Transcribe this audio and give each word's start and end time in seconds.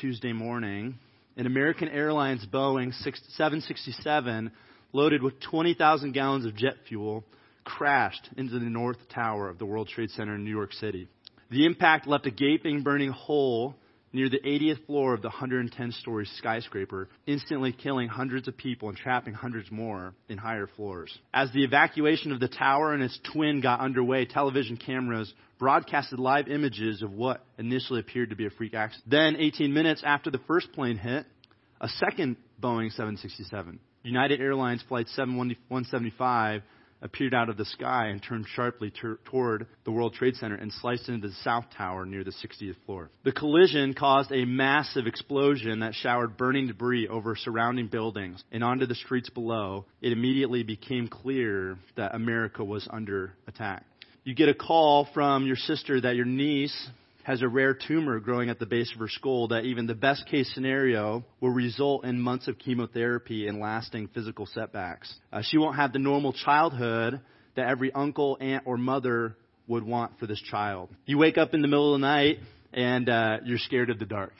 Tuesday 0.00 0.32
morning, 0.32 0.98
an 1.36 1.44
American 1.44 1.86
Airlines 1.86 2.46
Boeing 2.46 2.94
767 2.94 4.50
loaded 4.94 5.22
with 5.22 5.38
20,000 5.40 6.12
gallons 6.12 6.46
of 6.46 6.56
jet 6.56 6.76
fuel 6.88 7.22
crashed 7.64 8.30
into 8.38 8.58
the 8.58 8.60
North 8.60 8.96
Tower 9.10 9.50
of 9.50 9.58
the 9.58 9.66
World 9.66 9.88
Trade 9.88 10.08
Center 10.12 10.36
in 10.36 10.44
New 10.44 10.50
York 10.50 10.72
City. 10.72 11.06
The 11.50 11.66
impact 11.66 12.06
left 12.06 12.24
a 12.24 12.30
gaping, 12.30 12.82
burning 12.82 13.10
hole 13.10 13.74
near 14.12 14.28
the 14.28 14.40
80th 14.40 14.84
floor 14.86 15.14
of 15.14 15.22
the 15.22 15.28
110 15.28 15.92
story 15.92 16.26
skyscraper, 16.36 17.08
instantly 17.26 17.72
killing 17.72 18.08
hundreds 18.08 18.48
of 18.48 18.56
people 18.56 18.88
and 18.88 18.98
trapping 18.98 19.34
hundreds 19.34 19.70
more 19.70 20.14
in 20.28 20.38
higher 20.38 20.68
floors. 20.76 21.16
As 21.32 21.52
the 21.52 21.64
evacuation 21.64 22.32
of 22.32 22.40
the 22.40 22.48
tower 22.48 22.92
and 22.92 23.02
its 23.02 23.18
twin 23.32 23.60
got 23.60 23.80
underway, 23.80 24.24
television 24.24 24.76
cameras 24.76 25.32
broadcasted 25.58 26.18
live 26.18 26.48
images 26.48 27.02
of 27.02 27.12
what 27.12 27.44
initially 27.58 28.00
appeared 28.00 28.30
to 28.30 28.36
be 28.36 28.46
a 28.46 28.50
freak 28.50 28.74
accident. 28.74 29.10
Then, 29.10 29.36
18 29.36 29.72
minutes 29.72 30.02
after 30.04 30.30
the 30.30 30.40
first 30.46 30.72
plane 30.72 30.96
hit, 30.96 31.26
a 31.80 31.88
second 31.88 32.36
Boeing 32.60 32.90
767, 32.90 33.78
United 34.02 34.40
Airlines 34.40 34.82
Flight 34.88 35.06
7175, 35.08 36.62
appeared 37.02 37.34
out 37.34 37.48
of 37.48 37.56
the 37.56 37.64
sky 37.64 38.08
and 38.08 38.22
turned 38.22 38.46
sharply 38.54 38.90
ter- 38.90 39.18
toward 39.24 39.66
the 39.84 39.90
World 39.90 40.14
Trade 40.14 40.36
Center 40.36 40.54
and 40.54 40.72
sliced 40.72 41.08
into 41.08 41.28
the 41.28 41.34
South 41.42 41.64
Tower 41.76 42.04
near 42.04 42.24
the 42.24 42.32
60th 42.32 42.76
floor. 42.86 43.10
The 43.24 43.32
collision 43.32 43.94
caused 43.94 44.32
a 44.32 44.44
massive 44.44 45.06
explosion 45.06 45.80
that 45.80 45.94
showered 45.94 46.36
burning 46.36 46.66
debris 46.66 47.08
over 47.08 47.36
surrounding 47.36 47.88
buildings 47.88 48.42
and 48.52 48.62
onto 48.62 48.86
the 48.86 48.94
streets 48.94 49.30
below. 49.30 49.86
It 50.00 50.12
immediately 50.12 50.62
became 50.62 51.08
clear 51.08 51.78
that 51.96 52.14
America 52.14 52.64
was 52.64 52.86
under 52.90 53.34
attack. 53.46 53.84
You 54.24 54.34
get 54.34 54.50
a 54.50 54.54
call 54.54 55.08
from 55.14 55.46
your 55.46 55.56
sister 55.56 56.00
that 56.00 56.14
your 56.14 56.26
niece 56.26 56.88
has 57.24 57.42
a 57.42 57.48
rare 57.48 57.74
tumor 57.74 58.20
growing 58.20 58.50
at 58.50 58.58
the 58.58 58.66
base 58.66 58.90
of 58.92 59.00
her 59.00 59.08
skull 59.08 59.48
that 59.48 59.64
even 59.64 59.86
the 59.86 59.94
best 59.94 60.26
case 60.26 60.50
scenario 60.54 61.24
will 61.40 61.50
result 61.50 62.04
in 62.04 62.20
months 62.20 62.48
of 62.48 62.58
chemotherapy 62.58 63.46
and 63.46 63.60
lasting 63.60 64.08
physical 64.14 64.46
setbacks. 64.46 65.12
Uh, 65.32 65.42
she 65.42 65.58
won't 65.58 65.76
have 65.76 65.92
the 65.92 65.98
normal 65.98 66.32
childhood 66.32 67.20
that 67.56 67.68
every 67.68 67.92
uncle, 67.92 68.36
aunt, 68.40 68.64
or 68.66 68.76
mother 68.76 69.36
would 69.66 69.84
want 69.84 70.18
for 70.18 70.26
this 70.26 70.40
child. 70.40 70.88
You 71.06 71.18
wake 71.18 71.38
up 71.38 71.54
in 71.54 71.62
the 71.62 71.68
middle 71.68 71.94
of 71.94 72.00
the 72.00 72.06
night 72.06 72.38
and 72.72 73.08
uh, 73.08 73.38
you're 73.44 73.58
scared 73.58 73.90
of 73.90 73.98
the 73.98 74.04
dark 74.04 74.32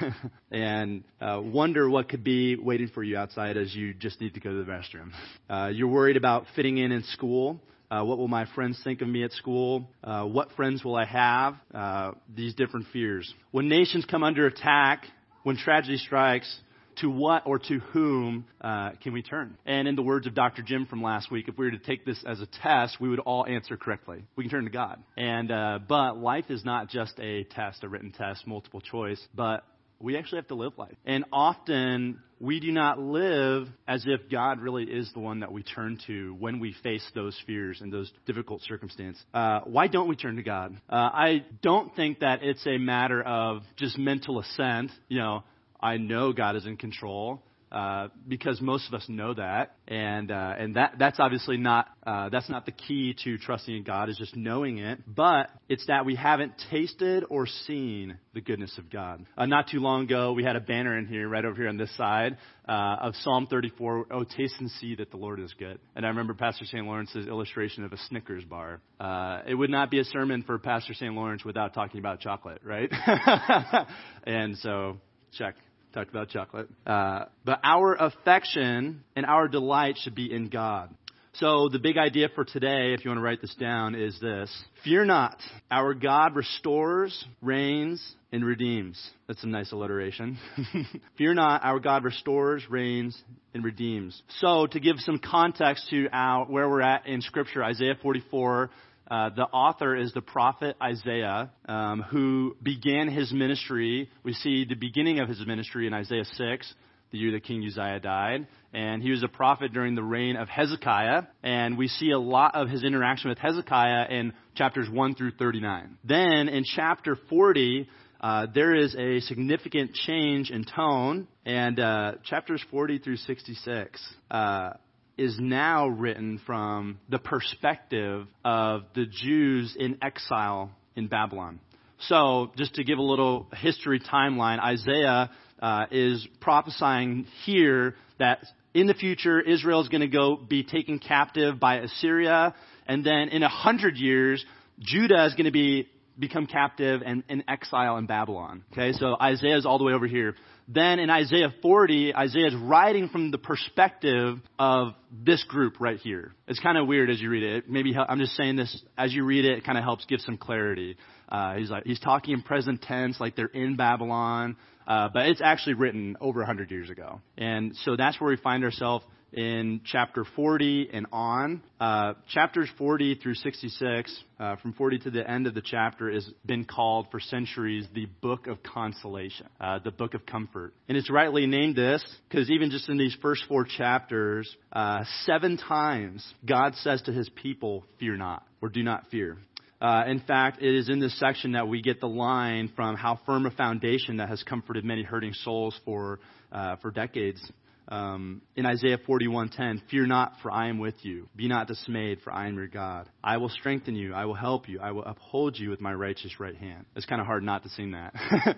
and 0.50 1.04
uh, 1.20 1.40
wonder 1.42 1.88
what 1.88 2.08
could 2.08 2.24
be 2.24 2.56
waiting 2.56 2.88
for 2.88 3.02
you 3.02 3.16
outside 3.16 3.56
as 3.56 3.74
you 3.74 3.94
just 3.94 4.20
need 4.20 4.34
to 4.34 4.40
go 4.40 4.50
to 4.50 4.64
the 4.64 4.70
restroom. 4.70 5.10
Uh, 5.48 5.68
you're 5.68 5.88
worried 5.88 6.16
about 6.16 6.46
fitting 6.54 6.78
in 6.78 6.92
in 6.92 7.02
school. 7.04 7.60
Uh, 7.90 8.02
what 8.02 8.18
will 8.18 8.28
my 8.28 8.46
friends 8.54 8.80
think 8.82 9.00
of 9.00 9.08
me 9.08 9.22
at 9.22 9.32
school? 9.32 9.88
Uh, 10.02 10.24
what 10.24 10.50
friends 10.52 10.84
will 10.84 10.96
I 10.96 11.04
have? 11.04 11.56
Uh, 11.74 12.12
these 12.34 12.54
different 12.54 12.86
fears. 12.92 13.32
When 13.52 13.68
nations 13.68 14.04
come 14.04 14.24
under 14.24 14.46
attack, 14.46 15.04
when 15.44 15.56
tragedy 15.56 15.98
strikes, 15.98 16.60
to 16.96 17.10
what 17.10 17.46
or 17.46 17.58
to 17.58 17.78
whom 17.92 18.46
uh, 18.60 18.90
can 19.02 19.12
we 19.12 19.22
turn? 19.22 19.56
And 19.66 19.86
in 19.86 19.96
the 19.96 20.02
words 20.02 20.26
of 20.26 20.34
Dr. 20.34 20.62
Jim 20.62 20.86
from 20.86 21.02
last 21.02 21.30
week, 21.30 21.48
if 21.48 21.58
we 21.58 21.66
were 21.66 21.72
to 21.72 21.78
take 21.78 22.04
this 22.04 22.22
as 22.26 22.40
a 22.40 22.46
test, 22.46 23.00
we 23.00 23.08
would 23.08 23.20
all 23.20 23.46
answer 23.46 23.76
correctly. 23.76 24.24
We 24.34 24.44
can 24.44 24.50
turn 24.50 24.64
to 24.64 24.70
God. 24.70 25.02
And 25.16 25.50
uh, 25.50 25.78
but 25.86 26.16
life 26.16 26.46
is 26.48 26.64
not 26.64 26.88
just 26.88 27.18
a 27.20 27.44
test, 27.44 27.84
a 27.84 27.88
written 27.88 28.12
test, 28.12 28.46
multiple 28.46 28.80
choice, 28.80 29.24
but 29.34 29.64
we 30.00 30.16
actually 30.16 30.38
have 30.38 30.48
to 30.48 30.54
live 30.54 30.72
life. 30.76 30.96
And 31.04 31.24
often 31.32 32.20
we 32.38 32.60
do 32.60 32.70
not 32.70 32.98
live 32.98 33.68
as 33.88 34.04
if 34.06 34.28
God 34.30 34.60
really 34.60 34.84
is 34.84 35.10
the 35.14 35.20
one 35.20 35.40
that 35.40 35.52
we 35.52 35.62
turn 35.62 35.98
to 36.06 36.34
when 36.38 36.60
we 36.60 36.74
face 36.82 37.08
those 37.14 37.38
fears 37.46 37.80
and 37.80 37.92
those 37.92 38.12
difficult 38.26 38.62
circumstances. 38.62 39.22
Uh, 39.32 39.60
why 39.64 39.86
don't 39.88 40.08
we 40.08 40.16
turn 40.16 40.36
to 40.36 40.42
God? 40.42 40.76
Uh, 40.88 40.94
I 40.94 41.44
don't 41.62 41.94
think 41.96 42.20
that 42.20 42.42
it's 42.42 42.66
a 42.66 42.78
matter 42.78 43.22
of 43.22 43.62
just 43.76 43.96
mental 43.96 44.38
assent. 44.40 44.90
You 45.08 45.18
know, 45.18 45.44
I 45.80 45.96
know 45.96 46.32
God 46.32 46.56
is 46.56 46.66
in 46.66 46.76
control. 46.76 47.42
Uh, 47.76 48.08
because 48.26 48.58
most 48.62 48.88
of 48.88 48.94
us 48.94 49.04
know 49.06 49.34
that, 49.34 49.76
and 49.86 50.30
uh, 50.30 50.54
and 50.58 50.76
that 50.76 50.94
that's 50.98 51.20
obviously 51.20 51.58
not 51.58 51.86
uh, 52.06 52.30
that's 52.30 52.48
not 52.48 52.64
the 52.64 52.72
key 52.72 53.14
to 53.22 53.36
trusting 53.36 53.76
in 53.76 53.82
God 53.82 54.08
is 54.08 54.16
just 54.16 54.34
knowing 54.34 54.78
it, 54.78 55.00
but 55.06 55.50
it's 55.68 55.84
that 55.88 56.06
we 56.06 56.14
haven't 56.14 56.54
tasted 56.70 57.22
or 57.28 57.46
seen 57.46 58.16
the 58.32 58.40
goodness 58.40 58.78
of 58.78 58.88
God. 58.88 59.26
Uh, 59.36 59.44
not 59.44 59.68
too 59.68 59.80
long 59.80 60.04
ago, 60.04 60.32
we 60.32 60.42
had 60.42 60.56
a 60.56 60.60
banner 60.60 60.96
in 60.96 61.04
here, 61.04 61.28
right 61.28 61.44
over 61.44 61.54
here 61.54 61.68
on 61.68 61.76
this 61.76 61.94
side, 61.98 62.38
uh, 62.66 62.96
of 63.02 63.14
Psalm 63.16 63.46
34. 63.46 64.06
Oh, 64.10 64.24
taste 64.24 64.54
and 64.58 64.70
see 64.70 64.94
that 64.94 65.10
the 65.10 65.18
Lord 65.18 65.38
is 65.38 65.52
good. 65.58 65.78
And 65.94 66.06
I 66.06 66.08
remember 66.08 66.32
Pastor 66.32 66.64
St. 66.64 66.82
Lawrence's 66.82 67.26
illustration 67.26 67.84
of 67.84 67.92
a 67.92 67.98
Snickers 68.08 68.44
bar. 68.44 68.80
Uh, 68.98 69.42
it 69.46 69.54
would 69.54 69.68
not 69.68 69.90
be 69.90 69.98
a 69.98 70.04
sermon 70.04 70.44
for 70.44 70.58
Pastor 70.58 70.94
St. 70.94 71.12
Lawrence 71.12 71.44
without 71.44 71.74
talking 71.74 72.00
about 72.00 72.20
chocolate, 72.20 72.62
right? 72.64 72.90
and 74.24 74.56
so 74.56 74.96
check 75.32 75.56
talked 75.92 76.10
about 76.10 76.28
chocolate. 76.28 76.68
Uh, 76.86 77.24
but 77.44 77.60
our 77.62 77.94
affection 77.94 79.02
and 79.14 79.26
our 79.26 79.48
delight 79.48 79.96
should 79.98 80.14
be 80.14 80.32
in 80.32 80.48
God. 80.48 80.94
So 81.34 81.68
the 81.70 81.78
big 81.78 81.98
idea 81.98 82.28
for 82.34 82.46
today, 82.46 82.94
if 82.94 83.04
you 83.04 83.10
want 83.10 83.18
to 83.18 83.22
write 83.22 83.42
this 83.42 83.54
down, 83.56 83.94
is 83.94 84.18
this. 84.20 84.50
Fear 84.84 85.04
not. 85.04 85.38
Our 85.70 85.92
God 85.92 86.34
restores, 86.34 87.26
reigns, 87.42 88.02
and 88.32 88.42
redeems. 88.42 88.98
That's 89.28 89.44
a 89.44 89.46
nice 89.46 89.70
alliteration. 89.70 90.38
Fear 91.18 91.34
not. 91.34 91.62
Our 91.62 91.78
God 91.78 92.04
restores, 92.04 92.62
reigns, 92.70 93.22
and 93.52 93.62
redeems. 93.62 94.22
So 94.40 94.66
to 94.68 94.80
give 94.80 94.96
some 95.00 95.18
context 95.18 95.90
to 95.90 96.08
our, 96.10 96.46
where 96.46 96.70
we're 96.70 96.80
at 96.80 97.06
in 97.06 97.20
Scripture, 97.20 97.62
Isaiah 97.62 97.98
44, 98.00 98.70
uh, 99.10 99.30
the 99.30 99.44
author 99.44 99.96
is 99.96 100.12
the 100.12 100.20
prophet 100.20 100.76
Isaiah, 100.82 101.50
um, 101.68 102.02
who 102.02 102.56
began 102.62 103.08
his 103.08 103.32
ministry. 103.32 104.10
We 104.24 104.32
see 104.32 104.64
the 104.64 104.74
beginning 104.74 105.20
of 105.20 105.28
his 105.28 105.44
ministry 105.46 105.86
in 105.86 105.94
Isaiah 105.94 106.24
6, 106.24 106.74
the 107.12 107.18
year 107.18 107.32
that 107.32 107.44
King 107.44 107.64
Uzziah 107.64 108.00
died. 108.00 108.48
And 108.72 109.02
he 109.02 109.10
was 109.10 109.22
a 109.22 109.28
prophet 109.28 109.72
during 109.72 109.94
the 109.94 110.02
reign 110.02 110.36
of 110.36 110.48
Hezekiah. 110.48 111.22
And 111.44 111.78
we 111.78 111.86
see 111.86 112.10
a 112.10 112.18
lot 112.18 112.56
of 112.56 112.68
his 112.68 112.82
interaction 112.82 113.28
with 113.28 113.38
Hezekiah 113.38 114.06
in 114.10 114.32
chapters 114.56 114.88
1 114.90 115.14
through 115.14 115.32
39. 115.32 115.98
Then 116.04 116.48
in 116.48 116.64
chapter 116.64 117.16
40, 117.28 117.88
uh, 118.20 118.46
there 118.52 118.74
is 118.74 118.96
a 118.96 119.20
significant 119.20 119.94
change 119.94 120.50
in 120.50 120.64
tone. 120.64 121.28
And 121.44 121.78
uh, 121.78 122.12
chapters 122.24 122.64
40 122.72 122.98
through 122.98 123.18
66 123.18 124.14
uh, 124.32 124.70
is 125.16 125.36
now 125.38 125.88
written 125.88 126.40
from 126.44 126.98
the 127.08 127.18
perspective 127.18 128.26
of 128.44 128.82
the 128.94 129.06
Jews 129.06 129.76
in 129.78 129.98
exile 130.02 130.70
in 130.94 131.08
Babylon. 131.08 131.60
So, 131.98 132.52
just 132.56 132.74
to 132.74 132.84
give 132.84 132.98
a 132.98 133.02
little 133.02 133.46
history 133.56 134.00
timeline, 134.00 134.60
Isaiah 134.60 135.30
uh, 135.60 135.86
is 135.90 136.26
prophesying 136.40 137.26
here 137.44 137.94
that 138.18 138.44
in 138.74 138.86
the 138.86 138.94
future 138.94 139.40
Israel 139.40 139.80
is 139.80 139.88
going 139.88 140.02
to 140.02 140.08
go 140.08 140.36
be 140.36 140.62
taken 140.62 140.98
captive 140.98 141.58
by 141.58 141.76
Assyria, 141.76 142.54
and 142.86 143.04
then 143.04 143.30
in 143.30 143.42
a 143.42 143.48
hundred 143.48 143.96
years 143.96 144.44
Judah 144.78 145.24
is 145.24 145.32
going 145.32 145.46
to 145.46 145.50
be 145.50 145.88
become 146.18 146.46
captive 146.46 147.02
and 147.04 147.22
in 147.28 147.44
exile 147.48 147.96
in 147.96 148.06
Babylon. 148.06 148.64
Okay, 148.72 148.92
so 148.92 149.16
Isaiah 149.20 149.56
is 149.56 149.66
all 149.66 149.78
the 149.78 149.84
way 149.84 149.92
over 149.92 150.06
here. 150.06 150.34
Then 150.68 150.98
in 150.98 151.10
Isaiah 151.10 151.54
40, 151.62 152.14
Isaiah 152.14 152.48
is 152.48 152.54
writing 152.56 153.08
from 153.08 153.30
the 153.30 153.38
perspective 153.38 154.38
of 154.58 154.94
this 155.12 155.44
group 155.44 155.74
right 155.78 155.98
here. 155.98 156.32
It's 156.48 156.58
kind 156.58 156.76
of 156.76 156.88
weird 156.88 157.08
as 157.08 157.20
you 157.20 157.30
read 157.30 157.44
it. 157.44 157.70
Maybe 157.70 157.94
I'm 157.96 158.18
just 158.18 158.34
saying 158.34 158.56
this 158.56 158.82
as 158.98 159.14
you 159.14 159.24
read 159.24 159.44
it. 159.44 159.58
It 159.58 159.64
kind 159.64 159.78
of 159.78 159.84
helps 159.84 160.04
give 160.06 160.20
some 160.20 160.36
clarity. 160.36 160.96
Uh, 161.28 161.54
he's 161.54 161.70
like 161.70 161.84
he's 161.84 162.00
talking 162.00 162.34
in 162.34 162.42
present 162.42 162.82
tense, 162.82 163.20
like 163.20 163.36
they're 163.36 163.46
in 163.46 163.76
Babylon, 163.76 164.56
uh, 164.88 165.08
but 165.12 165.26
it's 165.26 165.40
actually 165.40 165.74
written 165.74 166.16
over 166.20 166.40
100 166.40 166.70
years 166.72 166.90
ago. 166.90 167.20
And 167.38 167.76
so 167.84 167.94
that's 167.96 168.20
where 168.20 168.30
we 168.30 168.36
find 168.36 168.64
ourselves 168.64 169.04
in 169.36 169.82
chapter 169.84 170.24
40 170.34 170.88
and 170.92 171.06
on. 171.12 171.62
Uh, 171.78 172.14
chapters 172.32 172.70
40 172.78 173.16
through 173.16 173.34
66, 173.34 174.24
uh, 174.40 174.56
from 174.56 174.72
40 174.72 175.00
to 175.00 175.10
the 175.10 175.30
end 175.30 175.46
of 175.46 175.54
the 175.54 175.60
chapter, 175.60 176.10
has 176.10 176.28
been 176.46 176.64
called 176.64 177.08
for 177.10 177.20
centuries 177.20 177.86
the 177.94 178.06
book 178.22 178.46
of 178.46 178.62
consolation, 178.62 179.46
uh, 179.60 179.78
the 179.84 179.90
book 179.90 180.14
of 180.14 180.24
comfort. 180.24 180.72
And 180.88 180.96
it's 180.96 181.10
rightly 181.10 181.46
named 181.46 181.76
this 181.76 182.02
because 182.28 182.50
even 182.50 182.70
just 182.70 182.88
in 182.88 182.96
these 182.96 183.16
first 183.20 183.44
four 183.46 183.64
chapters, 183.64 184.52
uh, 184.72 185.04
seven 185.24 185.58
times 185.58 186.26
God 186.44 186.74
says 186.76 187.02
to 187.02 187.12
his 187.12 187.28
people, 187.28 187.84
Fear 188.00 188.16
not, 188.16 188.42
or 188.62 188.70
do 188.70 188.82
not 188.82 189.06
fear. 189.10 189.36
Uh, 189.78 190.04
in 190.06 190.20
fact, 190.20 190.62
it 190.62 190.74
is 190.74 190.88
in 190.88 191.00
this 191.00 191.18
section 191.20 191.52
that 191.52 191.68
we 191.68 191.82
get 191.82 192.00
the 192.00 192.08
line 192.08 192.72
from 192.74 192.96
how 192.96 193.20
firm 193.26 193.44
a 193.44 193.50
foundation 193.50 194.16
that 194.16 194.30
has 194.30 194.42
comforted 194.42 194.86
many 194.86 195.02
hurting 195.02 195.34
souls 195.34 195.78
for, 195.84 196.20
uh, 196.50 196.76
for 196.76 196.90
decades 196.90 197.46
um, 197.88 198.42
in 198.56 198.66
Isaiah 198.66 198.98
41:10, 198.98 199.80
"Fear 199.90 200.06
not, 200.06 200.40
for 200.42 200.50
I 200.50 200.68
am 200.68 200.78
with 200.78 201.04
you. 201.04 201.28
Be 201.36 201.48
not 201.48 201.68
dismayed, 201.68 202.20
for 202.22 202.32
I 202.32 202.48
am 202.48 202.56
your 202.56 202.66
God. 202.66 203.08
I 203.22 203.36
will 203.36 203.48
strengthen 203.48 203.94
you. 203.94 204.12
I 204.12 204.24
will 204.24 204.34
help 204.34 204.68
you. 204.68 204.80
I 204.80 204.92
will 204.92 205.04
uphold 205.04 205.58
you 205.58 205.70
with 205.70 205.80
my 205.80 205.94
righteous 205.94 206.40
right 206.40 206.56
hand." 206.56 206.86
It's 206.96 207.06
kind 207.06 207.20
of 207.20 207.26
hard 207.26 207.42
not 207.42 207.62
to 207.62 207.68
sing 207.70 207.92
that. 207.92 208.14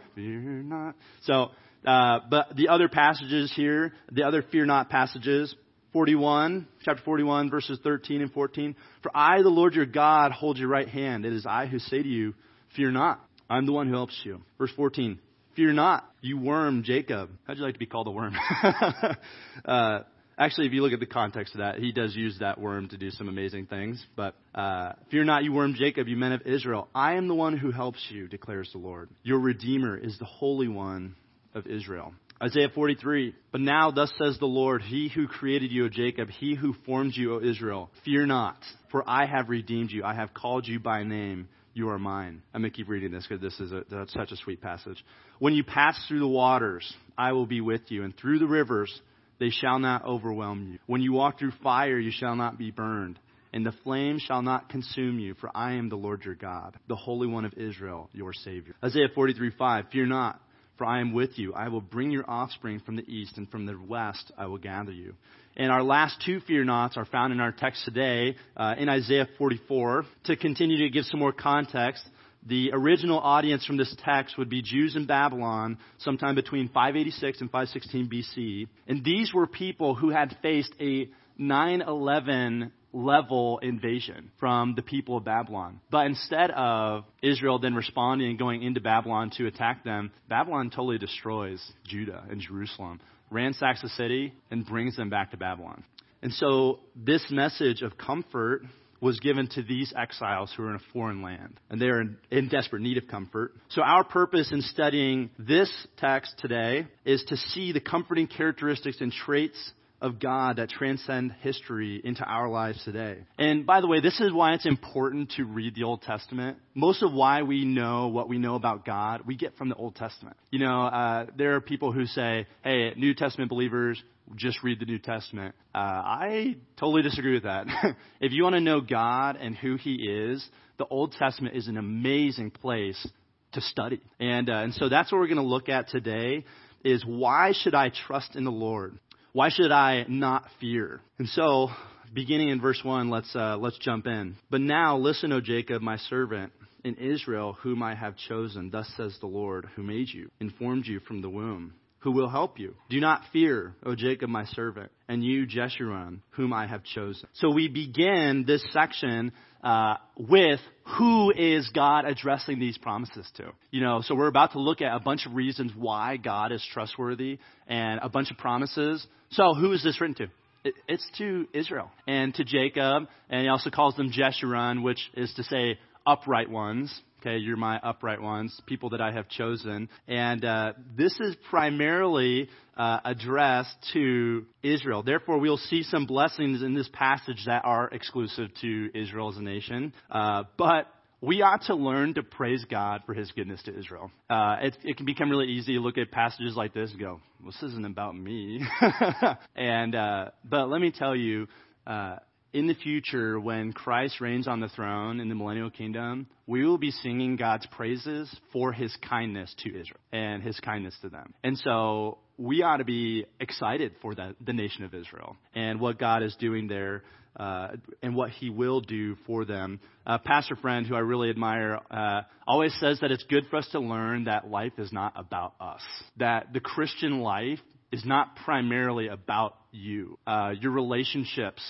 fear 0.14 0.40
not. 0.40 0.94
So, 1.22 1.50
uh, 1.84 2.20
but 2.30 2.56
the 2.56 2.68
other 2.68 2.88
passages 2.88 3.52
here, 3.54 3.92
the 4.10 4.24
other 4.24 4.42
fear 4.42 4.64
not 4.64 4.88
passages, 4.88 5.54
41, 5.92 6.66
chapter 6.84 7.02
41, 7.02 7.50
verses 7.50 7.78
13 7.82 8.22
and 8.22 8.32
14. 8.32 8.76
For 9.02 9.10
I, 9.14 9.42
the 9.42 9.48
Lord 9.48 9.74
your 9.74 9.86
God, 9.86 10.32
hold 10.32 10.58
your 10.58 10.68
right 10.68 10.88
hand. 10.88 11.24
It 11.24 11.32
is 11.32 11.46
I 11.46 11.66
who 11.66 11.78
say 11.78 12.02
to 12.02 12.08
you, 12.08 12.34
Fear 12.76 12.92
not. 12.92 13.20
I'm 13.48 13.66
the 13.66 13.72
one 13.72 13.88
who 13.88 13.94
helps 13.94 14.20
you. 14.24 14.42
Verse 14.58 14.70
14. 14.76 15.18
Fear 15.58 15.72
not, 15.72 16.08
you 16.20 16.38
worm 16.38 16.84
Jacob. 16.84 17.30
How'd 17.44 17.56
you 17.56 17.64
like 17.64 17.72
to 17.72 17.80
be 17.80 17.86
called 17.86 18.06
a 18.06 18.12
worm? 18.12 18.32
uh, 19.64 19.98
actually, 20.38 20.68
if 20.68 20.72
you 20.72 20.82
look 20.82 20.92
at 20.92 21.00
the 21.00 21.06
context 21.06 21.56
of 21.56 21.58
that, 21.58 21.80
he 21.80 21.90
does 21.90 22.14
use 22.14 22.36
that 22.38 22.60
worm 22.60 22.88
to 22.90 22.96
do 22.96 23.10
some 23.10 23.28
amazing 23.28 23.66
things. 23.66 24.00
But 24.14 24.36
uh, 24.54 24.92
fear 25.10 25.24
not, 25.24 25.42
you 25.42 25.52
worm 25.52 25.74
Jacob, 25.74 26.06
you 26.06 26.16
men 26.16 26.30
of 26.30 26.42
Israel. 26.42 26.86
I 26.94 27.14
am 27.14 27.26
the 27.26 27.34
one 27.34 27.58
who 27.58 27.72
helps 27.72 27.98
you, 28.08 28.28
declares 28.28 28.70
the 28.70 28.78
Lord. 28.78 29.08
Your 29.24 29.40
Redeemer 29.40 29.96
is 29.96 30.16
the 30.20 30.26
Holy 30.26 30.68
One 30.68 31.16
of 31.54 31.66
Israel. 31.66 32.14
Isaiah 32.40 32.68
43. 32.72 33.34
But 33.50 33.60
now, 33.60 33.90
thus 33.90 34.12
says 34.16 34.38
the 34.38 34.46
Lord, 34.46 34.82
He 34.82 35.10
who 35.12 35.26
created 35.26 35.72
you, 35.72 35.86
O 35.86 35.88
Jacob, 35.88 36.28
He 36.28 36.54
who 36.54 36.72
formed 36.86 37.14
you, 37.16 37.34
O 37.34 37.40
Israel, 37.40 37.90
fear 38.04 38.26
not, 38.26 38.58
for 38.92 39.02
I 39.10 39.26
have 39.26 39.48
redeemed 39.48 39.90
you. 39.90 40.04
I 40.04 40.14
have 40.14 40.32
called 40.34 40.68
you 40.68 40.78
by 40.78 41.02
name. 41.02 41.48
You 41.74 41.90
are 41.90 41.98
mine. 41.98 42.42
I'm 42.52 42.62
going 42.62 42.72
to 42.72 42.76
keep 42.76 42.88
reading 42.88 43.12
this 43.12 43.26
because 43.26 43.42
this 43.42 43.58
is 43.60 43.72
a, 43.72 43.84
such 44.08 44.32
a 44.32 44.36
sweet 44.36 44.60
passage. 44.60 45.04
When 45.38 45.54
you 45.54 45.64
pass 45.64 45.98
through 46.08 46.20
the 46.20 46.28
waters, 46.28 46.92
I 47.16 47.32
will 47.32 47.46
be 47.46 47.60
with 47.60 47.82
you, 47.88 48.04
and 48.04 48.16
through 48.16 48.38
the 48.38 48.46
rivers, 48.46 48.92
they 49.38 49.50
shall 49.50 49.78
not 49.78 50.04
overwhelm 50.04 50.72
you. 50.72 50.78
When 50.86 51.00
you 51.00 51.12
walk 51.12 51.38
through 51.38 51.52
fire, 51.62 51.98
you 51.98 52.10
shall 52.10 52.34
not 52.34 52.58
be 52.58 52.70
burned, 52.70 53.18
and 53.52 53.64
the 53.64 53.74
flame 53.84 54.18
shall 54.18 54.42
not 54.42 54.68
consume 54.68 55.18
you, 55.18 55.34
for 55.34 55.50
I 55.54 55.74
am 55.74 55.88
the 55.88 55.96
Lord 55.96 56.24
your 56.24 56.34
God, 56.34 56.76
the 56.88 56.96
Holy 56.96 57.28
One 57.28 57.44
of 57.44 57.54
Israel, 57.54 58.10
your 58.12 58.32
Savior. 58.32 58.74
Isaiah 58.82 59.08
43 59.14 59.52
5. 59.56 59.84
Fear 59.92 60.06
not 60.06 60.40
for 60.78 60.86
I 60.86 61.00
am 61.00 61.12
with 61.12 61.38
you. 61.38 61.52
I 61.52 61.68
will 61.68 61.80
bring 61.80 62.10
your 62.10 62.24
offspring 62.28 62.80
from 62.80 62.96
the 62.96 63.06
east, 63.10 63.36
and 63.36 63.50
from 63.50 63.66
the 63.66 63.78
west 63.78 64.32
I 64.38 64.46
will 64.46 64.58
gather 64.58 64.92
you. 64.92 65.14
And 65.56 65.72
our 65.72 65.82
last 65.82 66.22
two 66.24 66.40
fear 66.40 66.64
nots 66.64 66.96
are 66.96 67.04
found 67.04 67.32
in 67.32 67.40
our 67.40 67.50
text 67.50 67.84
today 67.84 68.36
uh, 68.56 68.76
in 68.78 68.88
Isaiah 68.88 69.28
44. 69.36 70.04
To 70.24 70.36
continue 70.36 70.78
to 70.78 70.88
give 70.88 71.04
some 71.04 71.18
more 71.18 71.32
context, 71.32 72.08
the 72.46 72.70
original 72.72 73.18
audience 73.18 73.66
from 73.66 73.76
this 73.76 73.94
text 74.04 74.38
would 74.38 74.48
be 74.48 74.62
Jews 74.62 74.94
in 74.94 75.06
Babylon 75.06 75.78
sometime 75.98 76.36
between 76.36 76.68
586 76.68 77.40
and 77.40 77.50
516 77.50 78.08
BC. 78.08 78.68
And 78.86 79.04
these 79.04 79.34
were 79.34 79.48
people 79.48 79.96
who 79.96 80.10
had 80.10 80.36
faced 80.40 80.72
a 80.80 81.08
9 81.36 81.82
11 81.82 82.72
level 82.92 83.58
invasion 83.58 84.30
from 84.40 84.74
the 84.74 84.82
people 84.82 85.16
of 85.16 85.24
Babylon. 85.24 85.80
But 85.90 86.06
instead 86.06 86.50
of 86.50 87.04
Israel 87.22 87.58
then 87.58 87.74
responding 87.74 88.30
and 88.30 88.38
going 88.38 88.62
into 88.62 88.80
Babylon 88.80 89.30
to 89.36 89.46
attack 89.46 89.84
them, 89.84 90.10
Babylon 90.28 90.70
totally 90.70 90.98
destroys 90.98 91.62
Judah 91.84 92.24
and 92.30 92.40
Jerusalem, 92.40 93.00
ransacks 93.30 93.82
the 93.82 93.88
city, 93.90 94.32
and 94.50 94.64
brings 94.64 94.96
them 94.96 95.10
back 95.10 95.32
to 95.32 95.36
Babylon. 95.36 95.84
And 96.22 96.32
so 96.32 96.80
this 96.96 97.24
message 97.30 97.82
of 97.82 97.96
comfort 97.96 98.62
was 99.00 99.20
given 99.20 99.46
to 99.48 99.62
these 99.62 99.92
exiles 99.96 100.52
who 100.56 100.64
are 100.64 100.70
in 100.70 100.76
a 100.76 100.92
foreign 100.92 101.22
land, 101.22 101.60
and 101.70 101.80
they 101.80 101.86
are 101.86 102.00
in, 102.00 102.16
in, 102.30 102.48
desperate 102.48 102.82
need 102.82 102.98
of 102.98 103.06
comfort. 103.06 103.52
So, 103.68 103.82
our 103.82 104.02
purpose 104.02 104.50
in 104.50 104.60
studying 104.62 105.30
this 105.38 105.70
text 105.98 106.34
today 106.38 106.86
is 107.04 107.22
to 107.28 107.36
see 107.36 107.72
the 107.72 107.80
comforting 107.80 108.26
characteristics 108.26 109.00
and 109.00 109.12
traits 109.12 109.72
of 110.00 110.20
God 110.20 110.56
that 110.56 110.70
transcend 110.70 111.32
history 111.40 112.00
into 112.02 112.22
our 112.22 112.48
lives 112.48 112.82
today. 112.84 113.18
And 113.38 113.66
by 113.66 113.80
the 113.80 113.86
way, 113.86 114.00
this 114.00 114.20
is 114.20 114.32
why 114.32 114.54
it's 114.54 114.66
important 114.66 115.32
to 115.36 115.44
read 115.44 115.74
the 115.74 115.84
Old 115.84 116.02
Testament. 116.02 116.58
Most 116.74 117.02
of 117.02 117.12
why 117.12 117.42
we 117.42 117.64
know 117.64 118.08
what 118.08 118.28
we 118.28 118.38
know 118.38 118.54
about 118.54 118.84
God, 118.84 119.22
we 119.26 119.36
get 119.36 119.56
from 119.56 119.68
the 119.68 119.74
Old 119.74 119.96
Testament. 119.96 120.36
You 120.50 120.60
know, 120.60 120.82
uh, 120.82 121.26
there 121.36 121.56
are 121.56 121.60
people 121.60 121.92
who 121.92 122.06
say, 122.06 122.46
hey, 122.62 122.92
New 122.96 123.14
Testament 123.14 123.50
believers, 123.50 124.00
just 124.36 124.62
read 124.62 124.78
the 124.78 124.86
New 124.86 124.98
Testament. 124.98 125.54
Uh, 125.74 125.78
I 125.78 126.56
totally 126.78 127.02
disagree 127.02 127.34
with 127.34 127.44
that. 127.44 127.66
if 128.20 128.32
you 128.32 128.42
want 128.42 128.54
to 128.54 128.60
know 128.60 128.80
God 128.80 129.36
and 129.36 129.56
who 129.56 129.76
He 129.76 129.94
is, 129.94 130.46
the 130.78 130.86
Old 130.86 131.12
Testament 131.12 131.56
is 131.56 131.66
an 131.66 131.76
amazing 131.76 132.50
place 132.50 133.04
to 133.52 133.60
study. 133.60 134.00
And, 134.20 134.48
uh, 134.48 134.58
and 134.58 134.74
so 134.74 134.88
that's 134.88 135.10
what 135.10 135.18
we're 135.18 135.26
going 135.26 135.38
to 135.38 135.42
look 135.42 135.68
at 135.68 135.88
today 135.88 136.44
is 136.84 137.04
why 137.04 137.52
should 137.52 137.74
I 137.74 137.90
trust 137.90 138.36
in 138.36 138.44
the 138.44 138.52
Lord? 138.52 138.98
Why 139.38 139.50
should 139.50 139.70
I 139.70 140.04
not 140.08 140.46
fear? 140.58 141.00
And 141.20 141.28
so, 141.28 141.68
beginning 142.12 142.48
in 142.48 142.60
verse 142.60 142.80
1, 142.82 143.08
let's, 143.08 143.36
uh, 143.36 143.56
let's 143.56 143.78
jump 143.78 144.08
in. 144.08 144.34
But 144.50 144.60
now 144.60 144.98
listen, 144.98 145.32
O 145.32 145.40
Jacob, 145.40 145.80
my 145.80 145.96
servant, 145.96 146.52
in 146.82 146.96
Israel, 146.96 147.52
whom 147.62 147.80
I 147.80 147.94
have 147.94 148.16
chosen. 148.16 148.70
Thus 148.70 148.92
says 148.96 149.16
the 149.20 149.28
Lord, 149.28 149.68
who 149.76 149.84
made 149.84 150.08
you, 150.08 150.32
informed 150.40 150.86
you 150.88 150.98
from 150.98 151.22
the 151.22 151.30
womb 151.30 151.74
who 152.00 152.12
will 152.12 152.28
help 152.28 152.58
you. 152.58 152.74
Do 152.88 153.00
not 153.00 153.22
fear, 153.32 153.74
O 153.84 153.94
Jacob, 153.94 154.30
my 154.30 154.44
servant, 154.44 154.90
and 155.08 155.24
you, 155.24 155.46
Jeshurun, 155.46 156.20
whom 156.30 156.52
I 156.52 156.66
have 156.66 156.84
chosen. 156.84 157.28
So 157.34 157.50
we 157.50 157.68
begin 157.68 158.44
this 158.46 158.64
section 158.72 159.32
uh, 159.62 159.96
with 160.16 160.60
who 160.96 161.30
is 161.30 161.68
God 161.74 162.04
addressing 162.04 162.58
these 162.58 162.78
promises 162.78 163.28
to. 163.36 163.52
You 163.70 163.80
know, 163.80 164.02
so 164.02 164.14
we're 164.14 164.28
about 164.28 164.52
to 164.52 164.60
look 164.60 164.80
at 164.80 164.94
a 164.94 165.00
bunch 165.00 165.26
of 165.26 165.34
reasons 165.34 165.72
why 165.76 166.16
God 166.16 166.52
is 166.52 166.64
trustworthy 166.72 167.38
and 167.66 168.00
a 168.02 168.08
bunch 168.08 168.30
of 168.30 168.38
promises. 168.38 169.06
So 169.30 169.54
who 169.54 169.72
is 169.72 169.82
this 169.82 170.00
written 170.00 170.16
to? 170.16 170.72
It's 170.86 171.08
to 171.18 171.46
Israel 171.52 171.90
and 172.06 172.34
to 172.34 172.44
Jacob, 172.44 173.08
and 173.30 173.42
he 173.42 173.48
also 173.48 173.70
calls 173.70 173.94
them 173.96 174.10
Jeshurun, 174.10 174.82
which 174.82 175.00
is 175.14 175.32
to 175.34 175.42
say 175.44 175.78
upright 176.06 176.50
ones. 176.50 177.00
Okay, 177.20 177.38
you're 177.38 177.56
my 177.56 177.80
upright 177.82 178.22
ones, 178.22 178.60
people 178.66 178.90
that 178.90 179.00
I 179.00 179.10
have 179.10 179.28
chosen. 179.28 179.88
And 180.06 180.44
uh, 180.44 180.74
this 180.96 181.18
is 181.18 181.34
primarily 181.50 182.48
uh, 182.76 183.00
addressed 183.04 183.74
to 183.92 184.46
Israel. 184.62 185.02
Therefore, 185.02 185.38
we'll 185.38 185.56
see 185.56 185.82
some 185.82 186.06
blessings 186.06 186.62
in 186.62 186.74
this 186.74 186.88
passage 186.92 187.42
that 187.46 187.64
are 187.64 187.88
exclusive 187.88 188.50
to 188.60 188.90
Israel 188.94 189.30
as 189.30 189.36
a 189.36 189.42
nation. 189.42 189.92
Uh, 190.08 190.44
but 190.56 190.86
we 191.20 191.42
ought 191.42 191.62
to 191.62 191.74
learn 191.74 192.14
to 192.14 192.22
praise 192.22 192.64
God 192.70 193.02
for 193.04 193.14
his 193.14 193.32
goodness 193.32 193.60
to 193.64 193.76
Israel. 193.76 194.12
Uh, 194.30 194.58
it, 194.62 194.78
it, 194.84 194.96
can 194.96 195.04
become 195.04 195.28
really 195.28 195.48
easy 195.48 195.74
to 195.74 195.80
look 195.80 195.98
at 195.98 196.12
passages 196.12 196.54
like 196.54 196.72
this 196.72 196.92
and 196.92 197.00
go, 197.00 197.20
well, 197.42 197.50
this 197.50 197.70
isn't 197.70 197.84
about 197.84 198.16
me. 198.16 198.64
and, 199.56 199.96
uh, 199.96 200.26
but 200.44 200.68
let 200.68 200.80
me 200.80 200.92
tell 200.92 201.16
you, 201.16 201.48
uh, 201.84 202.18
in 202.58 202.66
the 202.66 202.74
future, 202.74 203.38
when 203.38 203.72
Christ 203.72 204.20
reigns 204.20 204.48
on 204.48 204.58
the 204.58 204.68
throne 204.68 205.20
in 205.20 205.28
the 205.28 205.34
millennial 205.36 205.70
kingdom, 205.70 206.26
we 206.46 206.66
will 206.66 206.78
be 206.78 206.90
singing 206.90 207.36
God's 207.36 207.66
praises 207.66 208.34
for 208.52 208.72
his 208.72 208.94
kindness 209.08 209.54
to 209.62 209.68
Israel 209.68 210.00
and 210.12 210.42
his 210.42 210.58
kindness 210.58 210.96
to 211.02 211.08
them. 211.08 211.34
And 211.44 211.56
so 211.56 212.18
we 212.36 212.62
ought 212.62 212.78
to 212.78 212.84
be 212.84 213.26
excited 213.38 213.92
for 214.02 214.14
the, 214.14 214.34
the 214.44 214.52
nation 214.52 214.84
of 214.84 214.92
Israel 214.92 215.36
and 215.54 215.78
what 215.78 215.98
God 215.98 216.24
is 216.24 216.34
doing 216.40 216.66
there 216.66 217.04
uh, 217.36 217.68
and 218.02 218.16
what 218.16 218.30
he 218.30 218.50
will 218.50 218.80
do 218.80 219.14
for 219.24 219.44
them. 219.44 219.78
A 220.04 220.18
pastor 220.18 220.56
friend 220.56 220.84
who 220.84 220.96
I 220.96 221.00
really 221.00 221.30
admire 221.30 221.78
uh, 221.90 222.22
always 222.44 222.74
says 222.80 222.98
that 223.00 223.12
it's 223.12 223.24
good 223.24 223.44
for 223.50 223.58
us 223.58 223.68
to 223.70 223.78
learn 223.78 224.24
that 224.24 224.50
life 224.50 224.72
is 224.78 224.92
not 224.92 225.12
about 225.14 225.54
us, 225.60 225.82
that 226.16 226.52
the 226.52 226.60
Christian 226.60 227.20
life 227.20 227.60
is 227.92 228.04
not 228.04 228.36
primarily 228.44 229.08
about 229.08 229.56
you. 229.70 230.18
Uh, 230.26 230.52
your 230.60 230.72
relationships, 230.72 231.62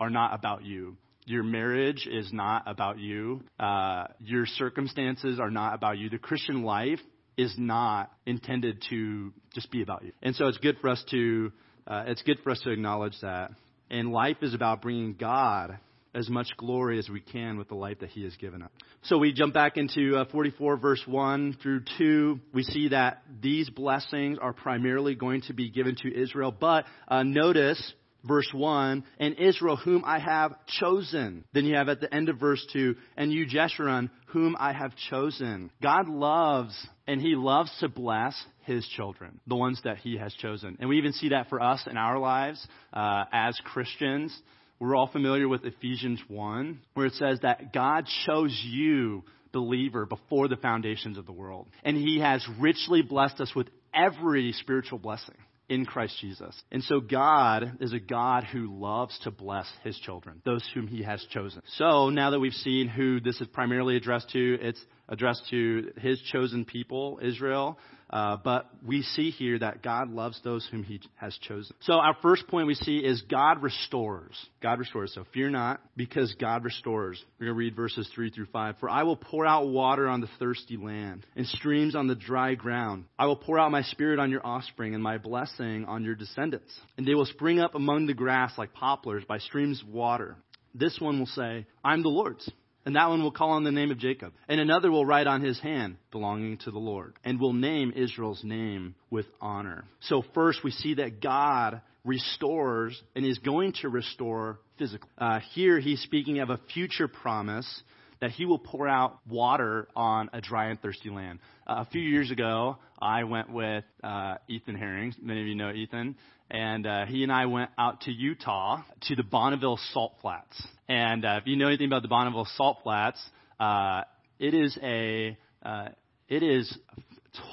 are 0.00 0.10
not 0.10 0.34
about 0.34 0.64
you. 0.64 0.96
Your 1.26 1.42
marriage 1.42 2.08
is 2.10 2.32
not 2.32 2.62
about 2.66 2.98
you. 2.98 3.42
Uh, 3.60 4.06
your 4.20 4.46
circumstances 4.46 5.38
are 5.38 5.50
not 5.50 5.74
about 5.74 5.98
you. 5.98 6.08
The 6.08 6.18
Christian 6.18 6.62
life 6.62 7.00
is 7.36 7.54
not 7.58 8.10
intended 8.26 8.82
to 8.90 9.32
just 9.54 9.70
be 9.70 9.82
about 9.82 10.04
you. 10.04 10.12
And 10.22 10.34
so 10.34 10.46
it's 10.46 10.58
good 10.58 10.78
for 10.80 10.88
us 10.88 11.04
to 11.10 11.52
uh, 11.86 12.04
it's 12.06 12.22
good 12.22 12.38
for 12.44 12.50
us 12.50 12.60
to 12.64 12.70
acknowledge 12.70 13.14
that. 13.22 13.50
And 13.90 14.12
life 14.12 14.38
is 14.42 14.54
about 14.54 14.82
bringing 14.82 15.14
God 15.14 15.78
as 16.14 16.28
much 16.28 16.48
glory 16.56 16.98
as 16.98 17.08
we 17.08 17.20
can 17.20 17.58
with 17.58 17.68
the 17.68 17.74
life 17.74 18.00
that 18.00 18.10
He 18.10 18.24
has 18.24 18.34
given 18.36 18.62
us. 18.62 18.70
So 19.02 19.18
we 19.18 19.32
jump 19.32 19.54
back 19.54 19.76
into 19.76 20.16
uh, 20.16 20.24
44 20.30 20.76
verse 20.76 21.02
1 21.06 21.58
through 21.62 21.82
2. 21.96 22.40
We 22.52 22.62
see 22.62 22.88
that 22.88 23.22
these 23.40 23.70
blessings 23.70 24.38
are 24.40 24.52
primarily 24.52 25.14
going 25.14 25.42
to 25.42 25.54
be 25.54 25.70
given 25.70 25.96
to 26.02 26.14
Israel. 26.14 26.52
But 26.58 26.84
uh, 27.06 27.22
notice 27.22 27.94
verse 28.24 28.48
1, 28.52 29.04
and 29.18 29.34
Israel, 29.38 29.76
whom 29.76 30.04
I 30.04 30.18
have 30.18 30.54
chosen. 30.80 31.44
Then 31.52 31.64
you 31.64 31.76
have 31.76 31.88
at 31.88 32.00
the 32.00 32.12
end 32.12 32.28
of 32.28 32.38
verse 32.38 32.64
2, 32.72 32.94
and 33.16 33.32
you, 33.32 33.46
Jeshurun, 33.46 34.10
whom 34.28 34.56
I 34.58 34.72
have 34.72 34.92
chosen. 35.10 35.70
God 35.82 36.08
loves, 36.08 36.74
and 37.06 37.20
He 37.20 37.34
loves 37.34 37.70
to 37.80 37.88
bless 37.88 38.34
His 38.64 38.86
children, 38.88 39.40
the 39.46 39.56
ones 39.56 39.80
that 39.84 39.98
He 39.98 40.18
has 40.18 40.34
chosen. 40.34 40.76
And 40.80 40.88
we 40.88 40.98
even 40.98 41.12
see 41.12 41.30
that 41.30 41.48
for 41.48 41.62
us 41.62 41.82
in 41.88 41.96
our 41.96 42.18
lives 42.18 42.66
uh, 42.92 43.24
as 43.32 43.58
Christians. 43.64 44.36
We're 44.80 44.96
all 44.96 45.08
familiar 45.08 45.48
with 45.48 45.64
Ephesians 45.64 46.20
1, 46.28 46.80
where 46.94 47.06
it 47.06 47.14
says 47.14 47.40
that 47.42 47.72
God 47.72 48.06
chose 48.26 48.56
you, 48.64 49.24
believer, 49.52 50.06
before 50.06 50.46
the 50.48 50.56
foundations 50.56 51.18
of 51.18 51.26
the 51.26 51.32
world. 51.32 51.68
And 51.82 51.96
He 51.96 52.20
has 52.20 52.46
richly 52.60 53.02
blessed 53.02 53.40
us 53.40 53.52
with 53.54 53.68
every 53.94 54.52
spiritual 54.52 54.98
blessing 54.98 55.34
in 55.68 55.84
Christ 55.84 56.16
Jesus. 56.20 56.54
And 56.70 56.82
so 56.82 57.00
God 57.00 57.78
is 57.80 57.92
a 57.92 58.00
God 58.00 58.44
who 58.44 58.78
loves 58.78 59.18
to 59.20 59.30
bless 59.30 59.66
his 59.84 59.98
children, 59.98 60.40
those 60.44 60.68
whom 60.74 60.86
he 60.86 61.02
has 61.02 61.24
chosen. 61.30 61.62
So 61.76 62.08
now 62.10 62.30
that 62.30 62.40
we've 62.40 62.52
seen 62.52 62.88
who 62.88 63.20
this 63.20 63.40
is 63.40 63.46
primarily 63.48 63.96
addressed 63.96 64.30
to, 64.30 64.58
it's 64.60 64.80
addressed 65.08 65.42
to 65.50 65.92
his 65.98 66.20
chosen 66.32 66.64
people, 66.64 67.20
Israel. 67.22 67.78
Uh, 68.10 68.36
but 68.42 68.70
we 68.86 69.02
see 69.02 69.30
here 69.30 69.58
that 69.58 69.82
God 69.82 70.10
loves 70.10 70.40
those 70.42 70.66
whom 70.70 70.82
He 70.82 71.00
has 71.16 71.36
chosen. 71.38 71.74
So 71.80 71.94
our 71.94 72.16
first 72.22 72.48
point 72.48 72.66
we 72.66 72.74
see 72.74 72.98
is 72.98 73.22
God 73.22 73.62
restores. 73.62 74.34
God 74.62 74.78
restores. 74.78 75.12
So 75.14 75.24
fear 75.34 75.50
not, 75.50 75.80
because 75.96 76.34
God 76.40 76.64
restores. 76.64 77.22
We're 77.38 77.46
going 77.46 77.56
to 77.56 77.58
read 77.58 77.76
verses 77.76 78.08
3 78.14 78.30
through 78.30 78.46
5. 78.46 78.76
For 78.80 78.88
I 78.88 79.02
will 79.02 79.16
pour 79.16 79.46
out 79.46 79.68
water 79.68 80.08
on 80.08 80.20
the 80.20 80.28
thirsty 80.38 80.76
land, 80.76 81.26
and 81.36 81.46
streams 81.46 81.94
on 81.94 82.06
the 82.06 82.14
dry 82.14 82.54
ground. 82.54 83.04
I 83.18 83.26
will 83.26 83.36
pour 83.36 83.58
out 83.58 83.70
my 83.70 83.82
spirit 83.82 84.18
on 84.18 84.30
your 84.30 84.44
offspring, 84.44 84.94
and 84.94 85.02
my 85.02 85.18
blessing 85.18 85.84
on 85.86 86.04
your 86.04 86.14
descendants. 86.14 86.72
And 86.96 87.06
they 87.06 87.14
will 87.14 87.26
spring 87.26 87.60
up 87.60 87.74
among 87.74 88.06
the 88.06 88.14
grass 88.14 88.52
like 88.56 88.72
poplars 88.72 89.24
by 89.28 89.38
streams 89.38 89.82
of 89.82 89.88
water. 89.88 90.36
This 90.74 90.98
one 91.00 91.18
will 91.18 91.26
say, 91.26 91.66
I'm 91.84 92.02
the 92.02 92.08
Lord's 92.08 92.48
and 92.84 92.96
that 92.96 93.08
one 93.08 93.22
will 93.22 93.32
call 93.32 93.50
on 93.50 93.64
the 93.64 93.72
name 93.72 93.90
of 93.90 93.98
Jacob. 93.98 94.32
And 94.48 94.60
another 94.60 94.90
will 94.90 95.04
write 95.04 95.26
on 95.26 95.42
his 95.42 95.60
hand, 95.60 95.96
belonging 96.10 96.58
to 96.58 96.70
the 96.70 96.78
Lord, 96.78 97.14
and 97.24 97.40
will 97.40 97.52
name 97.52 97.92
Israel's 97.94 98.42
name 98.42 98.94
with 99.10 99.26
honor. 99.40 99.84
So 100.00 100.22
first 100.34 100.64
we 100.64 100.70
see 100.70 100.94
that 100.94 101.20
God 101.20 101.80
restores 102.04 103.00
and 103.14 103.24
is 103.24 103.38
going 103.38 103.74
to 103.82 103.88
restore 103.88 104.58
physically. 104.78 105.10
Uh, 105.18 105.40
here 105.52 105.78
he's 105.78 106.00
speaking 106.00 106.38
of 106.38 106.50
a 106.50 106.60
future 106.72 107.08
promise 107.08 107.82
that 108.20 108.30
he 108.30 108.44
will 108.44 108.58
pour 108.58 108.88
out 108.88 109.18
water 109.28 109.88
on 109.94 110.30
a 110.32 110.40
dry 110.40 110.66
and 110.66 110.80
thirsty 110.80 111.10
land. 111.10 111.38
Uh, 111.66 111.84
a 111.86 111.90
few 111.90 112.02
years 112.02 112.30
ago, 112.30 112.76
I 113.00 113.24
went 113.24 113.52
with 113.52 113.84
uh, 114.02 114.36
Ethan 114.48 114.74
Herring. 114.74 115.14
Many 115.20 115.42
of 115.42 115.46
you 115.46 115.54
know 115.54 115.72
Ethan. 115.72 116.16
And 116.50 116.86
uh, 116.86 117.06
he 117.06 117.22
and 117.22 117.30
I 117.30 117.46
went 117.46 117.70
out 117.76 118.02
to 118.02 118.12
Utah 118.12 118.82
to 119.02 119.16
the 119.16 119.22
Bonneville 119.22 119.78
Salt 119.92 120.14
Flats. 120.22 120.66
And 120.88 121.24
uh, 121.24 121.38
if 121.40 121.46
you 121.46 121.56
know 121.56 121.68
anything 121.68 121.86
about 121.86 122.02
the 122.02 122.08
Bonneville 122.08 122.48
Salt 122.56 122.78
Flats, 122.82 123.22
uh, 123.60 124.02
it 124.38 124.54
is 124.54 124.78
a 124.82 125.36
uh, 125.62 125.88
it 126.28 126.42
is 126.42 126.76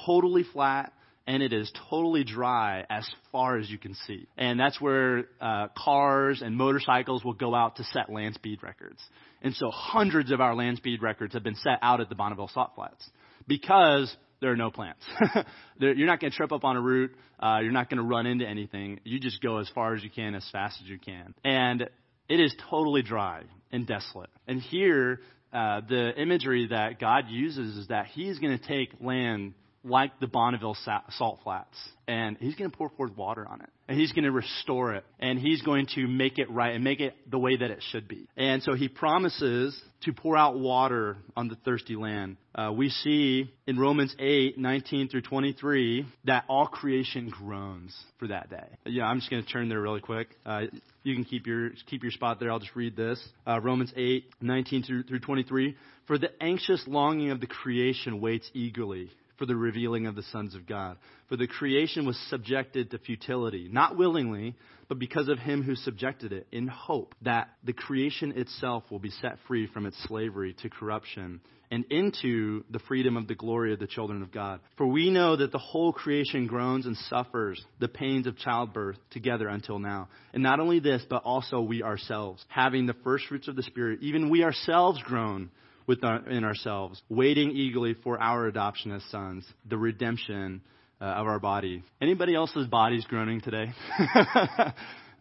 totally 0.06 0.44
flat 0.44 0.92
and 1.26 1.42
it 1.42 1.52
is 1.52 1.70
totally 1.90 2.24
dry 2.24 2.84
as 2.88 3.08
far 3.32 3.58
as 3.58 3.68
you 3.68 3.78
can 3.78 3.94
see. 4.06 4.28
And 4.36 4.58
that's 4.58 4.80
where 4.80 5.24
uh, 5.40 5.68
cars 5.76 6.40
and 6.42 6.56
motorcycles 6.56 7.24
will 7.24 7.34
go 7.34 7.54
out 7.54 7.76
to 7.76 7.84
set 7.84 8.10
land 8.10 8.34
speed 8.34 8.62
records. 8.62 9.02
And 9.42 9.54
so 9.54 9.70
hundreds 9.70 10.30
of 10.30 10.40
our 10.40 10.54
land 10.54 10.76
speed 10.76 11.02
records 11.02 11.34
have 11.34 11.42
been 11.42 11.56
set 11.56 11.78
out 11.82 12.00
at 12.00 12.08
the 12.08 12.14
Bonneville 12.14 12.50
Salt 12.52 12.72
Flats 12.74 13.10
because 13.48 14.14
there 14.40 14.52
are 14.52 14.56
no 14.56 14.70
plants. 14.70 15.04
you're 15.78 16.06
not 16.06 16.20
going 16.20 16.30
to 16.30 16.36
trip 16.36 16.52
up 16.52 16.64
on 16.64 16.76
a 16.76 16.80
route. 16.80 17.10
Uh, 17.40 17.58
you're 17.62 17.72
not 17.72 17.90
going 17.90 17.98
to 17.98 18.06
run 18.06 18.26
into 18.26 18.46
anything. 18.46 19.00
You 19.04 19.18
just 19.18 19.42
go 19.42 19.58
as 19.58 19.68
far 19.74 19.94
as 19.94 20.02
you 20.02 20.10
can, 20.10 20.34
as 20.34 20.48
fast 20.52 20.80
as 20.82 20.88
you 20.88 20.98
can. 20.98 21.34
And 21.44 21.88
it 22.28 22.40
is 22.40 22.54
totally 22.70 23.02
dry 23.02 23.42
and 23.72 23.86
desolate. 23.86 24.30
And 24.46 24.60
here, 24.60 25.20
uh, 25.52 25.80
the 25.88 26.12
imagery 26.20 26.68
that 26.68 26.98
God 27.00 27.24
uses 27.28 27.76
is 27.76 27.88
that 27.88 28.06
He's 28.06 28.38
going 28.38 28.58
to 28.58 28.66
take 28.66 28.90
land 29.00 29.54
like 29.86 30.18
the 30.20 30.26
Bonneville 30.26 30.76
salt 31.10 31.40
flats, 31.42 31.76
and 32.08 32.36
He's 32.38 32.54
going 32.54 32.70
to 32.70 32.76
pour 32.76 32.90
forth 32.90 33.16
water 33.16 33.46
on 33.48 33.60
it, 33.60 33.68
and 33.88 33.98
He's 33.98 34.12
going 34.12 34.24
to 34.24 34.32
restore 34.32 34.94
it, 34.94 35.04
and 35.18 35.38
He's 35.38 35.62
going 35.62 35.86
to 35.94 36.06
make 36.06 36.38
it 36.38 36.50
right 36.50 36.74
and 36.74 36.84
make 36.84 37.00
it 37.00 37.14
the 37.30 37.38
way 37.38 37.56
that 37.56 37.70
it 37.70 37.82
should 37.90 38.08
be. 38.08 38.28
And 38.36 38.62
so 38.62 38.74
He 38.74 38.88
promises 38.88 39.80
to 40.02 40.12
pour 40.12 40.36
out 40.36 40.58
water 40.58 41.16
on 41.36 41.48
the 41.48 41.56
thirsty 41.64 41.96
land. 41.96 42.36
Uh, 42.54 42.72
we 42.74 42.88
see 42.88 43.50
in 43.66 43.78
Romans 43.78 44.14
8, 44.18 44.58
19 44.58 45.08
through 45.08 45.22
23, 45.22 46.06
that 46.24 46.44
all 46.48 46.66
creation 46.66 47.30
groans 47.30 47.96
for 48.18 48.28
that 48.28 48.50
day. 48.50 48.66
Yeah, 48.84 49.04
I'm 49.04 49.18
just 49.18 49.30
going 49.30 49.42
to 49.42 49.48
turn 49.48 49.68
there 49.68 49.80
really 49.80 50.00
quick. 50.00 50.28
Uh, 50.44 50.62
you 51.02 51.14
can 51.14 51.24
keep 51.24 51.46
your 51.46 51.70
keep 51.86 52.02
your 52.02 52.12
spot 52.12 52.40
there. 52.40 52.50
I'll 52.50 52.58
just 52.58 52.74
read 52.74 52.96
this. 52.96 53.22
Uh, 53.46 53.60
Romans 53.60 53.92
8, 53.96 54.24
19 54.40 54.82
through, 54.82 55.02
through 55.04 55.20
23. 55.20 55.76
For 56.06 56.18
the 56.18 56.30
anxious 56.40 56.82
longing 56.86 57.30
of 57.30 57.40
the 57.40 57.46
creation 57.48 58.20
waits 58.20 58.48
eagerly 58.54 59.10
for 59.38 59.46
the 59.46 59.56
revealing 59.56 60.06
of 60.06 60.14
the 60.14 60.22
sons 60.24 60.54
of 60.54 60.66
God. 60.66 60.96
For 61.28 61.36
the 61.36 61.46
creation 61.46 62.06
was 62.06 62.18
subjected 62.28 62.90
to 62.90 62.98
futility, 62.98 63.68
not 63.70 63.96
willingly, 63.96 64.54
but 64.88 64.98
because 64.98 65.28
of 65.28 65.38
him 65.38 65.62
who 65.62 65.74
subjected 65.74 66.32
it, 66.32 66.46
in 66.52 66.68
hope 66.68 67.14
that 67.22 67.48
the 67.64 67.72
creation 67.72 68.32
itself 68.36 68.84
will 68.90 68.98
be 68.98 69.10
set 69.10 69.38
free 69.46 69.66
from 69.66 69.86
its 69.86 69.96
slavery 70.04 70.54
to 70.62 70.70
corruption 70.70 71.40
and 71.70 71.84
into 71.90 72.64
the 72.70 72.78
freedom 72.80 73.16
of 73.16 73.26
the 73.26 73.34
glory 73.34 73.72
of 73.72 73.78
the 73.80 73.86
children 73.86 74.22
of 74.22 74.30
God. 74.30 74.60
For 74.76 74.86
we 74.86 75.10
know 75.10 75.36
that 75.36 75.52
the 75.52 75.58
whole 75.58 75.92
creation 75.92 76.46
groans 76.46 76.86
and 76.86 76.96
suffers 76.96 77.64
the 77.80 77.88
pains 77.88 78.26
of 78.26 78.38
childbirth 78.38 78.98
together 79.10 79.48
until 79.48 79.78
now. 79.78 80.08
And 80.32 80.42
not 80.42 80.60
only 80.60 80.78
this, 80.78 81.02
but 81.08 81.24
also 81.24 81.60
we 81.60 81.82
ourselves, 81.82 82.44
having 82.48 82.86
the 82.86 82.94
first 83.04 83.26
fruits 83.26 83.48
of 83.48 83.56
the 83.56 83.64
Spirit, 83.64 84.00
even 84.02 84.30
we 84.30 84.44
ourselves 84.44 85.02
groan 85.02 85.50
within 85.86 86.44
ourselves, 86.44 87.02
waiting 87.08 87.50
eagerly 87.50 87.94
for 88.02 88.20
our 88.20 88.46
adoption 88.46 88.92
as 88.92 89.02
sons, 89.10 89.46
the 89.68 89.76
redemption 89.76 90.60
uh, 91.00 91.04
of 91.04 91.26
our 91.26 91.38
body. 91.38 91.82
Anybody 92.00 92.34
else's 92.34 92.66
body's 92.66 93.04
groaning 93.04 93.40
today? 93.40 93.72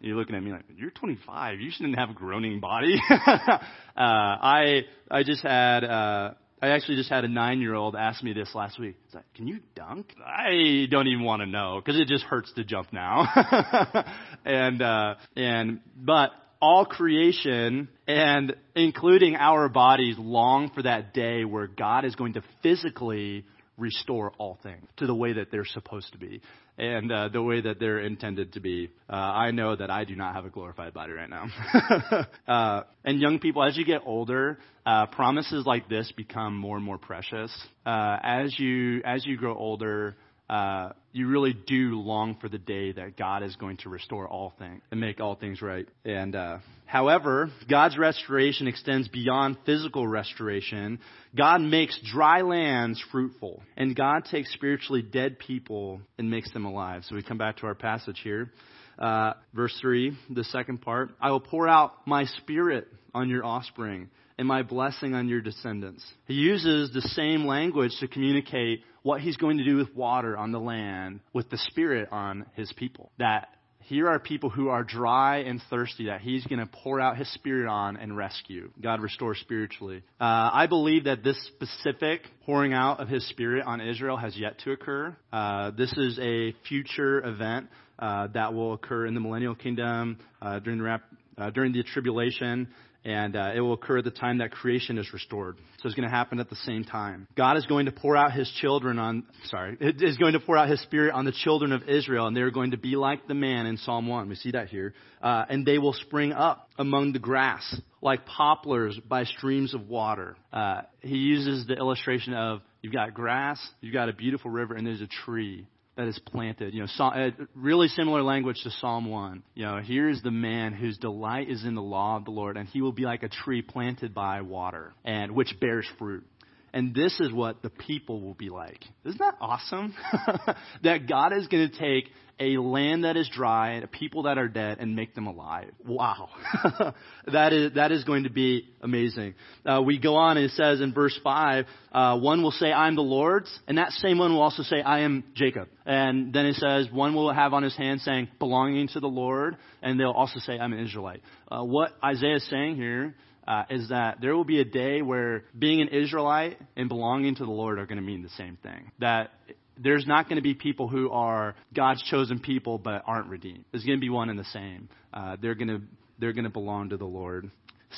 You're 0.02 0.18
looking 0.18 0.36
at 0.36 0.44
me 0.44 0.52
like, 0.52 0.66
you're 0.76 0.92
25. 0.92 1.62
You 1.62 1.72
shouldn't 1.72 1.98
have 1.98 2.10
a 2.10 2.14
groaning 2.14 2.60
body. 2.60 3.02
uh, 3.10 3.58
I 3.96 4.82
I 5.10 5.24
just 5.24 5.42
had 5.42 5.84
uh, 5.84 6.34
I 6.62 6.70
actually 6.70 6.98
just 6.98 7.10
had 7.10 7.26
a 7.26 7.28
nine 7.28 7.60
year 7.60 7.74
old 7.74 7.96
ask 7.96 8.24
me 8.24 8.34
this 8.34 8.54
last 8.54 8.80
week. 8.80 8.96
Like, 9.14 9.26
"Can 9.34 9.48
you 9.48 9.60
dunk?" 9.74 10.14
I 10.24 10.88
don't 10.92 11.08
even 11.08 11.24
want 11.24 11.42
to 11.42 11.46
know 11.46 11.82
because 11.84 12.00
it 12.00 12.08
just 12.08 12.24
hurts 12.24 12.52
to 12.54 12.64
jump 12.64 12.94
now. 12.94 13.26
and 14.46 14.82
uh, 14.82 15.16
and 15.36 15.80
but 15.98 16.32
all 16.62 16.86
creation 16.86 17.88
and 18.08 18.56
including 18.76 19.36
our 19.36 19.70
bodies 19.70 20.16
long 20.18 20.72
for 20.74 20.84
that 20.84 21.14
day 21.14 21.46
where 21.46 21.68
God 21.68 22.06
is 22.06 22.16
going 22.16 22.34
to 22.34 22.44
physically 22.64 23.46
restore 23.78 24.32
all 24.38 24.58
things 24.64 24.88
to 24.98 25.08
the 25.08 25.16
way 25.16 25.34
that 25.34 25.52
they're 25.52 25.66
supposed 25.66 26.12
to 26.14 26.18
be 26.18 26.42
and 26.78 27.12
uh, 27.12 27.30
the 27.30 27.42
way 27.42 27.62
that 27.62 27.80
they're 27.80 28.00
intended 28.00 28.54
to 28.54 28.60
be. 28.60 28.90
Uh, 29.10 29.14
I 29.16 29.52
know 29.52 29.76
that 29.76 29.90
I 29.90 30.04
do 30.04 30.16
not 30.16 30.36
have 30.36 30.46
a 30.46 30.50
glorified 30.50 30.94
body 30.94 31.14
right 31.14 31.30
now. 31.30 31.48
uh, 32.48 32.84
and 33.04 33.20
young 33.20 33.40
people, 33.40 33.64
as 33.64 33.78
you 33.78 33.86
get 33.86 34.02
older, 34.06 34.60
uh, 34.86 35.06
promises 35.08 35.66
like 35.66 35.88
this 35.88 36.12
become 36.16 36.56
more 36.56 36.76
and 36.76 36.86
more 36.86 36.98
precious. 36.98 37.52
Uh, 37.86 38.18
as 38.22 38.58
you 38.60 39.02
as 39.06 39.26
you 39.26 39.38
grow 39.38 39.56
older, 39.56 40.18
uh, 40.50 40.90
you 41.12 41.28
really 41.28 41.54
do 41.54 42.00
long 42.00 42.38
for 42.40 42.50
the 42.50 42.58
day 42.58 42.92
that 42.92 43.18
God 43.18 43.42
is 43.42 43.56
going 43.56 43.78
to 43.78 43.90
restore 43.90 44.28
all 44.28 44.54
things 44.60 44.82
and 44.92 45.00
make 45.00 45.20
all 45.20 45.36
things 45.36 45.62
right. 45.62 45.88
And 46.04 46.36
uh, 46.36 46.60
however, 46.86 47.50
God's 47.70 47.98
restoration 47.98 48.68
extends 48.68 49.08
beyond 49.08 49.58
physical 49.66 50.08
restoration. 50.08 51.00
God 51.36 51.62
makes 51.62 52.00
dry 52.12 52.42
lands 52.42 53.04
fruitful, 53.12 53.64
and 53.76 53.96
God 53.96 54.26
takes 54.30 54.54
spiritually 54.54 55.02
dead 55.02 55.40
people 55.40 56.02
and 56.20 56.30
makes 56.30 56.52
them 56.52 56.66
alive. 56.66 57.04
So 57.08 57.16
we 57.16 57.24
come 57.24 57.40
back 57.40 57.58
to 57.58 57.68
our 57.68 57.76
passage 57.76 58.20
here. 58.24 58.52
Uh, 59.00 59.34
verse 59.54 59.78
3, 59.82 60.18
the 60.30 60.44
second 60.46 60.82
part. 60.82 61.10
I 61.20 61.32
will 61.32 61.42
pour 61.42 61.68
out 61.68 62.06
my 62.06 62.26
spirit 62.26 62.88
on 63.14 63.30
your 63.30 63.44
offspring 63.44 64.10
and 64.38 64.48
my 64.48 64.64
blessing 64.64 65.14
on 65.14 65.28
your 65.28 65.42
descendants. 65.42 66.06
He 66.28 66.36
uses 66.36 66.94
the 66.94 67.02
same 67.02 67.46
language 67.46 67.92
to 68.00 68.08
communicate 68.08 68.84
what 69.06 69.22
he's 69.22 69.38
going 69.38 69.60
to 69.60 69.64
do 69.64 69.76
with 69.76 69.96
water 69.96 70.36
on 70.36 70.52
the 70.52 70.60
land 70.60 71.20
with 71.32 71.48
the 71.52 71.60
Spirit 71.60 72.10
on 72.12 72.44
his 72.56 72.74
people. 72.74 73.12
That 73.20 73.50
here 73.82 74.10
are 74.10 74.18
people 74.18 74.50
who 74.50 74.70
are 74.70 74.84
dry 74.84 75.42
and 75.42 75.62
thirsty 75.70 76.08
that 76.08 76.22
he's 76.22 76.44
going 76.48 76.58
to 76.58 76.66
pour 76.66 77.00
out 77.00 77.16
his 77.16 77.32
spirit 77.32 77.70
on 77.70 77.98
and 77.98 78.18
rescue. 78.18 78.72
God 78.82 79.02
restores 79.02 79.38
spiritually. 79.42 80.02
Uh, 80.20 80.50
I 80.52 80.66
believe 80.66 81.04
that 81.04 81.24
this 81.24 81.38
specific 81.54 82.22
pouring 82.48 82.74
out 82.74 83.00
of 83.00 83.08
his 83.08 83.30
spirit 83.30 83.64
on 83.68 83.80
Israel 83.80 84.18
has 84.18 84.36
yet 84.36 84.58
to 84.64 84.72
occur. 84.72 85.16
Uh, 85.32 85.70
this 85.70 85.94
is 85.96 86.18
a 86.18 86.56
future 86.68 87.24
event 87.24 87.68
uh, 88.00 88.26
that 88.34 88.56
will 88.56 88.74
occur 88.74 89.06
in 89.06 89.14
the 89.14 89.20
millennial 89.20 89.54
kingdom 89.54 90.18
uh, 90.42 90.58
during 90.58 90.80
the 90.80 90.84
rap, 90.84 91.04
uh, 91.38 91.52
during 91.52 91.74
the 91.74 91.84
tribulation 91.84 92.70
and 93.06 93.36
uh, 93.36 93.52
it 93.56 93.60
will 93.60 93.74
occur 93.74 94.00
at 94.00 94.04
the 94.04 94.12
time 94.12 94.40
that 94.40 94.52
creation 94.52 94.98
is 94.98 95.14
restored. 95.14 95.58
So 95.78 95.88
it's 95.88 95.96
going 95.96 96.10
to 96.10 96.14
happen 96.14 96.40
at 96.40 96.50
the 96.50 96.56
same 96.58 96.84
time. 96.84 97.28
God 97.38 97.56
is 97.56 97.66
going 97.68 97.86
to 97.86 97.92
pour 97.92 98.18
out 98.18 98.34
His 98.34 98.52
children 98.60 98.98
on, 98.98 99.24
sorry, 99.46 99.78
it 99.80 100.02
is 100.02 100.18
going 100.18 100.34
to 100.34 100.40
pour 100.40 100.58
out 100.58 100.68
His 100.68 100.82
Spirit 100.82 101.14
on 101.14 101.24
the 101.24 101.32
children 101.32 101.72
of 101.72 101.88
Israel, 101.88 102.26
and 102.26 102.36
they 102.36 102.42
are 102.42 102.52
going 102.52 102.72
to 102.72 102.78
be 102.78 102.96
like 102.96 103.28
the 103.28 103.36
man 103.36 103.68
in 103.68 103.78
Psalm 103.78 104.08
1. 104.08 104.28
We 104.28 104.36
see 104.36 104.52
that 104.52 104.70
here. 104.70 104.96
Uh, 105.22 105.46
and 105.48 105.66
they 105.66 105.78
will 105.78 105.94
spring 105.94 106.34
up 106.34 106.68
among 106.78 107.14
the 107.14 107.20
grass 107.20 107.80
like 108.02 108.26
poplars 108.26 109.00
by 109.08 109.24
streams 109.24 109.74
of 109.74 109.88
water. 109.88 110.36
Uh, 110.52 110.82
he 111.02 111.18
uses 111.18 111.68
the 111.68 111.76
illustration 111.76 112.34
of 112.34 112.62
you've 112.82 112.94
got 112.94 113.14
grass, 113.14 113.60
you've 113.82 113.94
got 113.94 114.10
a 114.10 114.14
beautiful 114.14 114.50
river, 114.50 114.74
and 114.74 114.86
there's 114.86 115.02
a 115.02 115.08
tree 115.08 115.68
that 115.98 116.08
is 116.08 116.20
planted. 116.20 116.74
You 116.74 116.86
know, 116.86 117.06
uh, 117.06 117.32
really 117.56 117.88
similar 117.88 118.22
language 118.22 118.62
to 118.64 118.72
Psalm 118.72 119.10
1. 119.10 119.44
You 119.54 119.66
know, 119.66 119.82
here's 119.84 120.22
the 120.22 120.32
man 120.32 120.74
whose 120.74 120.98
delight 120.98 121.50
is 121.50 121.64
in 121.64 121.76
the 121.76 121.82
law 121.82 122.18
of 122.18 122.26
the 122.26 122.32
Lord, 122.32 122.58
and 122.58 122.68
he 122.68 122.82
will 122.82 122.92
be 122.92 123.04
like 123.04 123.24
a 123.24 123.30
tree 123.30 123.62
planted 123.62 124.14
by 124.14 124.42
water, 124.42 124.94
and 125.04 125.34
which 125.34 125.60
bears 125.60 125.88
fruit. 125.98 126.26
And 126.74 126.94
this 126.94 127.18
is 127.22 127.32
what 127.32 127.62
the 127.62 127.70
people 127.70 128.20
will 128.22 128.34
be 128.34 128.50
like. 128.50 128.84
Isn't 129.06 129.20
that 129.20 129.36
awesome? 129.40 129.96
that 130.84 131.08
God 131.08 131.32
is 131.32 131.48
going 131.48 131.70
to 131.70 131.78
take 131.78 132.12
a 132.40 132.58
land 132.58 133.06
that 133.06 133.16
is 133.16 133.30
dry, 133.30 133.72
and 133.72 133.84
a 133.84 133.88
people 133.88 134.24
that 134.24 134.38
are 134.38 134.48
dead, 134.48 134.78
and 134.80 134.96
make 134.96 135.16
them 135.16 135.28
alive. 135.28 135.72
Wow. 135.86 136.30
that 137.32 137.54
is, 137.54 137.74
that 137.76 137.92
is 137.92 138.04
going 138.04 138.24
to 138.24 138.30
be 138.30 138.68
amazing. 138.82 139.36
Uh, 139.66 139.82
we 139.82 140.00
go 140.00 140.16
on 140.16 140.38
and 140.38 140.46
it 140.46 140.52
says 140.52 140.82
in 140.82 140.94
verse 140.94 141.18
5, 141.24 141.66
uh, 141.92 142.20
one 142.20 142.44
will 142.44 142.52
say, 142.52 142.72
I'm 142.72 142.96
the 142.96 143.02
Lord's, 143.02 143.50
and 143.68 143.78
that 143.78 143.92
same 143.92 144.18
one 144.18 144.34
will 144.34 144.42
also 144.42 144.64
say, 144.64 144.82
I 144.82 145.02
am 145.02 145.24
Jacob. 145.34 145.70
And 145.86 146.34
then 146.34 146.46
it 146.46 146.56
says, 146.56 146.88
one 146.92 147.16
will 147.16 147.34
have 147.34 147.54
on 147.54 147.64
his 147.64 147.76
hand 147.76 148.02
saying, 148.02 148.28
belonging 148.40 148.90
to 148.90 149.00
the 149.00 149.08
Lord, 149.08 149.56
and 149.82 150.00
they'll 150.00 150.12
also 150.12 150.40
say, 150.40 150.60
I'm 150.60 150.74
an 150.74 150.80
Israelite. 150.80 151.22
Uh, 151.50 151.64
what 151.64 151.94
Isaiah 152.04 152.36
is 152.36 152.50
saying 152.50 152.76
here 152.76 153.16
uh, 153.48 153.64
is 153.70 153.90
that 153.90 154.20
there 154.22 154.36
will 154.36 154.44
be 154.44 154.60
a 154.60 154.66
day 154.66 155.02
where 155.02 155.44
being 155.58 155.82
an 155.82 155.90
Israelite 155.90 156.60
and 156.76 156.90
belonging 156.90 157.36
to 157.36 157.46
the 157.46 157.52
Lord 157.52 157.80
are 157.80 157.86
going 157.86 157.98
to 157.98 158.04
mean 158.04 158.24
the 158.24 158.30
same 158.30 158.58
thing. 158.62 158.92
That 159.00 159.32
there's 159.78 160.08
not 160.08 160.28
going 160.28 160.38
to 160.38 160.42
be 160.42 160.54
people 160.54 160.88
who 160.88 161.10
are 161.12 161.56
God's 161.74 162.02
chosen 162.04 162.40
people 162.40 162.78
but 162.78 163.04
aren't 163.06 163.28
redeemed. 163.28 163.66
There's 163.72 163.84
going 163.84 163.98
to 163.98 164.02
be 164.02 164.10
one 164.10 164.30
and 164.30 164.40
the 164.40 164.46
same. 164.46 164.90
Uh, 165.14 165.38
they're 165.42 165.56
going 165.56 165.68
to 165.68 165.82
they're 166.20 166.34
going 166.34 166.46
to 166.46 166.50
belong 166.50 166.90
to 166.90 166.98
the 166.98 167.06
Lord. 167.06 167.50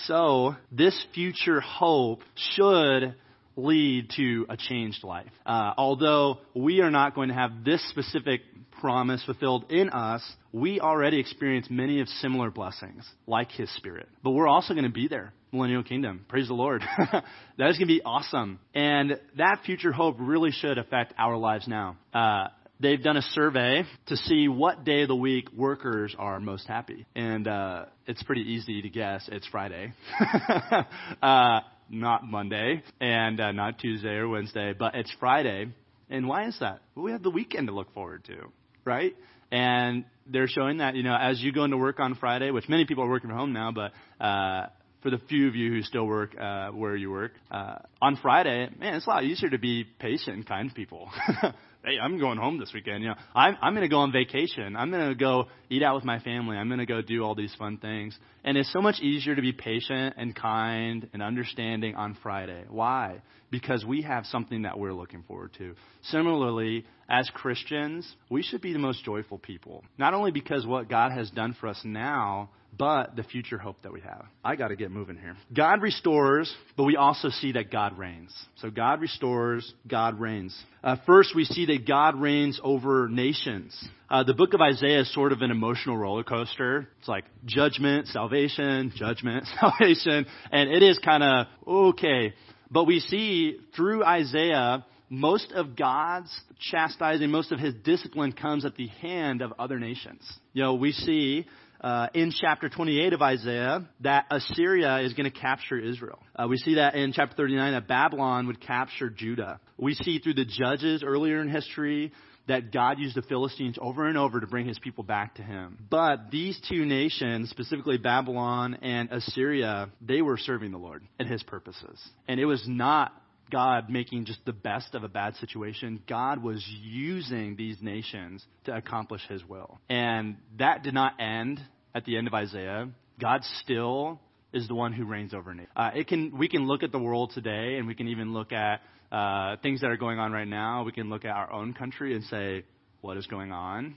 So 0.05 0.55
this 0.71 0.97
future 1.13 1.59
hope 1.61 2.21
should 2.35 3.15
lead 3.57 4.11
to 4.15 4.45
a 4.49 4.55
changed 4.55 5.03
life. 5.03 5.31
Uh, 5.45 5.73
although 5.77 6.37
we 6.55 6.79
are 6.81 6.91
not 6.91 7.15
going 7.15 7.29
to 7.29 7.35
have 7.35 7.65
this 7.65 7.83
specific 7.89 8.41
promise 8.79 9.23
fulfilled 9.25 9.65
in 9.71 9.89
us, 9.89 10.23
we 10.53 10.79
already 10.79 11.19
experience 11.19 11.67
many 11.69 11.99
of 11.99 12.07
similar 12.07 12.51
blessings, 12.51 13.09
like 13.25 13.51
His 13.51 13.73
Spirit. 13.75 14.07
But 14.23 14.31
we're 14.31 14.47
also 14.47 14.73
going 14.73 14.85
to 14.85 14.91
be 14.91 15.07
there, 15.07 15.33
millennial 15.51 15.83
kingdom. 15.83 16.25
Praise 16.29 16.47
the 16.47 16.53
Lord. 16.53 16.83
that 16.97 17.69
is 17.69 17.77
going 17.77 17.79
to 17.79 17.85
be 17.87 18.01
awesome. 18.05 18.59
And 18.73 19.19
that 19.37 19.61
future 19.65 19.91
hope 19.91 20.17
really 20.19 20.51
should 20.51 20.77
affect 20.77 21.13
our 21.17 21.35
lives 21.35 21.67
now. 21.67 21.97
Uh, 22.13 22.47
they've 22.79 23.01
done 23.01 23.17
a 23.17 23.21
survey 23.21 23.83
to 24.07 24.17
see 24.17 24.47
what 24.47 24.83
day 24.83 25.01
of 25.01 25.07
the 25.07 25.15
week 25.15 25.51
workers 25.51 26.15
are 26.17 26.39
most 26.39 26.67
happy. 26.67 27.05
And 27.15 27.47
uh, 27.47 27.85
it's 28.05 28.21
pretty 28.23 28.41
easy 28.41 28.83
to 28.83 28.89
guess 28.89 29.27
it's 29.31 29.47
Friday. 29.47 29.93
uh, 31.21 31.61
not 31.89 32.25
Monday 32.25 32.83
and 32.99 33.39
uh, 33.39 33.51
not 33.51 33.79
Tuesday 33.79 34.15
or 34.15 34.27
Wednesday, 34.27 34.73
but 34.77 34.95
it's 34.95 35.13
Friday. 35.19 35.67
And 36.09 36.27
why 36.27 36.47
is 36.47 36.57
that? 36.59 36.81
Well, 36.95 37.05
we 37.05 37.11
have 37.11 37.23
the 37.23 37.29
weekend 37.29 37.67
to 37.67 37.73
look 37.73 37.93
forward 37.93 38.23
to, 38.25 38.51
right? 38.85 39.15
And 39.51 40.05
they're 40.25 40.47
showing 40.47 40.77
that, 40.77 40.95
you 40.95 41.03
know, 41.03 41.15
as 41.15 41.41
you 41.41 41.51
go 41.51 41.63
into 41.63 41.77
work 41.77 41.99
on 41.99 42.15
Friday, 42.15 42.51
which 42.51 42.67
many 42.69 42.85
people 42.85 43.03
are 43.03 43.09
working 43.09 43.29
from 43.29 43.37
home 43.37 43.53
now, 43.53 43.71
but 43.71 43.91
uh, 44.23 44.67
for 45.01 45.09
the 45.09 45.19
few 45.29 45.47
of 45.47 45.55
you 45.55 45.71
who 45.71 45.81
still 45.83 46.05
work 46.05 46.35
uh, 46.39 46.69
where 46.69 46.95
you 46.95 47.11
work, 47.11 47.33
uh, 47.51 47.75
on 48.01 48.17
Friday, 48.17 48.69
man, 48.79 48.95
it's 48.95 49.07
a 49.07 49.09
lot 49.09 49.23
easier 49.23 49.49
to 49.49 49.57
be 49.57 49.85
patient 49.99 50.35
and 50.37 50.45
kind 50.45 50.69
to 50.69 50.75
people. 50.75 51.09
hey, 51.83 51.99
I'm 52.01 52.19
going 52.19 52.37
home 52.37 52.59
this 52.59 52.71
weekend. 52.73 53.03
You 53.03 53.09
know, 53.09 53.15
I'm, 53.35 53.57
I'm 53.61 53.73
going 53.73 53.83
to 53.83 53.89
go 53.89 53.99
on 53.99 54.11
vacation. 54.11 54.75
I'm 54.75 54.91
going 54.91 55.09
to 55.09 55.15
go 55.15 55.45
eat 55.69 55.83
out 55.83 55.95
with 55.95 56.03
my 56.03 56.19
family. 56.19 56.57
I'm 56.57 56.67
going 56.67 56.79
to 56.79 56.85
go 56.85 57.01
do 57.01 57.23
all 57.23 57.35
these 57.35 57.53
fun 57.55 57.77
things. 57.77 58.17
And 58.43 58.57
it's 58.57 58.71
so 58.71 58.81
much 58.81 58.99
easier 58.99 59.35
to 59.35 59.41
be 59.41 59.53
patient 59.53 60.15
and 60.17 60.35
kind 60.35 61.09
and 61.13 61.21
understanding 61.21 61.95
on 61.95 62.17
Friday. 62.21 62.63
Why? 62.69 63.21
Because 63.49 63.85
we 63.85 64.01
have 64.01 64.25
something 64.25 64.63
that 64.63 64.77
we're 64.77 64.93
looking 64.93 65.23
forward 65.23 65.51
to. 65.57 65.75
Similarly, 66.03 66.85
as 67.09 67.29
Christians, 67.33 68.09
we 68.29 68.43
should 68.43 68.61
be 68.61 68.73
the 68.73 68.79
most 68.79 69.05
joyful 69.05 69.37
people. 69.37 69.83
Not 69.97 70.13
only 70.13 70.31
because 70.31 70.65
what 70.65 70.89
God 70.89 71.11
has 71.11 71.29
done 71.29 71.55
for 71.59 71.67
us 71.67 71.79
now, 71.85 72.49
but 72.77 73.15
the 73.15 73.23
future 73.23 73.57
hope 73.57 73.81
that 73.83 73.91
we 73.91 74.01
have. 74.01 74.25
I 74.43 74.55
got 74.55 74.69
to 74.69 74.75
get 74.75 74.91
moving 74.91 75.17
here. 75.17 75.35
God 75.55 75.81
restores, 75.81 76.53
but 76.75 76.83
we 76.83 76.95
also 76.95 77.29
see 77.29 77.53
that 77.53 77.71
God 77.71 77.97
reigns. 77.97 78.33
So 78.57 78.69
God 78.69 79.01
restores, 79.01 79.73
God 79.87 80.19
reigns. 80.19 80.57
Uh, 80.83 80.97
first, 81.05 81.35
we 81.35 81.45
see 81.45 81.65
that 81.67 81.87
God 81.87 82.19
reigns 82.19 82.59
over 82.63 83.07
nations. 83.09 83.77
Uh, 84.09 84.23
the 84.23 84.33
book 84.33 84.53
of 84.53 84.61
Isaiah 84.61 85.01
is 85.01 85.13
sort 85.13 85.31
of 85.31 85.41
an 85.41 85.51
emotional 85.51 85.97
roller 85.97 86.23
coaster. 86.23 86.87
It's 86.99 87.07
like 87.07 87.25
judgment, 87.45 88.07
salvation, 88.07 88.91
judgment, 88.95 89.47
salvation, 89.59 90.25
and 90.51 90.69
it 90.71 90.83
is 90.83 90.99
kind 90.99 91.23
of 91.23 91.47
okay. 91.65 92.33
But 92.69 92.85
we 92.85 92.99
see 92.99 93.59
through 93.75 94.03
Isaiah, 94.03 94.85
most 95.09 95.51
of 95.53 95.75
God's 95.75 96.29
chastising, 96.71 97.29
most 97.29 97.51
of 97.51 97.59
his 97.59 97.73
discipline 97.85 98.33
comes 98.33 98.65
at 98.65 98.75
the 98.75 98.87
hand 98.87 99.41
of 99.41 99.53
other 99.57 99.79
nations. 99.79 100.21
You 100.53 100.63
know, 100.63 100.73
we 100.75 100.91
see 100.91 101.45
uh, 101.81 102.07
in 102.13 102.31
chapter 102.31 102.69
28 102.69 103.13
of 103.13 103.21
Isaiah 103.21 103.87
that 104.01 104.25
Assyria 104.31 104.99
is 104.99 105.13
going 105.13 105.31
to 105.31 105.39
capture 105.39 105.79
Israel. 105.79 106.19
Uh, 106.35 106.47
we 106.47 106.57
see 106.57 106.75
that 106.75 106.95
in 106.95 107.13
chapter 107.13 107.35
39 107.35 107.73
that 107.73 107.87
Babylon 107.87 108.47
would 108.47 108.61
capture 108.61 109.09
Judah. 109.09 109.59
We 109.77 109.93
see 109.93 110.19
through 110.19 110.35
the 110.35 110.45
judges 110.45 111.03
earlier 111.03 111.41
in 111.41 111.49
history 111.49 112.11
that 112.47 112.71
God 112.71 112.97
used 112.97 113.15
the 113.15 113.21
Philistines 113.21 113.77
over 113.79 114.07
and 114.07 114.17
over 114.17 114.39
to 114.39 114.47
bring 114.47 114.67
his 114.67 114.79
people 114.79 115.03
back 115.03 115.35
to 115.35 115.43
him. 115.43 115.77
But 115.89 116.31
these 116.31 116.59
two 116.69 116.85
nations, 116.85 117.49
specifically 117.49 117.97
Babylon 117.97 118.75
and 118.81 119.11
Assyria, 119.11 119.89
they 120.01 120.21
were 120.21 120.37
serving 120.37 120.71
the 120.71 120.77
Lord 120.77 121.03
and 121.19 121.29
his 121.29 121.43
purposes. 121.43 122.01
And 122.27 122.39
it 122.39 122.45
was 122.45 122.63
not 122.65 123.11
God 123.51 123.89
making 123.89 124.25
just 124.25 124.39
the 124.45 124.53
best 124.53 124.95
of 124.95 125.03
a 125.03 125.07
bad 125.07 125.35
situation. 125.35 126.01
God 126.07 126.43
was 126.43 126.65
using 126.81 127.55
these 127.55 127.77
nations 127.81 128.45
to 128.65 128.75
accomplish 128.75 129.21
his 129.27 129.43
will. 129.45 129.79
And 129.89 130.37
that 130.59 130.83
did 130.83 130.93
not 130.93 131.13
end 131.19 131.61
at 131.95 132.05
the 132.05 132.17
end 132.17 132.27
of 132.27 132.33
Isaiah. 132.33 132.89
God 133.19 133.43
still 133.61 134.19
is 134.53 134.67
the 134.67 134.75
one 134.75 134.93
who 134.93 135.05
reigns 135.05 135.33
over 135.33 135.53
nations. 135.53 135.71
Uh, 135.75 135.91
it 135.95 136.07
can, 136.07 136.37
we 136.37 136.47
can 136.47 136.67
look 136.67 136.83
at 136.83 136.91
the 136.91 136.99
world 136.99 137.31
today 137.33 137.77
and 137.77 137.87
we 137.87 137.95
can 137.95 138.07
even 138.07 138.33
look 138.33 138.51
at 138.51 138.81
uh, 139.11 139.57
things 139.61 139.81
that 139.81 139.87
are 139.87 139.97
going 139.97 140.19
on 140.19 140.31
right 140.31 140.47
now. 140.47 140.83
We 140.83 140.91
can 140.91 141.09
look 141.09 141.25
at 141.25 141.31
our 141.31 141.51
own 141.51 141.73
country 141.73 142.15
and 142.15 142.23
say, 142.25 142.63
what 143.01 143.17
is 143.17 143.27
going 143.27 143.51
on? 143.51 143.95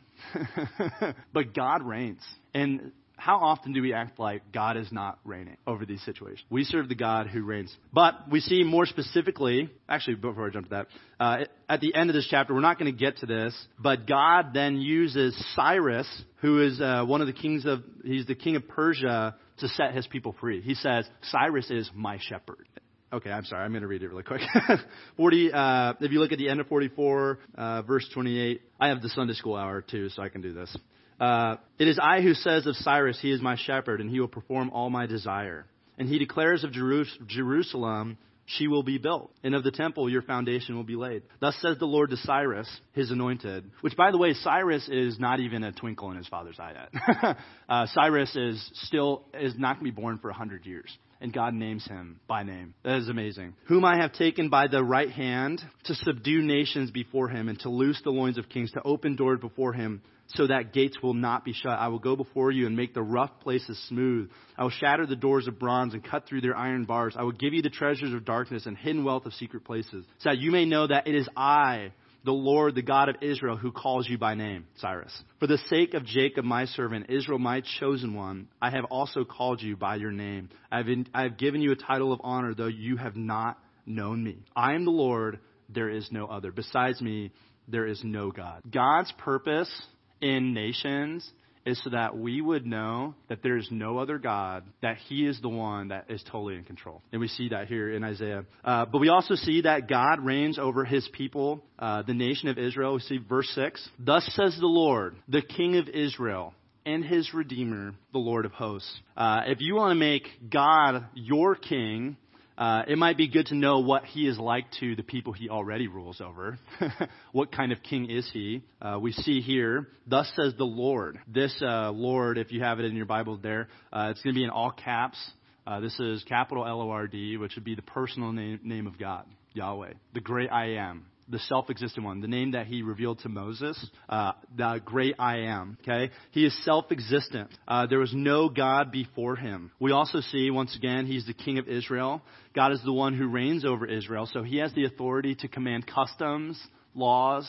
but 1.32 1.54
God 1.54 1.82
reigns. 1.82 2.22
And 2.54 2.92
how 3.20 3.36
often 3.36 3.74
do 3.74 3.82
we 3.82 3.92
act 3.92 4.18
like 4.18 4.50
God 4.50 4.78
is 4.78 4.90
not 4.90 5.18
reigning 5.24 5.58
over 5.66 5.84
these 5.84 6.02
situations? 6.02 6.42
We 6.48 6.64
serve 6.64 6.88
the 6.88 6.94
God 6.94 7.26
who 7.26 7.42
reigns. 7.42 7.74
But 7.92 8.14
we 8.30 8.40
see 8.40 8.62
more 8.64 8.86
specifically, 8.86 9.68
actually, 9.86 10.14
before 10.14 10.46
I 10.46 10.50
jump 10.50 10.70
to 10.70 10.70
that, 10.70 10.86
uh, 11.22 11.44
at 11.68 11.80
the 11.80 11.94
end 11.94 12.08
of 12.08 12.14
this 12.14 12.26
chapter, 12.30 12.54
we're 12.54 12.60
not 12.60 12.78
going 12.78 12.90
to 12.90 12.98
get 12.98 13.18
to 13.18 13.26
this, 13.26 13.54
but 13.78 14.06
God 14.06 14.54
then 14.54 14.78
uses 14.78 15.36
Cyrus, 15.54 16.08
who 16.40 16.62
is 16.62 16.80
uh, 16.80 17.04
one 17.04 17.20
of 17.20 17.26
the 17.26 17.34
kings 17.34 17.66
of, 17.66 17.82
he's 18.02 18.24
the 18.24 18.34
king 18.34 18.56
of 18.56 18.66
Persia, 18.66 19.36
to 19.58 19.68
set 19.68 19.94
his 19.94 20.06
people 20.06 20.34
free. 20.40 20.62
He 20.62 20.74
says, 20.74 21.06
Cyrus 21.24 21.70
is 21.70 21.90
my 21.94 22.18
shepherd. 22.22 22.66
Okay, 23.12 23.30
I'm 23.30 23.44
sorry. 23.44 23.64
I'm 23.64 23.72
going 23.72 23.82
to 23.82 23.88
read 23.88 24.02
it 24.02 24.08
really 24.08 24.22
quick. 24.22 24.40
40, 25.18 25.52
uh, 25.52 25.94
if 26.00 26.10
you 26.10 26.20
look 26.20 26.32
at 26.32 26.38
the 26.38 26.48
end 26.48 26.60
of 26.60 26.68
44, 26.68 27.38
uh, 27.58 27.82
verse 27.82 28.08
28, 28.14 28.62
I 28.78 28.88
have 28.88 29.02
the 29.02 29.10
Sunday 29.10 29.34
school 29.34 29.56
hour 29.56 29.82
too, 29.82 30.08
so 30.08 30.22
I 30.22 30.30
can 30.30 30.40
do 30.40 30.54
this. 30.54 30.74
Uh, 31.20 31.56
it 31.78 31.86
is 31.86 31.98
I 32.02 32.22
who 32.22 32.34
says 32.34 32.66
of 32.66 32.74
Cyrus, 32.76 33.18
He 33.20 33.30
is 33.30 33.42
my 33.42 33.56
shepherd, 33.56 34.00
and 34.00 34.10
he 34.10 34.18
will 34.18 34.28
perform 34.28 34.70
all 34.70 34.88
my 34.88 35.06
desire. 35.06 35.66
And 35.98 36.08
he 36.08 36.18
declares 36.18 36.64
of 36.64 36.72
Jerusalem, 36.72 38.16
she 38.46 38.66
will 38.66 38.82
be 38.82 38.98
built, 38.98 39.30
and 39.44 39.54
of 39.54 39.62
the 39.62 39.70
temple 39.70 40.10
your 40.10 40.22
foundation 40.22 40.74
will 40.74 40.82
be 40.82 40.96
laid. 40.96 41.22
Thus 41.40 41.54
says 41.60 41.78
the 41.78 41.84
Lord 41.84 42.10
to 42.10 42.16
Cyrus, 42.16 42.68
his 42.94 43.10
anointed. 43.10 43.70
Which, 43.82 43.96
by 43.96 44.10
the 44.10 44.18
way, 44.18 44.32
Cyrus 44.32 44.88
is 44.88 45.20
not 45.20 45.38
even 45.40 45.62
a 45.62 45.72
twinkle 45.72 46.10
in 46.10 46.16
his 46.16 46.26
father's 46.26 46.58
eye 46.58 46.74
yet. 46.74 47.36
uh, 47.68 47.86
Cyrus 47.92 48.34
is 48.34 48.70
still 48.86 49.26
is 49.34 49.54
not 49.56 49.78
going 49.78 49.90
to 49.90 49.94
be 49.94 50.00
born 50.02 50.18
for 50.18 50.30
a 50.30 50.34
hundred 50.34 50.64
years 50.66 50.90
and 51.20 51.32
God 51.32 51.54
names 51.54 51.86
him 51.86 52.18
by 52.26 52.42
name. 52.42 52.74
That 52.82 52.96
is 52.96 53.08
amazing. 53.08 53.54
Whom 53.66 53.84
I 53.84 53.98
have 53.98 54.14
taken 54.14 54.48
by 54.48 54.68
the 54.68 54.82
right 54.82 55.10
hand 55.10 55.60
to 55.84 55.94
subdue 55.94 56.40
nations 56.42 56.90
before 56.90 57.28
him 57.28 57.48
and 57.48 57.58
to 57.60 57.68
loose 57.68 58.00
the 58.02 58.10
loins 58.10 58.38
of 58.38 58.48
kings, 58.48 58.72
to 58.72 58.82
open 58.82 59.16
doors 59.16 59.38
before 59.40 59.74
him 59.74 60.00
so 60.34 60.46
that 60.46 60.72
gates 60.72 60.96
will 61.02 61.14
not 61.14 61.44
be 61.44 61.52
shut. 61.52 61.78
I 61.78 61.88
will 61.88 61.98
go 61.98 62.16
before 62.16 62.50
you 62.50 62.66
and 62.66 62.76
make 62.76 62.94
the 62.94 63.02
rough 63.02 63.40
places 63.40 63.82
smooth. 63.88 64.30
I 64.56 64.62
will 64.62 64.70
shatter 64.70 65.06
the 65.06 65.16
doors 65.16 65.46
of 65.46 65.58
bronze 65.58 65.94
and 65.94 66.04
cut 66.04 66.26
through 66.26 66.42
their 66.42 66.56
iron 66.56 66.84
bars. 66.84 67.14
I 67.16 67.22
will 67.22 67.32
give 67.32 67.52
you 67.52 67.62
the 67.62 67.70
treasures 67.70 68.12
of 68.12 68.24
darkness 68.24 68.66
and 68.66 68.76
hidden 68.76 69.04
wealth 69.04 69.26
of 69.26 69.34
secret 69.34 69.64
places, 69.64 70.04
so 70.18 70.30
that 70.30 70.38
you 70.38 70.50
may 70.50 70.64
know 70.64 70.86
that 70.86 71.06
it 71.06 71.14
is 71.14 71.28
I, 71.36 71.92
the 72.24 72.32
Lord, 72.32 72.74
the 72.74 72.82
God 72.82 73.08
of 73.08 73.16
Israel, 73.22 73.56
who 73.56 73.72
calls 73.72 74.08
you 74.08 74.18
by 74.18 74.34
name, 74.34 74.66
Cyrus. 74.76 75.12
For 75.38 75.46
the 75.46 75.58
sake 75.68 75.94
of 75.94 76.04
Jacob, 76.04 76.44
my 76.44 76.66
servant, 76.66 77.06
Israel, 77.08 77.38
my 77.38 77.62
chosen 77.80 78.14
one, 78.14 78.48
I 78.60 78.70
have 78.70 78.84
also 78.84 79.24
called 79.24 79.62
you 79.62 79.76
by 79.76 79.96
your 79.96 80.12
name. 80.12 80.50
I 80.70 80.78
have, 80.78 80.88
in, 80.88 81.06
I 81.14 81.22
have 81.22 81.38
given 81.38 81.62
you 81.62 81.72
a 81.72 81.76
title 81.76 82.12
of 82.12 82.20
honor, 82.22 82.54
though 82.54 82.66
you 82.66 82.96
have 82.98 83.16
not 83.16 83.58
known 83.86 84.22
me. 84.22 84.44
I 84.54 84.74
am 84.74 84.84
the 84.84 84.90
Lord, 84.90 85.40
there 85.70 85.88
is 85.88 86.06
no 86.10 86.26
other. 86.26 86.52
Besides 86.52 87.00
me, 87.00 87.32
there 87.68 87.86
is 87.86 88.02
no 88.04 88.30
God. 88.30 88.62
God's 88.70 89.12
purpose 89.18 89.70
in 90.20 90.54
nations 90.54 91.28
is 91.66 91.82
so 91.84 91.90
that 91.90 92.16
we 92.16 92.40
would 92.40 92.66
know 92.66 93.14
that 93.28 93.42
there 93.42 93.56
is 93.56 93.68
no 93.70 93.98
other 93.98 94.18
God, 94.18 94.64
that 94.82 94.96
He 95.08 95.26
is 95.26 95.40
the 95.40 95.48
one 95.48 95.88
that 95.88 96.06
is 96.08 96.22
totally 96.30 96.56
in 96.56 96.64
control. 96.64 97.02
And 97.12 97.20
we 97.20 97.28
see 97.28 97.50
that 97.50 97.68
here 97.68 97.92
in 97.92 98.02
Isaiah. 98.02 98.44
Uh, 98.64 98.86
but 98.86 98.98
we 98.98 99.08
also 99.08 99.34
see 99.34 99.62
that 99.62 99.88
God 99.88 100.24
reigns 100.24 100.58
over 100.58 100.84
His 100.84 101.08
people, 101.12 101.62
uh, 101.78 102.02
the 102.02 102.14
nation 102.14 102.48
of 102.48 102.58
Israel. 102.58 102.94
We 102.94 103.00
see 103.00 103.18
verse 103.18 103.50
6. 103.54 103.88
Thus 103.98 104.24
says 104.34 104.56
the 104.58 104.66
Lord, 104.66 105.16
the 105.28 105.42
King 105.42 105.76
of 105.76 105.88
Israel, 105.88 106.54
and 106.86 107.04
His 107.04 107.34
Redeemer, 107.34 107.92
the 108.12 108.18
Lord 108.18 108.46
of 108.46 108.52
hosts. 108.52 108.98
Uh, 109.16 109.42
if 109.46 109.60
you 109.60 109.74
want 109.74 109.92
to 109.92 110.00
make 110.00 110.26
God 110.50 111.06
your 111.14 111.54
king, 111.54 112.16
uh, 112.60 112.82
it 112.86 112.98
might 112.98 113.16
be 113.16 113.26
good 113.26 113.46
to 113.46 113.54
know 113.54 113.78
what 113.78 114.04
he 114.04 114.28
is 114.28 114.38
like 114.38 114.66
to 114.80 114.94
the 114.94 115.02
people 115.02 115.32
he 115.32 115.48
already 115.48 115.88
rules 115.88 116.20
over. 116.20 116.58
what 117.32 117.50
kind 117.50 117.72
of 117.72 117.82
king 117.82 118.10
is 118.10 118.30
he? 118.34 118.62
Uh, 118.82 118.98
we 119.00 119.12
see 119.12 119.40
here, 119.40 119.88
thus 120.06 120.30
says 120.36 120.52
the 120.58 120.64
Lord. 120.64 121.18
This 121.26 121.56
uh, 121.62 121.90
Lord, 121.90 122.36
if 122.36 122.52
you 122.52 122.62
have 122.62 122.78
it 122.78 122.84
in 122.84 122.94
your 122.94 123.06
Bible 123.06 123.38
there, 123.38 123.68
uh, 123.90 124.08
it's 124.10 124.20
going 124.20 124.34
to 124.34 124.38
be 124.38 124.44
in 124.44 124.50
all 124.50 124.70
caps. 124.70 125.18
Uh, 125.66 125.80
this 125.80 125.98
is 125.98 126.22
capital 126.24 126.66
L 126.66 126.82
O 126.82 126.90
R 126.90 127.06
D, 127.06 127.38
which 127.38 127.54
would 127.54 127.64
be 127.64 127.74
the 127.74 127.82
personal 127.82 128.30
name, 128.30 128.60
name 128.62 128.86
of 128.86 128.98
God, 128.98 129.24
Yahweh, 129.54 129.94
the 130.12 130.20
great 130.20 130.52
I 130.52 130.74
am 130.74 131.06
the 131.30 131.38
self-existent 131.38 132.04
one, 132.04 132.20
the 132.20 132.28
name 132.28 132.52
that 132.52 132.66
he 132.66 132.82
revealed 132.82 133.20
to 133.20 133.28
Moses, 133.28 133.78
uh, 134.08 134.32
the 134.56 134.80
great 134.84 135.14
I 135.18 135.38
am. 135.38 135.78
Okay, 135.82 136.12
he 136.32 136.44
is 136.44 136.64
self-existent. 136.64 137.50
Uh, 137.66 137.86
there 137.86 137.98
was 137.98 138.12
no 138.14 138.48
God 138.48 138.90
before 138.90 139.36
him. 139.36 139.70
We 139.78 139.92
also 139.92 140.20
see 140.20 140.50
once 140.50 140.76
again 140.76 141.06
he's 141.06 141.26
the 141.26 141.34
King 141.34 141.58
of 141.58 141.68
Israel. 141.68 142.22
God 142.54 142.72
is 142.72 142.82
the 142.84 142.92
one 142.92 143.16
who 143.16 143.28
reigns 143.28 143.64
over 143.64 143.86
Israel, 143.86 144.28
so 144.32 144.42
he 144.42 144.58
has 144.58 144.72
the 144.74 144.84
authority 144.84 145.34
to 145.36 145.48
command 145.48 145.86
customs, 145.86 146.60
laws, 146.94 147.48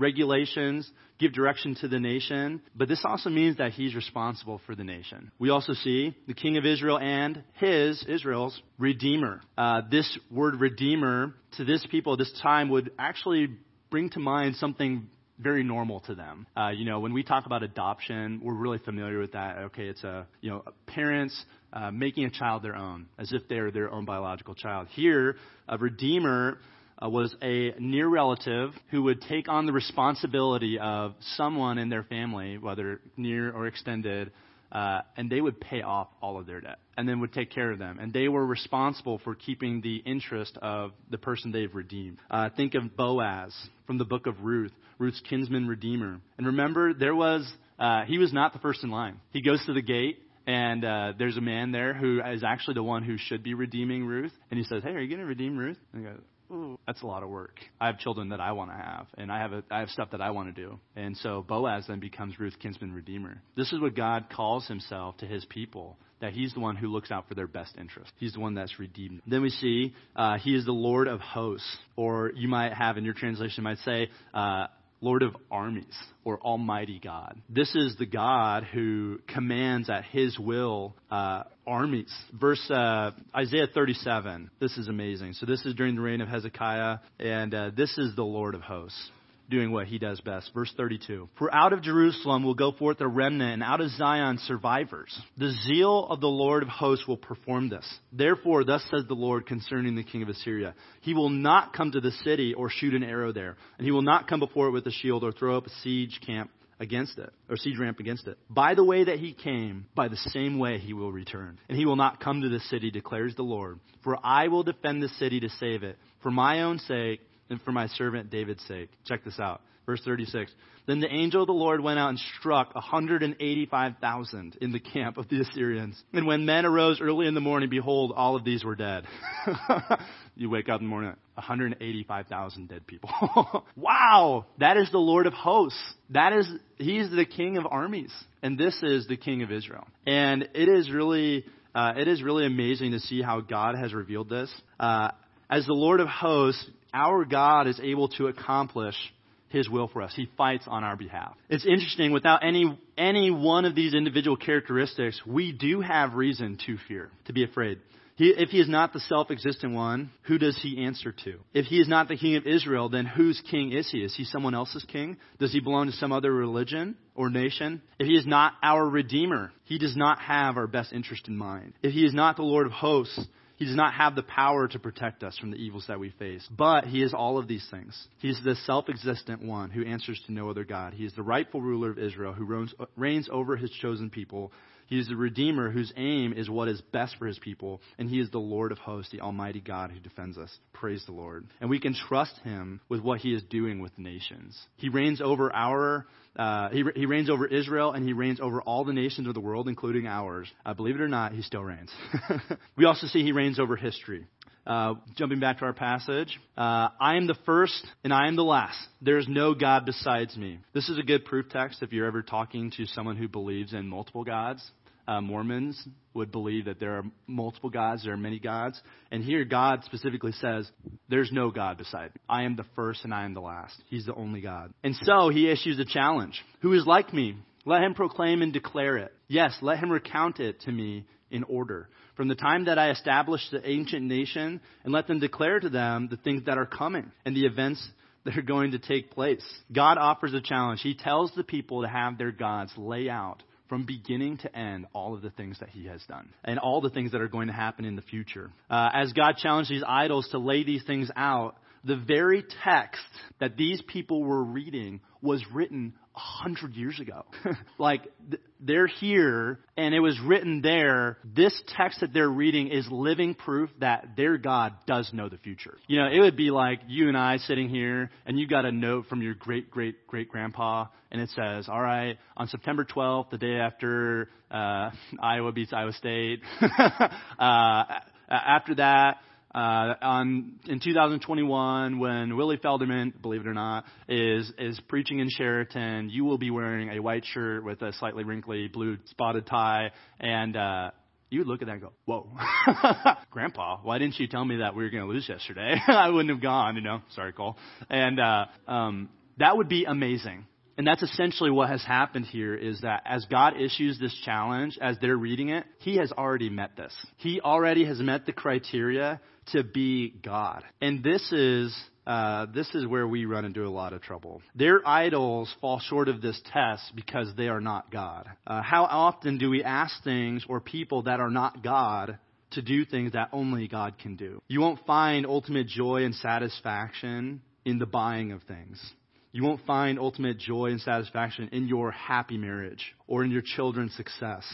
regulations, 0.00 0.90
give 1.18 1.32
direction 1.32 1.76
to 1.76 1.88
the 1.88 2.00
nation, 2.00 2.62
but 2.74 2.88
this 2.88 3.02
also 3.04 3.30
means 3.30 3.58
that 3.58 3.72
he's 3.72 3.94
responsible 3.94 4.60
for 4.66 4.74
the 4.74 4.82
nation. 4.82 5.30
We 5.38 5.50
also 5.50 5.74
see 5.74 6.16
the 6.26 6.34
king 6.34 6.56
of 6.56 6.64
Israel 6.64 6.98
and 6.98 7.44
his, 7.54 8.04
Israel's, 8.08 8.60
redeemer. 8.78 9.42
Uh, 9.56 9.82
this 9.90 10.18
word 10.30 10.58
redeemer 10.58 11.34
to 11.58 11.64
this 11.64 11.86
people 11.90 12.14
at 12.14 12.18
this 12.18 12.32
time 12.42 12.70
would 12.70 12.90
actually 12.98 13.48
bring 13.90 14.08
to 14.10 14.18
mind 14.18 14.56
something 14.56 15.08
very 15.38 15.62
normal 15.62 16.00
to 16.00 16.14
them. 16.14 16.46
Uh, 16.56 16.68
you 16.68 16.84
know, 16.84 17.00
when 17.00 17.12
we 17.12 17.22
talk 17.22 17.46
about 17.46 17.62
adoption, 17.62 18.40
we're 18.42 18.54
really 18.54 18.78
familiar 18.78 19.18
with 19.18 19.32
that. 19.32 19.58
Okay, 19.58 19.86
it's 19.86 20.04
a 20.04 20.26
you 20.40 20.50
know 20.50 20.64
parents 20.86 21.44
uh, 21.72 21.90
making 21.90 22.24
a 22.24 22.30
child 22.30 22.62
their 22.62 22.76
own, 22.76 23.06
as 23.18 23.32
if 23.32 23.48
they're 23.48 23.70
their 23.70 23.90
own 23.90 24.04
biological 24.04 24.54
child. 24.54 24.88
Here, 24.90 25.36
a 25.68 25.78
redeemer 25.78 26.58
was 27.08 27.34
a 27.42 27.74
near 27.78 28.08
relative 28.08 28.72
who 28.90 29.02
would 29.04 29.22
take 29.22 29.48
on 29.48 29.66
the 29.66 29.72
responsibility 29.72 30.78
of 30.78 31.14
someone 31.36 31.78
in 31.78 31.88
their 31.88 32.02
family, 32.02 32.58
whether 32.58 33.00
near 33.16 33.50
or 33.50 33.66
extended, 33.66 34.32
uh, 34.72 35.00
and 35.16 35.30
they 35.30 35.40
would 35.40 35.60
pay 35.60 35.82
off 35.82 36.08
all 36.22 36.38
of 36.38 36.46
their 36.46 36.60
debt 36.60 36.78
and 36.96 37.08
then 37.08 37.20
would 37.20 37.32
take 37.32 37.50
care 37.50 37.70
of 37.70 37.78
them. 37.78 37.98
And 37.98 38.12
they 38.12 38.28
were 38.28 38.44
responsible 38.44 39.18
for 39.24 39.34
keeping 39.34 39.80
the 39.80 39.96
interest 39.96 40.56
of 40.60 40.92
the 41.10 41.18
person 41.18 41.50
they've 41.50 41.74
redeemed. 41.74 42.18
Uh, 42.30 42.50
think 42.56 42.74
of 42.74 42.96
Boaz 42.96 43.54
from 43.86 43.98
the 43.98 44.04
book 44.04 44.26
of 44.26 44.42
Ruth, 44.42 44.72
Ruth's 44.98 45.20
kinsman 45.28 45.66
redeemer. 45.66 46.20
And 46.38 46.46
remember, 46.46 46.94
there 46.94 47.14
was, 47.14 47.50
uh, 47.78 48.04
he 48.04 48.18
was 48.18 48.32
not 48.32 48.52
the 48.52 48.58
first 48.58 48.84
in 48.84 48.90
line. 48.90 49.16
He 49.32 49.42
goes 49.42 49.64
to 49.66 49.72
the 49.72 49.82
gate. 49.82 50.18
And 50.46 50.84
uh, 50.84 51.12
there's 51.18 51.36
a 51.36 51.40
man 51.40 51.70
there 51.70 51.94
who 51.94 52.20
is 52.20 52.42
actually 52.42 52.74
the 52.74 52.82
one 52.82 53.04
who 53.04 53.16
should 53.18 53.42
be 53.42 53.54
redeeming 53.54 54.06
Ruth. 54.06 54.32
And 54.50 54.58
he 54.58 54.64
says, 54.64 54.82
Hey, 54.82 54.90
are 54.90 55.00
you 55.00 55.08
going 55.08 55.20
to 55.20 55.26
redeem 55.26 55.56
Ruth? 55.56 55.76
And 55.92 56.02
he 56.02 56.10
goes, 56.10 56.20
that's 56.90 57.02
a 57.02 57.06
lot 57.06 57.22
of 57.22 57.28
work. 57.28 57.60
I 57.80 57.86
have 57.86 58.00
children 58.00 58.30
that 58.30 58.40
I 58.40 58.50
want 58.50 58.72
to 58.72 58.76
have, 58.76 59.06
and 59.16 59.30
I 59.30 59.38
have 59.38 59.52
a, 59.52 59.62
I 59.70 59.78
have 59.78 59.90
stuff 59.90 60.10
that 60.10 60.20
I 60.20 60.32
want 60.32 60.52
to 60.52 60.60
do. 60.60 60.80
And 60.96 61.16
so 61.18 61.44
Boaz 61.46 61.84
then 61.86 62.00
becomes 62.00 62.36
Ruth's 62.40 62.56
kinsman 62.56 62.92
redeemer. 62.92 63.40
This 63.56 63.72
is 63.72 63.80
what 63.80 63.94
God 63.94 64.24
calls 64.28 64.66
himself 64.66 65.16
to 65.18 65.26
his 65.26 65.44
people, 65.44 65.96
that 66.20 66.32
he's 66.32 66.52
the 66.52 66.58
one 66.58 66.74
who 66.74 66.88
looks 66.88 67.12
out 67.12 67.28
for 67.28 67.36
their 67.36 67.46
best 67.46 67.76
interest. 67.78 68.10
He's 68.16 68.32
the 68.32 68.40
one 68.40 68.54
that's 68.54 68.80
redeemed. 68.80 69.22
Then 69.24 69.40
we 69.40 69.50
see 69.50 69.94
uh, 70.16 70.38
he 70.38 70.52
is 70.52 70.64
the 70.64 70.72
Lord 70.72 71.06
of 71.06 71.20
hosts, 71.20 71.76
or 71.94 72.32
you 72.34 72.48
might 72.48 72.72
have 72.72 72.96
in 72.96 73.04
your 73.04 73.14
translation 73.14 73.62
might 73.62 73.78
say 73.84 74.08
uh, 74.34 74.66
Lord 75.00 75.22
of 75.22 75.34
armies 75.50 75.96
or 76.24 76.38
Almighty 76.40 77.00
God. 77.02 77.40
This 77.48 77.74
is 77.74 77.96
the 77.96 78.06
God 78.06 78.64
who 78.64 79.18
commands 79.26 79.88
at 79.88 80.04
His 80.04 80.38
will 80.38 80.94
uh, 81.10 81.44
armies. 81.66 82.12
Verse 82.38 82.70
uh, 82.70 83.12
Isaiah 83.34 83.68
37. 83.72 84.50
This 84.60 84.76
is 84.76 84.88
amazing. 84.88 85.32
So 85.34 85.46
this 85.46 85.64
is 85.64 85.74
during 85.74 85.94
the 85.94 86.02
reign 86.02 86.20
of 86.20 86.28
Hezekiah, 86.28 86.98
and 87.18 87.54
uh, 87.54 87.70
this 87.76 87.96
is 87.96 88.14
the 88.14 88.24
Lord 88.24 88.54
of 88.54 88.62
hosts 88.62 89.10
doing 89.50 89.72
what 89.72 89.86
he 89.86 89.98
does 89.98 90.20
best. 90.20 90.50
Verse 90.54 90.72
32. 90.76 91.28
For 91.38 91.54
out 91.54 91.72
of 91.72 91.82
Jerusalem 91.82 92.44
will 92.44 92.54
go 92.54 92.72
forth 92.72 93.00
a 93.00 93.08
remnant, 93.08 93.54
and 93.54 93.62
out 93.62 93.80
of 93.80 93.90
Zion 93.90 94.38
survivors. 94.38 95.18
The 95.36 95.52
zeal 95.66 96.06
of 96.08 96.20
the 96.20 96.28
Lord 96.28 96.62
of 96.62 96.68
hosts 96.68 97.06
will 97.06 97.16
perform 97.16 97.68
this. 97.68 97.86
Therefore, 98.12 98.64
thus 98.64 98.82
says 98.90 99.04
the 99.06 99.14
Lord 99.14 99.46
concerning 99.46 99.96
the 99.96 100.04
king 100.04 100.22
of 100.22 100.28
Assyria 100.28 100.74
He 101.02 101.14
will 101.14 101.30
not 101.30 101.74
come 101.74 101.92
to 101.92 102.00
the 102.00 102.12
city 102.12 102.54
or 102.54 102.70
shoot 102.70 102.94
an 102.94 103.02
arrow 103.02 103.32
there, 103.32 103.56
and 103.78 103.84
he 103.84 103.90
will 103.90 104.02
not 104.02 104.28
come 104.28 104.40
before 104.40 104.68
it 104.68 104.72
with 104.72 104.86
a 104.86 104.92
shield 104.92 105.24
or 105.24 105.32
throw 105.32 105.56
up 105.56 105.66
a 105.66 105.70
siege 105.82 106.20
camp 106.24 106.50
against 106.80 107.18
it, 107.18 107.30
or 107.48 107.56
siege 107.56 107.78
ramp 107.78 108.00
against 108.00 108.26
it. 108.26 108.38
By 108.48 108.74
the 108.74 108.84
way 108.84 109.04
that 109.04 109.18
he 109.18 109.34
came, 109.34 109.86
by 109.94 110.08
the 110.08 110.16
same 110.16 110.58
way 110.58 110.78
he 110.78 110.94
will 110.94 111.12
return. 111.12 111.58
And 111.68 111.76
he 111.76 111.84
will 111.84 111.96
not 111.96 112.20
come 112.20 112.40
to 112.40 112.48
the 112.48 112.60
city, 112.60 112.90
declares 112.90 113.36
the 113.36 113.42
Lord. 113.42 113.78
For 114.02 114.18
I 114.24 114.48
will 114.48 114.62
defend 114.62 115.02
the 115.02 115.08
city 115.08 115.40
to 115.40 115.50
save 115.50 115.82
it, 115.82 115.98
for 116.22 116.30
my 116.30 116.62
own 116.62 116.78
sake 116.78 117.20
and 117.50 117.60
for 117.62 117.72
my 117.72 117.86
servant 117.88 118.30
David's 118.30 118.64
sake. 118.66 118.90
Check 119.04 119.24
this 119.24 119.38
out. 119.38 119.60
Verse 119.86 120.00
36. 120.04 120.52
Then 120.86 121.00
the 121.00 121.12
angel 121.12 121.42
of 121.42 121.46
the 121.46 121.52
Lord 121.52 121.80
went 121.80 121.98
out 121.98 122.08
and 122.08 122.18
struck 122.38 122.74
185,000 122.74 124.58
in 124.60 124.72
the 124.72 124.80
camp 124.80 125.18
of 125.18 125.28
the 125.28 125.40
Assyrians. 125.40 126.02
And 126.12 126.26
when 126.26 126.46
men 126.46 126.64
arose 126.64 127.00
early 127.00 127.26
in 127.26 127.34
the 127.34 127.40
morning, 127.40 127.68
behold, 127.68 128.12
all 128.16 128.34
of 128.34 128.44
these 128.44 128.64
were 128.64 128.74
dead. 128.74 129.04
you 130.36 130.50
wake 130.50 130.68
up 130.68 130.80
in 130.80 130.86
the 130.86 130.90
morning, 130.90 131.14
185,000 131.34 132.68
dead 132.68 132.86
people. 132.86 133.10
wow! 133.76 134.46
That 134.58 134.76
is 134.76 134.90
the 134.90 134.98
Lord 134.98 135.26
of 135.26 135.32
hosts. 135.32 135.78
That 136.10 136.32
is, 136.32 136.50
he's 136.76 137.10
the 137.10 137.26
king 137.26 137.56
of 137.56 137.66
armies. 137.70 138.12
And 138.42 138.58
this 138.58 138.76
is 138.82 139.06
the 139.06 139.16
king 139.16 139.42
of 139.42 139.52
Israel. 139.52 139.86
And 140.06 140.48
it 140.54 140.68
is 140.68 140.90
really, 140.90 141.44
uh, 141.74 141.92
it 141.96 142.08
is 142.08 142.22
really 142.22 142.46
amazing 142.46 142.92
to 142.92 143.00
see 143.00 143.22
how 143.22 143.40
God 143.40 143.76
has 143.76 143.92
revealed 143.92 144.28
this. 144.28 144.50
Uh, 144.78 145.10
as 145.48 145.66
the 145.66 145.72
Lord 145.72 146.00
of 146.00 146.08
hosts, 146.08 146.64
our 146.92 147.24
God 147.24 147.66
is 147.66 147.80
able 147.82 148.08
to 148.10 148.26
accomplish 148.26 148.94
his 149.48 149.68
will 149.68 149.88
for 149.88 150.02
us. 150.02 150.12
He 150.14 150.28
fights 150.36 150.64
on 150.66 150.84
our 150.84 150.96
behalf. 150.96 151.34
It's 151.48 151.66
interesting, 151.66 152.12
without 152.12 152.44
any, 152.44 152.78
any 152.96 153.30
one 153.30 153.64
of 153.64 153.74
these 153.74 153.94
individual 153.94 154.36
characteristics, 154.36 155.20
we 155.26 155.52
do 155.52 155.80
have 155.80 156.14
reason 156.14 156.58
to 156.66 156.76
fear, 156.88 157.10
to 157.26 157.32
be 157.32 157.44
afraid. 157.44 157.80
He, 158.14 158.28
if 158.28 158.50
he 158.50 158.60
is 158.60 158.68
not 158.68 158.92
the 158.92 159.00
self-existent 159.00 159.72
one, 159.72 160.10
who 160.24 160.36
does 160.36 160.58
he 160.60 160.84
answer 160.84 161.10
to? 161.24 161.38
If 161.54 161.64
he 161.64 161.80
is 161.80 161.88
not 161.88 162.06
the 162.06 162.18
king 162.18 162.36
of 162.36 162.46
Israel, 162.46 162.90
then 162.90 163.06
whose 163.06 163.42
king 163.50 163.72
is 163.72 163.90
he? 163.90 164.04
Is 164.04 164.14
he 164.14 164.24
someone 164.24 164.54
else's 164.54 164.84
king? 164.84 165.16
Does 165.38 165.52
he 165.52 165.60
belong 165.60 165.86
to 165.86 165.92
some 165.92 166.12
other 166.12 166.30
religion 166.30 166.96
or 167.14 167.30
nation? 167.30 167.80
If 167.98 168.06
he 168.06 168.16
is 168.16 168.26
not 168.26 168.52
our 168.62 168.86
redeemer, 168.86 169.52
he 169.64 169.78
does 169.78 169.96
not 169.96 170.20
have 170.20 170.58
our 170.58 170.66
best 170.66 170.92
interest 170.92 171.28
in 171.28 171.36
mind. 171.38 171.72
If 171.82 171.92
he 171.92 172.04
is 172.04 172.12
not 172.12 172.36
the 172.36 172.42
Lord 172.42 172.66
of 172.66 172.72
hosts, 172.72 173.26
he 173.60 173.66
does 173.66 173.76
not 173.76 173.92
have 173.92 174.14
the 174.14 174.22
power 174.22 174.66
to 174.68 174.78
protect 174.78 175.22
us 175.22 175.36
from 175.36 175.50
the 175.50 175.58
evils 175.58 175.84
that 175.88 176.00
we 176.00 176.08
face. 176.18 176.48
But 176.50 176.86
He 176.86 177.02
is 177.02 177.12
all 177.12 177.36
of 177.36 177.46
these 177.46 177.66
things. 177.70 177.94
He 178.18 178.30
is 178.30 178.40
the 178.42 178.54
self 178.64 178.88
existent 178.88 179.42
one 179.42 179.68
who 179.68 179.84
answers 179.84 180.18
to 180.24 180.32
no 180.32 180.48
other 180.48 180.64
God. 180.64 180.94
He 180.94 181.04
is 181.04 181.12
the 181.12 181.22
rightful 181.22 181.60
ruler 181.60 181.90
of 181.90 181.98
Israel 181.98 182.32
who 182.32 182.66
reigns 182.96 183.28
over 183.30 183.56
His 183.56 183.70
chosen 183.70 184.08
people. 184.08 184.50
He 184.90 184.98
is 184.98 185.06
the 185.06 185.14
Redeemer 185.14 185.70
whose 185.70 185.92
aim 185.96 186.32
is 186.32 186.50
what 186.50 186.66
is 186.66 186.80
best 186.80 187.14
for 187.16 187.26
his 187.26 187.38
people, 187.38 187.80
and 187.96 188.10
he 188.10 188.18
is 188.18 188.28
the 188.30 188.40
Lord 188.40 188.72
of 188.72 188.78
hosts, 188.78 189.12
the 189.12 189.20
Almighty 189.20 189.60
God 189.60 189.92
who 189.92 190.00
defends 190.00 190.36
us. 190.36 190.50
Praise 190.72 191.04
the 191.06 191.12
Lord. 191.12 191.46
And 191.60 191.70
we 191.70 191.78
can 191.78 191.94
trust 191.94 192.36
him 192.42 192.80
with 192.88 193.00
what 193.00 193.20
he 193.20 193.32
is 193.32 193.42
doing 193.44 193.80
with 193.80 193.94
the 193.94 194.02
nations. 194.02 194.58
He 194.78 194.88
reigns 194.88 195.20
over 195.20 195.54
our, 195.54 196.06
uh, 196.34 196.70
he, 196.70 196.82
he 196.96 197.06
reigns 197.06 197.30
over 197.30 197.46
Israel, 197.46 197.92
and 197.92 198.04
he 198.04 198.12
reigns 198.12 198.40
over 198.40 198.60
all 198.60 198.84
the 198.84 198.92
nations 198.92 199.28
of 199.28 199.34
the 199.34 199.40
world, 199.40 199.68
including 199.68 200.08
ours. 200.08 200.50
Uh, 200.66 200.74
believe 200.74 200.96
it 200.96 201.00
or 201.00 201.08
not, 201.08 201.34
he 201.34 201.42
still 201.42 201.62
reigns. 201.62 201.92
we 202.76 202.84
also 202.84 203.06
see 203.06 203.22
he 203.22 203.30
reigns 203.32 203.49
over 203.58 203.76
history. 203.76 204.26
Uh, 204.66 204.94
jumping 205.16 205.40
back 205.40 205.58
to 205.58 205.64
our 205.64 205.72
passage, 205.72 206.38
uh, 206.56 206.88
I 207.00 207.16
am 207.16 207.26
the 207.26 207.36
first 207.46 207.84
and 208.04 208.12
I 208.12 208.28
am 208.28 208.36
the 208.36 208.44
last. 208.44 208.78
There 209.00 209.18
is 209.18 209.26
no 209.28 209.54
God 209.54 209.86
besides 209.86 210.36
me. 210.36 210.58
This 210.74 210.88
is 210.88 210.98
a 210.98 211.02
good 211.02 211.24
proof 211.24 211.48
text 211.48 211.82
if 211.82 211.92
you're 211.92 212.06
ever 212.06 212.22
talking 212.22 212.70
to 212.76 212.86
someone 212.86 213.16
who 213.16 213.26
believes 213.26 213.72
in 213.72 213.88
multiple 213.88 214.22
gods 214.22 214.70
uh, 215.10 215.20
Mormons 215.20 215.88
would 216.14 216.30
believe 216.30 216.66
that 216.66 216.78
there 216.78 216.96
are 216.96 217.02
multiple 217.26 217.68
gods, 217.68 218.04
there 218.04 218.12
are 218.12 218.18
many 218.18 218.38
gods. 218.38 218.80
And 219.10 219.24
here 219.24 219.44
God 219.44 219.82
specifically 219.84 220.32
says, 220.32 220.70
There's 221.08 221.32
no 221.32 221.50
God 221.50 221.78
beside 221.78 222.14
me. 222.14 222.20
I 222.28 222.44
am 222.44 222.54
the 222.54 222.66
first 222.76 223.04
and 223.04 223.12
I 223.12 223.24
am 223.24 223.34
the 223.34 223.40
last. 223.40 223.74
He's 223.88 224.06
the 224.06 224.14
only 224.14 224.40
God. 224.40 224.72
And 224.84 224.94
so 225.02 225.28
he 225.28 225.50
issues 225.50 225.78
a 225.80 225.84
challenge 225.84 226.40
Who 226.62 226.72
is 226.74 226.86
like 226.86 227.12
me? 227.12 227.36
Let 227.66 227.82
him 227.82 227.94
proclaim 227.94 228.40
and 228.40 228.52
declare 228.52 228.98
it. 228.98 229.12
Yes, 229.28 229.56
let 229.60 229.78
him 229.78 229.90
recount 229.90 230.40
it 230.40 230.60
to 230.62 230.72
me 230.72 231.04
in 231.30 231.44
order. 231.44 231.88
From 232.20 232.28
the 232.28 232.34
time 232.34 232.66
that 232.66 232.78
I 232.78 232.90
established 232.90 233.50
the 233.50 233.66
ancient 233.66 234.02
nation, 234.02 234.60
and 234.84 234.92
let 234.92 235.06
them 235.06 235.20
declare 235.20 235.58
to 235.58 235.70
them 235.70 236.06
the 236.10 236.18
things 236.18 236.44
that 236.44 236.58
are 236.58 236.66
coming 236.66 237.10
and 237.24 237.34
the 237.34 237.46
events 237.46 237.82
that 238.26 238.36
are 238.36 238.42
going 238.42 238.72
to 238.72 238.78
take 238.78 239.10
place. 239.10 239.42
God 239.72 239.96
offers 239.96 240.34
a 240.34 240.42
challenge. 240.42 240.82
He 240.82 240.94
tells 240.94 241.32
the 241.34 241.44
people 241.44 241.80
to 241.80 241.88
have 241.88 242.18
their 242.18 242.30
gods 242.30 242.72
lay 242.76 243.08
out 243.08 243.42
from 243.70 243.86
beginning 243.86 244.36
to 244.36 244.54
end 244.54 244.84
all 244.92 245.14
of 245.14 245.22
the 245.22 245.30
things 245.30 245.60
that 245.60 245.70
he 245.70 245.86
has 245.86 246.02
done 246.10 246.28
and 246.44 246.58
all 246.58 246.82
the 246.82 246.90
things 246.90 247.12
that 247.12 247.22
are 247.22 247.28
going 247.28 247.46
to 247.46 247.54
happen 247.54 247.86
in 247.86 247.96
the 247.96 248.02
future. 248.02 248.50
Uh, 248.68 248.90
as 248.92 249.14
God 249.14 249.36
challenged 249.38 249.70
these 249.70 249.84
idols 249.88 250.28
to 250.32 250.38
lay 250.38 250.62
these 250.62 250.84
things 250.84 251.10
out, 251.16 251.56
the 251.84 251.96
very 251.96 252.44
text 252.62 253.00
that 253.38 253.56
these 253.56 253.80
people 253.80 254.22
were 254.22 254.44
reading 254.44 255.00
was 255.22 255.42
written 255.50 255.94
a 256.14 256.18
hundred 256.18 256.74
years 256.74 257.00
ago. 257.00 257.24
like, 257.78 258.02
th- 258.28 258.42
they're 258.60 258.86
here, 258.86 259.58
and 259.76 259.94
it 259.94 260.00
was 260.00 260.18
written 260.20 260.60
there. 260.62 261.18
This 261.24 261.60
text 261.76 262.00
that 262.00 262.12
they're 262.12 262.28
reading 262.28 262.68
is 262.68 262.86
living 262.90 263.34
proof 263.34 263.70
that 263.80 264.16
their 264.16 264.38
God 264.38 264.74
does 264.86 265.10
know 265.12 265.28
the 265.28 265.38
future. 265.38 265.76
You 265.86 266.00
know, 266.00 266.08
it 266.12 266.20
would 266.20 266.36
be 266.36 266.50
like 266.50 266.80
you 266.86 267.08
and 267.08 267.16
I 267.16 267.38
sitting 267.38 267.68
here, 267.68 268.10
and 268.26 268.38
you 268.38 268.46
got 268.46 268.64
a 268.64 268.72
note 268.72 269.06
from 269.06 269.22
your 269.22 269.34
great, 269.34 269.70
great, 269.70 270.06
great 270.06 270.28
grandpa, 270.28 270.86
and 271.10 271.20
it 271.20 271.30
says, 271.30 271.68
all 271.68 271.80
right, 271.80 272.18
on 272.36 272.48
September 272.48 272.84
12th, 272.84 273.30
the 273.30 273.38
day 273.38 273.56
after 273.56 274.28
uh, 274.50 274.90
Iowa 275.22 275.52
beats 275.52 275.72
Iowa 275.72 275.92
State, 275.92 276.40
uh, 277.38 277.84
after 278.28 278.74
that, 278.76 279.18
uh, 279.54 279.94
on 280.00 280.60
in 280.66 280.80
2021 280.80 281.98
when 281.98 282.36
Willie 282.36 282.58
Felderman, 282.58 283.12
believe 283.20 283.40
it 283.40 283.46
or 283.48 283.54
not, 283.54 283.84
is 284.08 284.52
is 284.58 284.80
preaching 284.88 285.18
in 285.18 285.28
Chariton, 285.28 286.08
you 286.10 286.24
will 286.24 286.38
be 286.38 286.50
wearing 286.50 286.90
a 286.90 287.00
white 287.00 287.24
shirt 287.24 287.64
with 287.64 287.82
a 287.82 287.92
slightly 287.94 288.22
wrinkly 288.22 288.68
blue 288.68 288.98
spotted 289.06 289.46
tie, 289.46 289.90
and 290.20 290.56
uh, 290.56 290.90
you 291.30 291.40
would 291.40 291.48
look 291.48 291.62
at 291.62 291.66
that 291.66 291.72
and 291.72 291.82
go, 291.82 291.92
"Whoa, 292.04 292.28
Grandpa, 293.30 293.78
why 293.82 293.98
didn't 293.98 294.20
you 294.20 294.28
tell 294.28 294.44
me 294.44 294.58
that 294.58 294.76
we 294.76 294.84
were 294.84 294.90
going 294.90 295.02
to 295.04 295.12
lose 295.12 295.28
yesterday? 295.28 295.74
I 295.88 296.10
wouldn't 296.10 296.30
have 296.30 296.42
gone." 296.42 296.76
You 296.76 296.82
know, 296.82 297.02
sorry, 297.14 297.32
Cole. 297.32 297.56
And 297.88 298.20
uh, 298.20 298.46
um, 298.68 299.08
that 299.38 299.56
would 299.56 299.68
be 299.68 299.84
amazing. 299.84 300.46
And 300.80 300.86
that's 300.86 301.02
essentially 301.02 301.50
what 301.50 301.68
has 301.68 301.84
happened 301.84 302.24
here 302.24 302.54
is 302.54 302.80
that 302.80 303.02
as 303.04 303.26
God 303.26 303.60
issues 303.60 303.98
this 303.98 304.18
challenge, 304.24 304.78
as 304.80 304.96
they're 304.98 305.14
reading 305.14 305.50
it, 305.50 305.66
He 305.80 305.98
has 305.98 306.10
already 306.10 306.48
met 306.48 306.74
this. 306.74 306.94
He 307.18 307.38
already 307.38 307.84
has 307.84 307.98
met 308.00 308.24
the 308.24 308.32
criteria 308.32 309.20
to 309.52 309.62
be 309.62 310.08
God. 310.08 310.64
And 310.80 311.04
this 311.04 311.32
is 311.32 311.78
uh, 312.06 312.46
this 312.54 312.74
is 312.74 312.86
where 312.86 313.06
we 313.06 313.26
run 313.26 313.44
into 313.44 313.66
a 313.66 313.68
lot 313.68 313.92
of 313.92 314.00
trouble. 314.00 314.40
Their 314.54 314.80
idols 314.88 315.54
fall 315.60 315.80
short 315.80 316.08
of 316.08 316.22
this 316.22 316.40
test 316.50 316.92
because 316.96 317.28
they 317.36 317.48
are 317.48 317.60
not 317.60 317.92
God. 317.92 318.30
Uh, 318.46 318.62
how 318.62 318.84
often 318.84 319.36
do 319.36 319.50
we 319.50 319.62
ask 319.62 320.02
things 320.02 320.46
or 320.48 320.62
people 320.62 321.02
that 321.02 321.20
are 321.20 321.28
not 321.30 321.62
God 321.62 322.18
to 322.52 322.62
do 322.62 322.86
things 322.86 323.12
that 323.12 323.28
only 323.34 323.68
God 323.68 323.98
can 323.98 324.16
do? 324.16 324.40
You 324.48 324.62
won't 324.62 324.80
find 324.86 325.26
ultimate 325.26 325.66
joy 325.66 326.04
and 326.04 326.14
satisfaction 326.14 327.42
in 327.66 327.78
the 327.78 327.84
buying 327.84 328.32
of 328.32 328.42
things. 328.44 328.80
You 329.32 329.44
won't 329.44 329.64
find 329.64 329.98
ultimate 329.98 330.38
joy 330.38 330.70
and 330.70 330.80
satisfaction 330.80 331.50
in 331.52 331.68
your 331.68 331.92
happy 331.92 332.36
marriage 332.36 332.94
or 333.06 333.24
in 333.24 333.30
your 333.30 333.42
children's 333.42 333.94
success. 333.94 334.44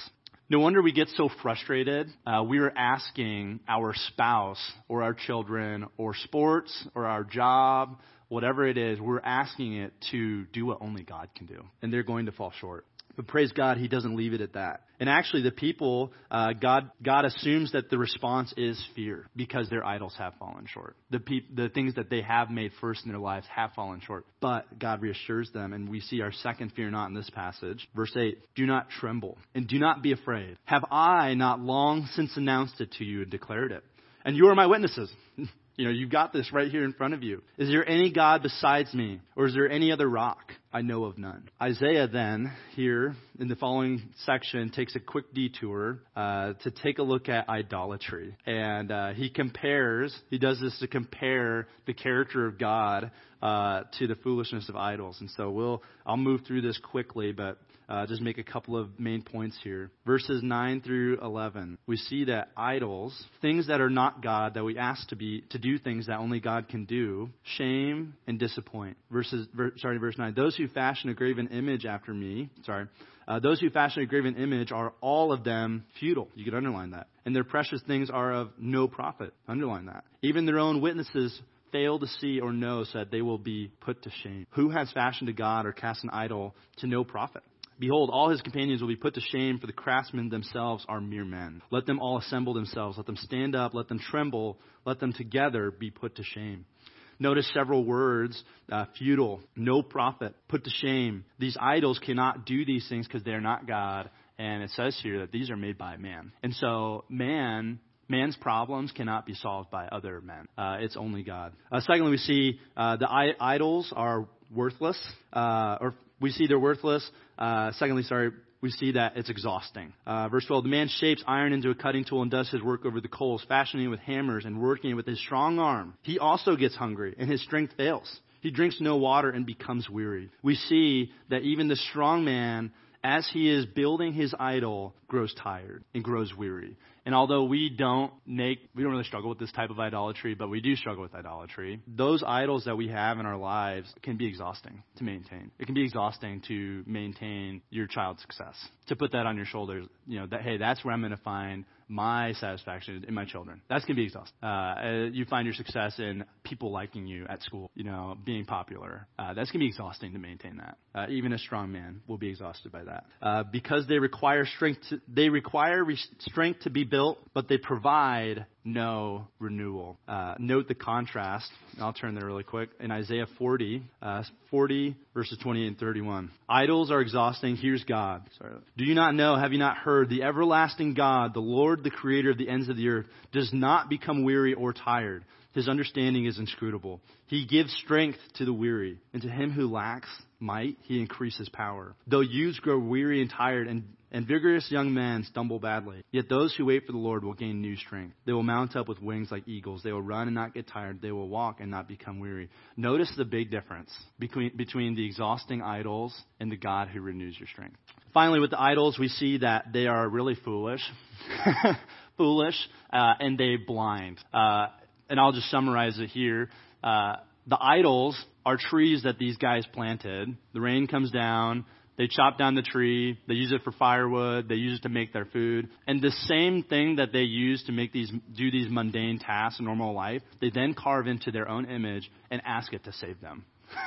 No 0.50 0.60
wonder 0.60 0.82
we 0.82 0.92
get 0.92 1.08
so 1.16 1.30
frustrated. 1.42 2.08
Uh, 2.26 2.44
we 2.46 2.58
are 2.58 2.72
asking 2.76 3.60
our 3.66 3.94
spouse 3.94 4.60
or 4.86 5.02
our 5.02 5.14
children 5.14 5.86
or 5.96 6.14
sports 6.14 6.86
or 6.94 7.06
our 7.06 7.24
job, 7.24 7.98
whatever 8.28 8.66
it 8.66 8.76
is, 8.76 9.00
we're 9.00 9.20
asking 9.20 9.76
it 9.76 9.92
to 10.12 10.44
do 10.46 10.66
what 10.66 10.78
only 10.82 11.02
God 11.02 11.30
can 11.34 11.46
do. 11.46 11.64
And 11.80 11.92
they're 11.92 12.02
going 12.02 12.26
to 12.26 12.32
fall 12.32 12.52
short. 12.60 12.84
But 13.16 13.26
praise 13.26 13.52
God, 13.52 13.78
He 13.78 13.88
doesn't 13.88 14.16
leave 14.16 14.34
it 14.34 14.40
at 14.40 14.52
that. 14.52 14.82
And 14.98 15.08
actually, 15.08 15.42
the 15.42 15.50
people, 15.50 16.12
uh, 16.30 16.52
God, 16.54 16.90
God 17.02 17.24
assumes 17.24 17.72
that 17.72 17.90
the 17.90 17.98
response 17.98 18.52
is 18.56 18.82
fear 18.94 19.26
because 19.36 19.68
their 19.68 19.84
idols 19.84 20.14
have 20.18 20.34
fallen 20.38 20.66
short. 20.72 20.96
The, 21.10 21.20
the 21.54 21.68
things 21.68 21.94
that 21.96 22.08
they 22.08 22.22
have 22.22 22.50
made 22.50 22.72
first 22.80 23.04
in 23.04 23.10
their 23.10 23.20
lives 23.20 23.46
have 23.54 23.72
fallen 23.74 24.00
short. 24.00 24.24
But 24.40 24.78
God 24.78 25.02
reassures 25.02 25.50
them, 25.52 25.72
and 25.72 25.88
we 25.88 26.00
see 26.00 26.22
our 26.22 26.32
second 26.32 26.72
fear 26.72 26.90
not 26.90 27.08
in 27.08 27.14
this 27.14 27.30
passage. 27.30 27.88
Verse 27.94 28.12
8 28.16 28.38
Do 28.54 28.66
not 28.66 28.88
tremble, 28.88 29.36
and 29.54 29.68
do 29.68 29.78
not 29.78 30.02
be 30.02 30.12
afraid. 30.12 30.56
Have 30.64 30.84
I 30.90 31.34
not 31.34 31.60
long 31.60 32.08
since 32.14 32.36
announced 32.36 32.80
it 32.80 32.92
to 32.92 33.04
you 33.04 33.22
and 33.22 33.30
declared 33.30 33.72
it? 33.72 33.84
And 34.24 34.36
you 34.36 34.48
are 34.48 34.54
my 34.54 34.66
witnesses. 34.66 35.12
You 35.76 35.84
know, 35.84 35.90
you've 35.90 36.10
got 36.10 36.32
this 36.32 36.52
right 36.54 36.70
here 36.70 36.84
in 36.84 36.94
front 36.94 37.12
of 37.12 37.22
you. 37.22 37.42
Is 37.58 37.68
there 37.68 37.86
any 37.86 38.10
God 38.10 38.42
besides 38.42 38.94
me? 38.94 39.20
Or 39.36 39.44
is 39.44 39.52
there 39.52 39.70
any 39.70 39.92
other 39.92 40.08
rock? 40.08 40.52
I 40.72 40.80
know 40.80 41.04
of 41.04 41.18
none. 41.18 41.50
Isaiah 41.60 42.08
then, 42.08 42.50
here 42.74 43.14
in 43.38 43.48
the 43.48 43.56
following 43.56 44.02
section, 44.24 44.70
takes 44.70 44.96
a 44.96 45.00
quick 45.00 45.34
detour 45.34 45.98
uh, 46.16 46.54
to 46.62 46.70
take 46.70 46.98
a 46.98 47.02
look 47.02 47.28
at 47.28 47.50
idolatry. 47.50 48.34
And 48.46 48.90
uh, 48.90 49.12
he 49.12 49.28
compares, 49.28 50.18
he 50.30 50.38
does 50.38 50.58
this 50.60 50.78
to 50.78 50.86
compare 50.86 51.68
the 51.86 51.92
character 51.92 52.46
of 52.46 52.58
God 52.58 53.10
uh, 53.42 53.82
to 53.98 54.06
the 54.06 54.16
foolishness 54.16 54.70
of 54.70 54.76
idols. 54.76 55.18
And 55.20 55.30
so 55.36 55.50
we'll, 55.50 55.82
I'll 56.06 56.16
move 56.16 56.40
through 56.46 56.62
this 56.62 56.78
quickly, 56.78 57.32
but 57.32 57.58
uh, 57.88 58.06
just 58.06 58.20
make 58.20 58.38
a 58.38 58.44
couple 58.44 58.76
of 58.76 58.98
main 58.98 59.22
points 59.22 59.56
here. 59.62 59.90
Verses 60.04 60.42
9 60.42 60.80
through 60.80 61.18
11, 61.20 61.78
we 61.86 61.96
see 61.96 62.24
that 62.24 62.48
idols, 62.56 63.24
things 63.40 63.68
that 63.68 63.80
are 63.80 63.90
not 63.90 64.22
God, 64.22 64.54
that 64.54 64.64
we 64.64 64.78
ask 64.78 65.08
to 65.08 65.16
be 65.16 65.42
to 65.50 65.58
do 65.58 65.78
things 65.78 66.06
that 66.06 66.18
only 66.18 66.40
God 66.40 66.68
can 66.68 66.84
do, 66.84 67.30
shame 67.56 68.14
and 68.26 68.38
disappoint. 68.38 68.96
Verses, 69.10 69.46
ver, 69.54 69.72
sorry, 69.78 69.98
verse 69.98 70.18
9. 70.18 70.34
Those 70.34 70.56
who 70.56 70.68
fashion 70.68 71.10
a 71.10 71.14
graven 71.14 71.48
image 71.48 71.86
after 71.86 72.12
me, 72.12 72.50
sorry, 72.64 72.86
uh, 73.28 73.40
those 73.40 73.60
who 73.60 73.70
fashion 73.70 74.02
a 74.02 74.06
graven 74.06 74.36
image 74.36 74.70
are 74.72 74.92
all 75.00 75.32
of 75.32 75.44
them 75.44 75.84
futile. 75.98 76.28
You 76.34 76.44
could 76.44 76.54
underline 76.54 76.90
that. 76.90 77.08
And 77.24 77.34
their 77.34 77.44
precious 77.44 77.80
things 77.86 78.08
are 78.10 78.32
of 78.32 78.50
no 78.58 78.86
profit. 78.86 79.32
Underline 79.48 79.86
that. 79.86 80.04
Even 80.22 80.46
their 80.46 80.58
own 80.58 80.80
witnesses 80.80 81.40
fail 81.72 81.98
to 81.98 82.06
see 82.06 82.40
or 82.40 82.52
know 82.52 82.84
so 82.84 82.98
that 82.98 83.10
they 83.10 83.22
will 83.22 83.38
be 83.38 83.70
put 83.80 84.02
to 84.04 84.10
shame. 84.22 84.46
Who 84.50 84.70
has 84.70 84.90
fashioned 84.92 85.28
a 85.28 85.32
god 85.32 85.66
or 85.66 85.72
cast 85.72 86.04
an 86.04 86.10
idol 86.10 86.54
to 86.78 86.86
no 86.86 87.02
profit? 87.04 87.42
Behold, 87.78 88.10
all 88.12 88.30
his 88.30 88.40
companions 88.40 88.80
will 88.80 88.88
be 88.88 88.96
put 88.96 89.14
to 89.14 89.20
shame, 89.20 89.58
for 89.58 89.66
the 89.66 89.72
craftsmen 89.72 90.28
themselves 90.28 90.84
are 90.88 91.00
mere 91.00 91.24
men. 91.24 91.62
Let 91.70 91.86
them 91.86 92.00
all 92.00 92.18
assemble 92.18 92.54
themselves. 92.54 92.96
Let 92.96 93.06
them 93.06 93.16
stand 93.16 93.54
up. 93.54 93.74
Let 93.74 93.88
them 93.88 93.98
tremble. 93.98 94.58
Let 94.84 95.00
them 95.00 95.12
together 95.12 95.70
be 95.70 95.90
put 95.90 96.16
to 96.16 96.22
shame. 96.22 96.64
Notice 97.18 97.50
several 97.54 97.84
words 97.84 98.42
uh, 98.70 98.84
futile, 98.98 99.40
no 99.56 99.82
profit, 99.82 100.34
put 100.48 100.64
to 100.64 100.70
shame. 100.70 101.24
These 101.38 101.56
idols 101.58 101.98
cannot 101.98 102.44
do 102.44 102.64
these 102.64 102.86
things 102.88 103.06
because 103.06 103.24
they 103.24 103.30
are 103.32 103.40
not 103.40 103.66
God. 103.66 104.10
And 104.38 104.62
it 104.62 104.70
says 104.70 104.98
here 105.02 105.20
that 105.20 105.32
these 105.32 105.48
are 105.48 105.56
made 105.56 105.78
by 105.78 105.96
man. 105.96 106.32
And 106.42 106.52
so, 106.54 107.04
man 107.08 107.80
Man's 108.08 108.36
problems 108.36 108.92
cannot 108.92 109.26
be 109.26 109.34
solved 109.34 109.70
by 109.70 109.86
other 109.86 110.20
men. 110.20 110.46
Uh, 110.56 110.76
it's 110.80 110.96
only 110.96 111.22
God. 111.22 111.52
Uh, 111.72 111.80
secondly, 111.80 112.12
we 112.12 112.18
see 112.18 112.60
uh, 112.76 112.96
the 112.96 113.08
I- 113.08 113.34
idols 113.40 113.92
are 113.94 114.28
worthless, 114.54 115.00
uh, 115.32 115.78
or 115.80 115.94
we 116.20 116.30
see 116.30 116.46
they're 116.46 116.58
worthless. 116.58 117.08
Uh, 117.38 117.72
secondly, 117.72 118.02
sorry, 118.02 118.30
we 118.60 118.70
see 118.70 118.92
that 118.92 119.16
it's 119.16 119.30
exhausting. 119.30 119.92
Uh, 120.06 120.28
verse 120.28 120.44
12, 120.46 120.64
the 120.64 120.70
man 120.70 120.88
shapes 120.88 121.22
iron 121.26 121.52
into 121.52 121.70
a 121.70 121.74
cutting 121.74 122.04
tool 122.04 122.22
and 122.22 122.30
does 122.30 122.48
his 122.50 122.62
work 122.62 122.84
over 122.84 123.00
the 123.00 123.08
coals, 123.08 123.44
fashioning 123.48 123.86
it 123.86 123.90
with 123.90 124.00
hammers 124.00 124.44
and 124.44 124.60
working 124.60 124.90
it 124.90 124.94
with 124.94 125.06
his 125.06 125.20
strong 125.20 125.58
arm. 125.58 125.94
He 126.02 126.18
also 126.18 126.56
gets 126.56 126.74
hungry, 126.74 127.14
and 127.18 127.30
his 127.30 127.42
strength 127.42 127.74
fails. 127.76 128.20
He 128.40 128.50
drinks 128.50 128.80
no 128.80 128.96
water 128.96 129.30
and 129.30 129.44
becomes 129.44 129.90
weary. 129.90 130.30
We 130.42 130.54
see 130.54 131.12
that 131.30 131.42
even 131.42 131.68
the 131.68 131.76
strong 131.76 132.24
man, 132.24 132.72
as 133.02 133.28
he 133.32 133.50
is 133.50 133.66
building 133.66 134.12
his 134.12 134.34
idol, 134.38 134.94
grows 135.08 135.34
tired 135.34 135.84
and 135.94 136.02
grows 136.02 136.34
weary. 136.36 136.76
And 137.06 137.14
although 137.14 137.44
we 137.44 137.70
don't 137.70 138.12
make, 138.26 138.58
we 138.74 138.82
don't 138.82 138.90
really 138.90 139.04
struggle 139.04 139.30
with 139.30 139.38
this 139.38 139.52
type 139.52 139.70
of 139.70 139.78
idolatry, 139.78 140.34
but 140.34 140.48
we 140.48 140.60
do 140.60 140.74
struggle 140.74 141.02
with 141.02 141.14
idolatry. 141.14 141.80
Those 141.86 142.22
idols 142.26 142.64
that 142.64 142.76
we 142.76 142.88
have 142.88 143.20
in 143.20 143.26
our 143.26 143.36
lives 143.36 143.88
can 144.02 144.16
be 144.16 144.26
exhausting 144.26 144.82
to 144.96 145.04
maintain. 145.04 145.52
It 145.60 145.66
can 145.66 145.74
be 145.74 145.84
exhausting 145.84 146.42
to 146.48 146.82
maintain 146.84 147.62
your 147.70 147.86
child's 147.86 148.22
success. 148.22 148.56
To 148.88 148.96
put 148.96 149.12
that 149.12 149.24
on 149.24 149.36
your 149.36 149.46
shoulders, 149.46 149.86
you 150.06 150.18
know, 150.18 150.26
that, 150.26 150.42
hey, 150.42 150.56
that's 150.56 150.84
where 150.84 150.92
I'm 150.92 151.00
going 151.00 151.12
to 151.12 151.16
find 151.18 151.64
my 151.88 152.32
satisfaction 152.34 153.04
in 153.06 153.14
my 153.14 153.24
children. 153.24 153.60
That's 153.68 153.84
going 153.84 153.96
to 153.96 154.00
be 154.00 154.06
exhausting. 154.06 154.36
Uh, 154.42 155.08
you 155.12 155.24
find 155.26 155.46
your 155.46 155.54
success 155.54 155.98
in 155.98 156.24
people 156.42 156.72
liking 156.72 157.06
you 157.06 157.26
at 157.28 157.42
school, 157.42 157.70
you 157.74 157.84
know, 157.84 158.16
being 158.24 158.44
popular. 158.44 159.06
Uh, 159.18 159.34
that's 159.34 159.50
going 159.50 159.60
to 159.60 159.64
be 159.64 159.68
exhausting 159.68 160.12
to 160.12 160.18
maintain 160.18 160.56
that. 160.56 160.78
Uh, 160.94 161.06
even 161.10 161.32
a 161.32 161.38
strong 161.38 161.70
man 161.70 162.00
will 162.06 162.18
be 162.18 162.28
exhausted 162.28 162.72
by 162.72 162.82
that. 162.84 163.04
Uh, 163.22 163.44
because 163.44 163.86
they 163.86 163.98
require 163.98 164.46
strength, 164.46 164.80
to, 164.88 165.00
they 165.06 165.28
require 165.28 165.84
re- 165.84 165.98
strength 166.20 166.60
to 166.60 166.70
be 166.70 166.84
built, 166.84 166.95
but 167.34 167.48
they 167.48 167.58
provide 167.58 168.46
no 168.64 169.28
renewal. 169.38 169.98
Uh, 170.08 170.34
note 170.38 170.68
the 170.68 170.74
contrast. 170.74 171.50
I'll 171.80 171.92
turn 171.92 172.14
there 172.14 172.26
really 172.26 172.42
quick. 172.42 172.70
In 172.80 172.90
Isaiah 172.90 173.26
40, 173.38 173.82
uh, 174.02 174.24
40 174.50 174.96
verses 175.14 175.38
28 175.42 175.66
and 175.66 175.78
31. 175.78 176.30
Idols 176.48 176.90
are 176.90 177.00
exhausting. 177.00 177.56
Here's 177.56 177.84
God. 177.84 178.22
Sorry. 178.38 178.54
Do 178.76 178.84
you 178.84 178.94
not 178.94 179.14
know? 179.14 179.36
Have 179.36 179.52
you 179.52 179.58
not 179.58 179.76
heard? 179.76 180.08
The 180.08 180.22
everlasting 180.22 180.94
God, 180.94 181.34
the 181.34 181.40
Lord, 181.40 181.84
the 181.84 181.90
creator 181.90 182.30
of 182.30 182.38
the 182.38 182.48
ends 182.48 182.68
of 182.68 182.76
the 182.76 182.88
earth, 182.88 183.06
does 183.32 183.50
not 183.52 183.88
become 183.88 184.24
weary 184.24 184.54
or 184.54 184.72
tired. 184.72 185.24
His 185.56 185.68
understanding 185.70 186.26
is 186.26 186.38
inscrutable. 186.38 187.00
He 187.28 187.46
gives 187.46 187.72
strength 187.82 188.18
to 188.34 188.44
the 188.44 188.52
weary, 188.52 188.98
and 189.14 189.22
to 189.22 189.28
him 189.28 189.50
who 189.50 189.68
lacks 189.68 190.08
might, 190.38 190.76
he 190.82 191.00
increases 191.00 191.48
power. 191.48 191.94
Though 192.06 192.20
youths 192.20 192.58
grow 192.58 192.78
weary 192.78 193.22
and 193.22 193.30
tired, 193.30 193.66
and, 193.66 193.84
and 194.12 194.26
vigorous 194.26 194.70
young 194.70 194.94
men 194.94 195.24
stumble 195.24 195.58
badly, 195.58 196.02
yet 196.12 196.28
those 196.28 196.54
who 196.54 196.66
wait 196.66 196.86
for 196.86 196.92
the 196.92 196.98
Lord 196.98 197.24
will 197.24 197.34
gain 197.34 197.60
new 197.60 197.76
strength. 197.76 198.14
They 198.24 198.32
will 198.32 198.42
mount 198.42 198.76
up 198.76 198.88
with 198.88 199.00
wings 199.02 199.30
like 199.30 199.46
eagles. 199.48 199.82
They 199.82 199.92
will 199.92 200.02
run 200.02 200.28
and 200.28 200.34
not 200.34 200.54
get 200.54 200.68
tired. 200.68 201.00
They 201.02 201.12
will 201.12 201.28
walk 201.28 201.60
and 201.60 201.70
not 201.70 201.88
become 201.88 202.18
weary. 202.18 202.48
Notice 202.76 203.12
the 203.16 203.24
big 203.24 203.50
difference 203.50 203.90
between, 204.18 204.56
between 204.56 204.94
the 204.94 205.04
exhausting 205.04 205.62
idols 205.62 206.14
and 206.40 206.50
the 206.50 206.56
God 206.56 206.88
who 206.88 207.00
renews 207.00 207.38
your 207.38 207.48
strength. 207.48 207.76
Finally, 208.14 208.40
with 208.40 208.50
the 208.50 208.60
idols, 208.60 208.98
we 208.98 209.08
see 209.08 209.38
that 209.38 209.72
they 209.72 209.86
are 209.86 210.08
really 210.08 210.36
foolish. 210.44 210.80
foolish, 212.16 212.56
uh, 212.92 213.14
and 213.20 213.36
they 213.36 213.56
blind. 213.56 214.18
Uh, 214.32 214.68
and 215.08 215.20
I'll 215.20 215.32
just 215.32 215.50
summarize 215.50 215.98
it 215.98 216.08
here. 216.08 216.48
uh, 216.82 217.16
the 217.46 217.58
idols 217.60 218.20
are 218.44 218.56
trees 218.56 219.04
that 219.04 219.18
these 219.18 219.36
guys 219.36 219.64
planted. 219.72 220.36
The 220.52 220.60
rain 220.60 220.86
comes 220.86 221.10
down. 221.10 221.64
They 221.98 222.08
chop 222.08 222.38
down 222.38 222.54
the 222.54 222.62
tree. 222.62 223.18
They 223.26 223.34
use 223.34 223.52
it 223.52 223.62
for 223.62 223.72
firewood. 223.72 224.48
They 224.48 224.56
use 224.56 224.78
it 224.78 224.82
to 224.82 224.88
make 224.88 225.12
their 225.12 225.24
food. 225.24 225.68
And 225.86 226.00
the 226.00 226.10
same 226.10 226.62
thing 226.62 226.96
that 226.96 227.12
they 227.12 227.22
use 227.22 227.64
to 227.64 227.72
make 227.72 227.92
these, 227.92 228.12
do 228.36 228.50
these 228.50 228.70
mundane 228.70 229.18
tasks 229.18 229.58
in 229.58 229.64
normal 229.64 229.94
life, 229.94 230.22
they 230.40 230.50
then 230.50 230.74
carve 230.74 231.06
into 231.06 231.30
their 231.30 231.48
own 231.48 231.64
image 231.66 232.10
and 232.30 232.42
ask 232.44 232.72
it 232.72 232.84
to 232.84 232.92
save 232.92 233.20
them. 233.20 233.44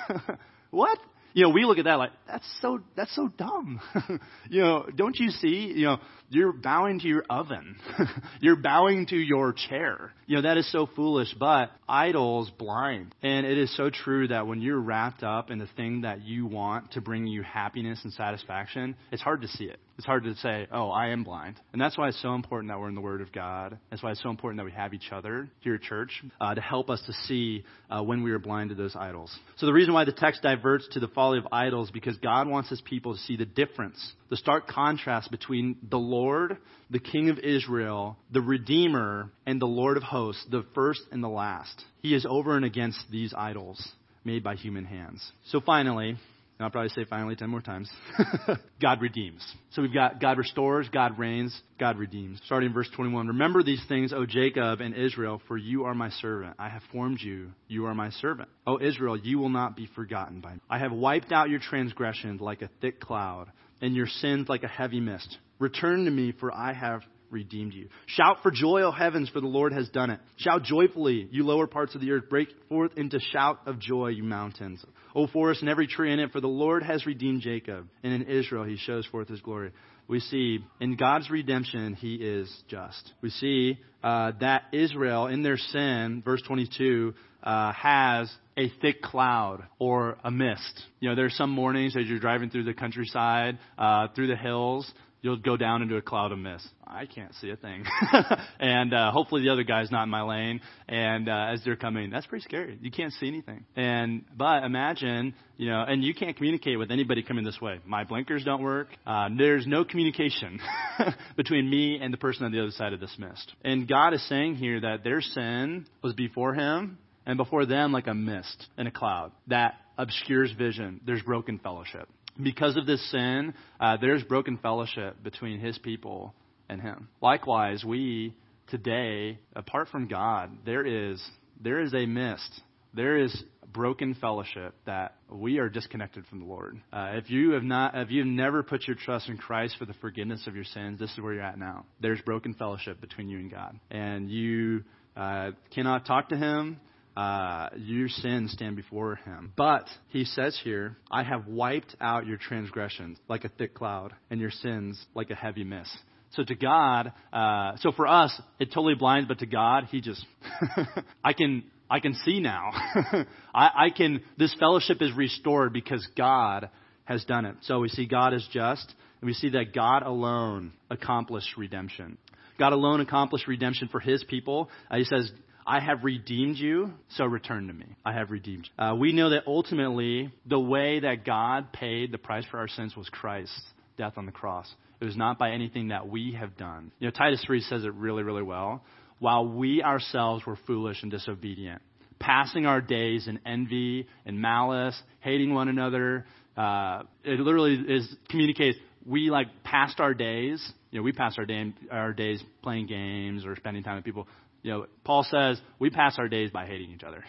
what? 0.71 0.97
You 1.33 1.43
know, 1.43 1.49
we 1.49 1.65
look 1.65 1.77
at 1.77 1.85
that 1.85 1.95
like, 1.95 2.11
that's 2.27 2.45
so, 2.61 2.79
that's 2.95 3.13
so 3.15 3.27
dumb. 3.27 3.79
you 4.49 4.61
know, 4.61 4.87
don't 4.95 5.17
you 5.17 5.29
see, 5.29 5.71
you 5.75 5.85
know, 5.85 5.97
you're 6.29 6.53
bowing 6.53 6.99
to 6.99 7.07
your 7.07 7.23
oven. 7.29 7.75
you're 8.41 8.55
bowing 8.55 9.05
to 9.07 9.15
your 9.15 9.53
chair. 9.53 10.11
You 10.27 10.37
know, 10.37 10.41
that 10.43 10.57
is 10.57 10.71
so 10.71 10.87
foolish, 10.95 11.33
but 11.39 11.71
idols 11.87 12.51
blind. 12.57 13.15
And 13.21 13.45
it 13.45 13.57
is 13.57 13.75
so 13.75 13.89
true 13.89 14.27
that 14.27 14.47
when 14.47 14.61
you're 14.61 14.79
wrapped 14.79 15.23
up 15.23 15.49
in 15.49 15.59
the 15.59 15.69
thing 15.75 16.01
that 16.01 16.21
you 16.23 16.45
want 16.45 16.91
to 16.93 17.01
bring 17.01 17.27
you 17.27 17.43
happiness 17.43 17.99
and 18.03 18.13
satisfaction, 18.13 18.95
it's 19.11 19.21
hard 19.21 19.41
to 19.41 19.47
see 19.47 19.65
it. 19.65 19.79
It's 19.99 20.05
hard 20.05 20.23
to 20.23 20.35
say, 20.35 20.65
oh, 20.71 20.91
I 20.91 21.09
am 21.09 21.25
blind. 21.25 21.59
And 21.73 21.81
that's 21.81 21.97
why 21.97 22.07
it's 22.07 22.21
so 22.21 22.33
important 22.33 22.71
that 22.71 22.79
we're 22.79 22.87
in 22.87 22.95
the 22.95 23.01
Word 23.01 23.19
of 23.19 23.33
God. 23.33 23.77
That's 23.89 24.01
why 24.01 24.11
it's 24.11 24.23
so 24.23 24.29
important 24.29 24.59
that 24.59 24.63
we 24.63 24.71
have 24.71 24.93
each 24.93 25.11
other 25.11 25.49
here 25.59 25.75
at 25.75 25.81
church 25.81 26.23
uh, 26.39 26.55
to 26.55 26.61
help 26.61 26.89
us 26.89 27.03
to 27.05 27.11
see 27.27 27.65
uh, 27.89 28.01
when 28.01 28.23
we 28.23 28.31
are 28.31 28.39
blind 28.39 28.69
to 28.69 28.75
those 28.77 28.95
idols. 28.95 29.37
So 29.57 29.65
the 29.65 29.73
reason 29.73 29.93
why 29.93 30.05
the 30.05 30.13
text 30.13 30.41
diverts 30.41 30.87
to 30.93 31.01
the 31.01 31.09
folly 31.09 31.37
of 31.37 31.49
idols 31.51 31.91
because 31.91 32.15
God 32.15 32.47
wants 32.47 32.69
His 32.69 32.79
people 32.79 33.13
to 33.13 33.19
see 33.19 33.35
the 33.35 33.45
difference, 33.45 34.13
the 34.29 34.37
stark 34.37 34.69
contrast 34.69 35.31
between 35.31 35.75
the 35.89 35.99
Lord, 35.99 36.59
the 36.89 36.99
King 36.99 37.29
of 37.29 37.37
Israel, 37.37 38.15
the 38.31 38.39
Redeemer, 38.39 39.29
and 39.45 39.61
the 39.61 39.65
Lord 39.65 39.97
of 39.97 40.03
hosts, 40.03 40.45
the 40.49 40.63
first 40.73 41.01
and 41.11 41.21
the 41.21 41.27
last. 41.27 41.83
He 42.01 42.15
is 42.15 42.25
over 42.25 42.55
and 42.55 42.63
against 42.63 43.03
these 43.11 43.33
idols 43.37 43.85
made 44.23 44.45
by 44.45 44.55
human 44.55 44.85
hands. 44.85 45.29
So 45.47 45.59
finally, 45.59 46.15
and 46.59 46.65
I'll 46.65 46.71
probably 46.71 46.89
say 46.89 47.05
finally 47.05 47.37
10 47.37 47.49
more 47.49 47.61
times. 47.61 47.89
God 48.81 49.01
redeems. 49.01 49.41
So 49.71 49.81
we've 49.81 49.93
got 49.93 50.19
God 50.19 50.37
restores, 50.37 50.89
God 50.89 51.17
reigns, 51.17 51.57
God 51.79 51.97
redeems. 51.97 52.41
Starting 52.45 52.67
in 52.67 52.73
verse 52.73 52.89
21. 52.93 53.27
Remember 53.27 53.63
these 53.63 53.81
things, 53.87 54.11
O 54.11 54.25
Jacob 54.25 54.81
and 54.81 54.93
Israel, 54.93 55.41
for 55.47 55.57
you 55.57 55.85
are 55.85 55.93
my 55.93 56.09
servant. 56.09 56.57
I 56.59 56.67
have 56.67 56.81
formed 56.91 57.21
you. 57.21 57.51
You 57.69 57.85
are 57.85 57.95
my 57.95 58.09
servant. 58.09 58.49
O 58.67 58.77
Israel, 58.77 59.17
you 59.17 59.39
will 59.39 59.49
not 59.49 59.77
be 59.77 59.87
forgotten 59.95 60.41
by 60.41 60.55
me. 60.55 60.59
I 60.69 60.79
have 60.79 60.91
wiped 60.91 61.31
out 61.31 61.49
your 61.49 61.61
transgressions 61.61 62.41
like 62.41 62.61
a 62.61 62.69
thick 62.81 62.99
cloud, 62.99 63.49
and 63.79 63.95
your 63.95 64.07
sins 64.07 64.49
like 64.49 64.63
a 64.63 64.67
heavy 64.67 64.99
mist. 64.99 65.37
Return 65.59 66.03
to 66.03 66.11
me, 66.11 66.33
for 66.37 66.53
I 66.53 66.73
have 66.73 67.03
redeemed 67.31 67.73
you. 67.73 67.89
Shout 68.07 68.37
for 68.43 68.51
joy, 68.51 68.81
O 68.81 68.91
heavens, 68.91 69.29
for 69.29 69.41
the 69.41 69.47
Lord 69.47 69.73
has 69.73 69.89
done 69.89 70.09
it. 70.09 70.19
Shout 70.37 70.63
joyfully, 70.63 71.27
you 71.31 71.45
lower 71.45 71.67
parts 71.67 71.95
of 71.95 72.01
the 72.01 72.11
earth. 72.11 72.29
Break 72.29 72.49
forth 72.67 72.91
into 72.97 73.19
shout 73.31 73.59
of 73.65 73.79
joy, 73.79 74.07
you 74.07 74.23
mountains. 74.23 74.83
O 75.15 75.27
forest 75.27 75.61
and 75.61 75.69
every 75.69 75.87
tree 75.87 76.11
in 76.11 76.19
it, 76.19 76.31
for 76.31 76.41
the 76.41 76.47
Lord 76.47 76.83
has 76.83 77.05
redeemed 77.05 77.41
Jacob, 77.41 77.87
and 78.03 78.13
in 78.13 78.23
Israel 78.23 78.63
he 78.63 78.77
shows 78.77 79.05
forth 79.07 79.27
his 79.27 79.41
glory. 79.41 79.71
We 80.07 80.19
see 80.19 80.65
in 80.79 80.95
God's 80.95 81.29
redemption, 81.29 81.93
he 81.93 82.15
is 82.15 82.51
just. 82.67 83.13
We 83.21 83.29
see 83.29 83.79
uh, 84.03 84.31
that 84.39 84.63
Israel, 84.71 85.27
in 85.27 85.43
their 85.43 85.57
sin, 85.57 86.23
verse 86.25 86.41
22, 86.47 87.13
uh, 87.43 87.71
has 87.73 88.31
a 88.57 88.69
thick 88.81 89.01
cloud 89.01 89.63
or 89.77 90.17
a 90.23 90.31
mist. 90.31 90.83
You 90.99 91.09
know, 91.09 91.15
there's 91.15 91.35
some 91.35 91.51
mornings 91.51 91.95
as 91.95 92.07
you're 92.07 92.19
driving 92.19 92.49
through 92.49 92.65
the 92.65 92.73
countryside, 92.73 93.59
uh, 93.77 94.07
through 94.15 94.27
the 94.27 94.35
hills, 94.35 94.91
you'll 95.21 95.37
go 95.37 95.57
down 95.57 95.81
into 95.81 95.95
a 95.97 96.01
cloud 96.01 96.31
of 96.31 96.39
mist. 96.39 96.67
I 96.85 97.05
can't 97.05 97.33
see 97.35 97.49
a 97.49 97.55
thing. 97.55 97.83
and 98.59 98.93
uh, 98.93 99.11
hopefully 99.11 99.43
the 99.43 99.49
other 99.49 99.63
guy's 99.63 99.91
not 99.91 100.03
in 100.03 100.09
my 100.09 100.21
lane. 100.21 100.61
And 100.87 101.29
uh, 101.29 101.49
as 101.53 101.61
they're 101.63 101.75
coming, 101.75 102.09
that's 102.09 102.25
pretty 102.25 102.43
scary. 102.43 102.77
You 102.81 102.91
can't 102.91 103.13
see 103.13 103.27
anything. 103.27 103.65
And 103.75 104.25
but 104.35 104.63
imagine, 104.63 105.33
you 105.57 105.69
know, 105.69 105.83
and 105.87 106.03
you 106.03 106.13
can't 106.13 106.35
communicate 106.35 106.79
with 106.79 106.91
anybody 106.91 107.21
coming 107.23 107.43
this 107.43 107.59
way. 107.61 107.79
My 107.85 108.03
blinkers 108.03 108.43
don't 108.43 108.63
work. 108.63 108.87
Uh, 109.05 109.29
there's 109.37 109.67
no 109.67 109.83
communication 109.83 110.59
between 111.35 111.69
me 111.69 111.99
and 112.01 112.13
the 112.13 112.17
person 112.17 112.45
on 112.45 112.51
the 112.51 112.59
other 112.59 112.71
side 112.71 112.93
of 112.93 112.99
this 112.99 113.15
mist. 113.17 113.53
And 113.63 113.87
God 113.87 114.13
is 114.13 114.27
saying 114.27 114.55
here 114.55 114.81
that 114.81 115.03
their 115.03 115.21
sin 115.21 115.85
was 116.01 116.13
before 116.13 116.53
Him 116.53 116.97
and 117.25 117.37
before 117.37 117.65
them 117.65 117.91
like 117.91 118.07
a 118.07 118.13
mist 118.13 118.67
and 118.77 118.87
a 118.87 118.91
cloud 118.91 119.31
that 119.47 119.75
obscures 119.99 120.51
vision. 120.53 121.01
There's 121.05 121.21
broken 121.21 121.59
fellowship 121.59 122.07
because 122.41 122.77
of 122.77 122.85
this 122.85 123.03
sin, 123.11 123.53
uh, 123.79 123.97
there's 123.99 124.23
broken 124.23 124.57
fellowship 124.57 125.21
between 125.23 125.59
his 125.59 125.77
people 125.77 126.33
and 126.67 126.81
him. 126.81 127.09
Likewise, 127.21 127.83
we 127.83 128.35
today, 128.67 129.39
apart 129.55 129.89
from 129.89 130.07
God, 130.07 130.51
there 130.65 130.85
is 130.85 131.21
there 131.61 131.81
is 131.81 131.93
a 131.93 132.05
mist. 132.05 132.61
There 132.93 133.17
is 133.17 133.43
broken 133.71 134.15
fellowship 134.15 134.73
that 134.85 135.15
we 135.29 135.59
are 135.59 135.69
disconnected 135.69 136.25
from 136.25 136.39
the 136.39 136.45
Lord. 136.45 136.81
Uh, 136.91 137.11
if 137.13 137.29
you 137.29 137.51
have 137.51 137.63
not, 137.63 137.95
if 137.95 138.09
you've 138.09 138.25
never 138.25 138.63
put 138.63 138.87
your 138.87 138.95
trust 138.95 139.29
in 139.29 139.37
Christ 139.37 139.75
for 139.77 139.85
the 139.85 139.93
forgiveness 140.01 140.47
of 140.47 140.55
your 140.55 140.63
sins, 140.63 140.99
this 140.99 141.11
is 141.11 141.19
where 141.19 141.33
you're 141.33 141.43
at 141.43 141.59
now. 141.59 141.85
There's 142.01 142.21
broken 142.21 142.53
fellowship 142.53 142.99
between 143.01 143.29
you 143.29 143.37
and 143.37 143.51
God, 143.51 143.79
and 143.91 144.29
you 144.29 144.83
uh, 145.15 145.51
cannot 145.73 146.05
talk 146.05 146.29
to 146.29 146.37
Him 146.37 146.79
uh, 147.19 147.67
your 147.75 148.07
sins 148.07 148.49
stand 148.53 148.77
before 148.77 149.15
him. 149.15 149.51
But 149.57 149.89
he 150.07 150.23
says 150.23 150.57
here, 150.63 150.95
I 151.11 151.23
have 151.23 151.47
wiped 151.47 151.93
out 151.99 152.25
your 152.25 152.37
transgressions 152.37 153.17
like 153.27 153.43
a 153.43 153.49
thick 153.49 153.75
cloud, 153.75 154.13
and 154.29 154.39
your 154.39 154.51
sins 154.51 154.97
like 155.13 155.29
a 155.29 155.35
heavy 155.35 155.65
mist. 155.65 155.91
So 156.31 156.45
to 156.45 156.55
God, 156.55 157.11
uh, 157.33 157.73
so 157.79 157.91
for 157.91 158.07
us, 158.07 158.39
it 158.57 158.67
totally 158.67 158.95
blinds, 158.95 159.27
but 159.27 159.39
to 159.39 159.47
God, 159.47 159.89
He 159.91 159.99
just, 159.99 160.25
I 161.23 161.33
can, 161.33 161.65
I 161.89 161.99
can 161.99 162.13
see 162.13 162.39
now. 162.39 162.69
I, 163.53 163.69
I 163.75 163.89
can, 163.93 164.21
this 164.37 164.55
fellowship 164.57 165.01
is 165.01 165.11
restored 165.13 165.73
because 165.73 166.07
God 166.15 166.69
has 167.03 167.25
done 167.25 167.43
it. 167.43 167.55
So 167.63 167.81
we 167.81 167.89
see 167.89 168.05
God 168.05 168.33
is 168.33 168.47
just, 168.53 168.93
and 169.19 169.27
we 169.27 169.33
see 169.33 169.49
that 169.49 169.73
God 169.73 170.03
alone 170.03 170.71
accomplished 170.89 171.57
redemption. 171.57 172.17
God 172.57 172.71
alone 172.71 173.01
accomplished 173.01 173.47
redemption 173.47 173.89
for 173.89 173.99
His 173.99 174.23
people. 174.23 174.69
Uh, 174.89 174.97
he 174.97 175.03
says, 175.03 175.29
I 175.69 175.79
have 175.81 176.03
redeemed 176.03 176.57
you, 176.57 176.93
so 177.09 177.25
return 177.25 177.67
to 177.67 177.73
me. 177.73 177.85
I 178.03 178.11
have 178.13 178.31
redeemed 178.31 178.67
you. 178.75 178.83
Uh, 178.83 178.95
we 178.95 179.13
know 179.13 179.29
that 179.29 179.43
ultimately, 179.45 180.33
the 180.47 180.59
way 180.59 181.01
that 181.01 181.23
God 181.23 181.71
paid 181.71 182.11
the 182.11 182.17
price 182.17 182.43
for 182.49 182.57
our 182.57 182.67
sins 182.67 182.95
was 182.95 183.07
Christ's 183.09 183.61
death 183.95 184.13
on 184.17 184.25
the 184.25 184.31
cross. 184.31 184.67
It 184.99 185.05
was 185.05 185.15
not 185.15 185.37
by 185.37 185.51
anything 185.51 185.89
that 185.89 186.09
we 186.09 186.33
have 186.33 186.57
done. 186.57 186.91
You 186.97 187.05
know, 187.05 187.11
Titus 187.11 187.43
3 187.45 187.61
says 187.61 187.83
it 187.83 187.93
really, 187.93 188.23
really 188.23 188.41
well. 188.41 188.83
While 189.19 189.47
we 189.47 189.83
ourselves 189.83 190.43
were 190.43 190.57
foolish 190.65 191.03
and 191.03 191.11
disobedient, 191.11 191.83
passing 192.17 192.65
our 192.65 192.81
days 192.81 193.27
in 193.27 193.39
envy 193.45 194.07
and 194.25 194.41
malice, 194.41 194.99
hating 195.19 195.53
one 195.53 195.67
another, 195.67 196.25
uh, 196.57 197.03
it 197.23 197.39
literally 197.39 197.75
is 197.75 198.11
communicates 198.27 198.79
we 199.05 199.29
like 199.29 199.47
passed 199.63 199.99
our 199.99 200.15
days. 200.15 200.67
You 200.89 200.99
know, 200.99 201.03
we 201.03 201.11
passed 201.11 201.37
our 201.37 201.45
day 201.45 201.73
our 201.91 202.11
days 202.11 202.41
playing 202.63 202.87
games 202.87 203.45
or 203.45 203.55
spending 203.55 203.83
time 203.83 203.97
with 203.97 204.05
people 204.05 204.27
you 204.61 204.71
know, 204.71 204.85
Paul 205.03 205.23
says 205.29 205.59
we 205.79 205.89
pass 205.89 206.17
our 206.17 206.27
days 206.27 206.51
by 206.51 206.65
hating 206.65 206.91
each 206.91 207.03
other. 207.03 207.23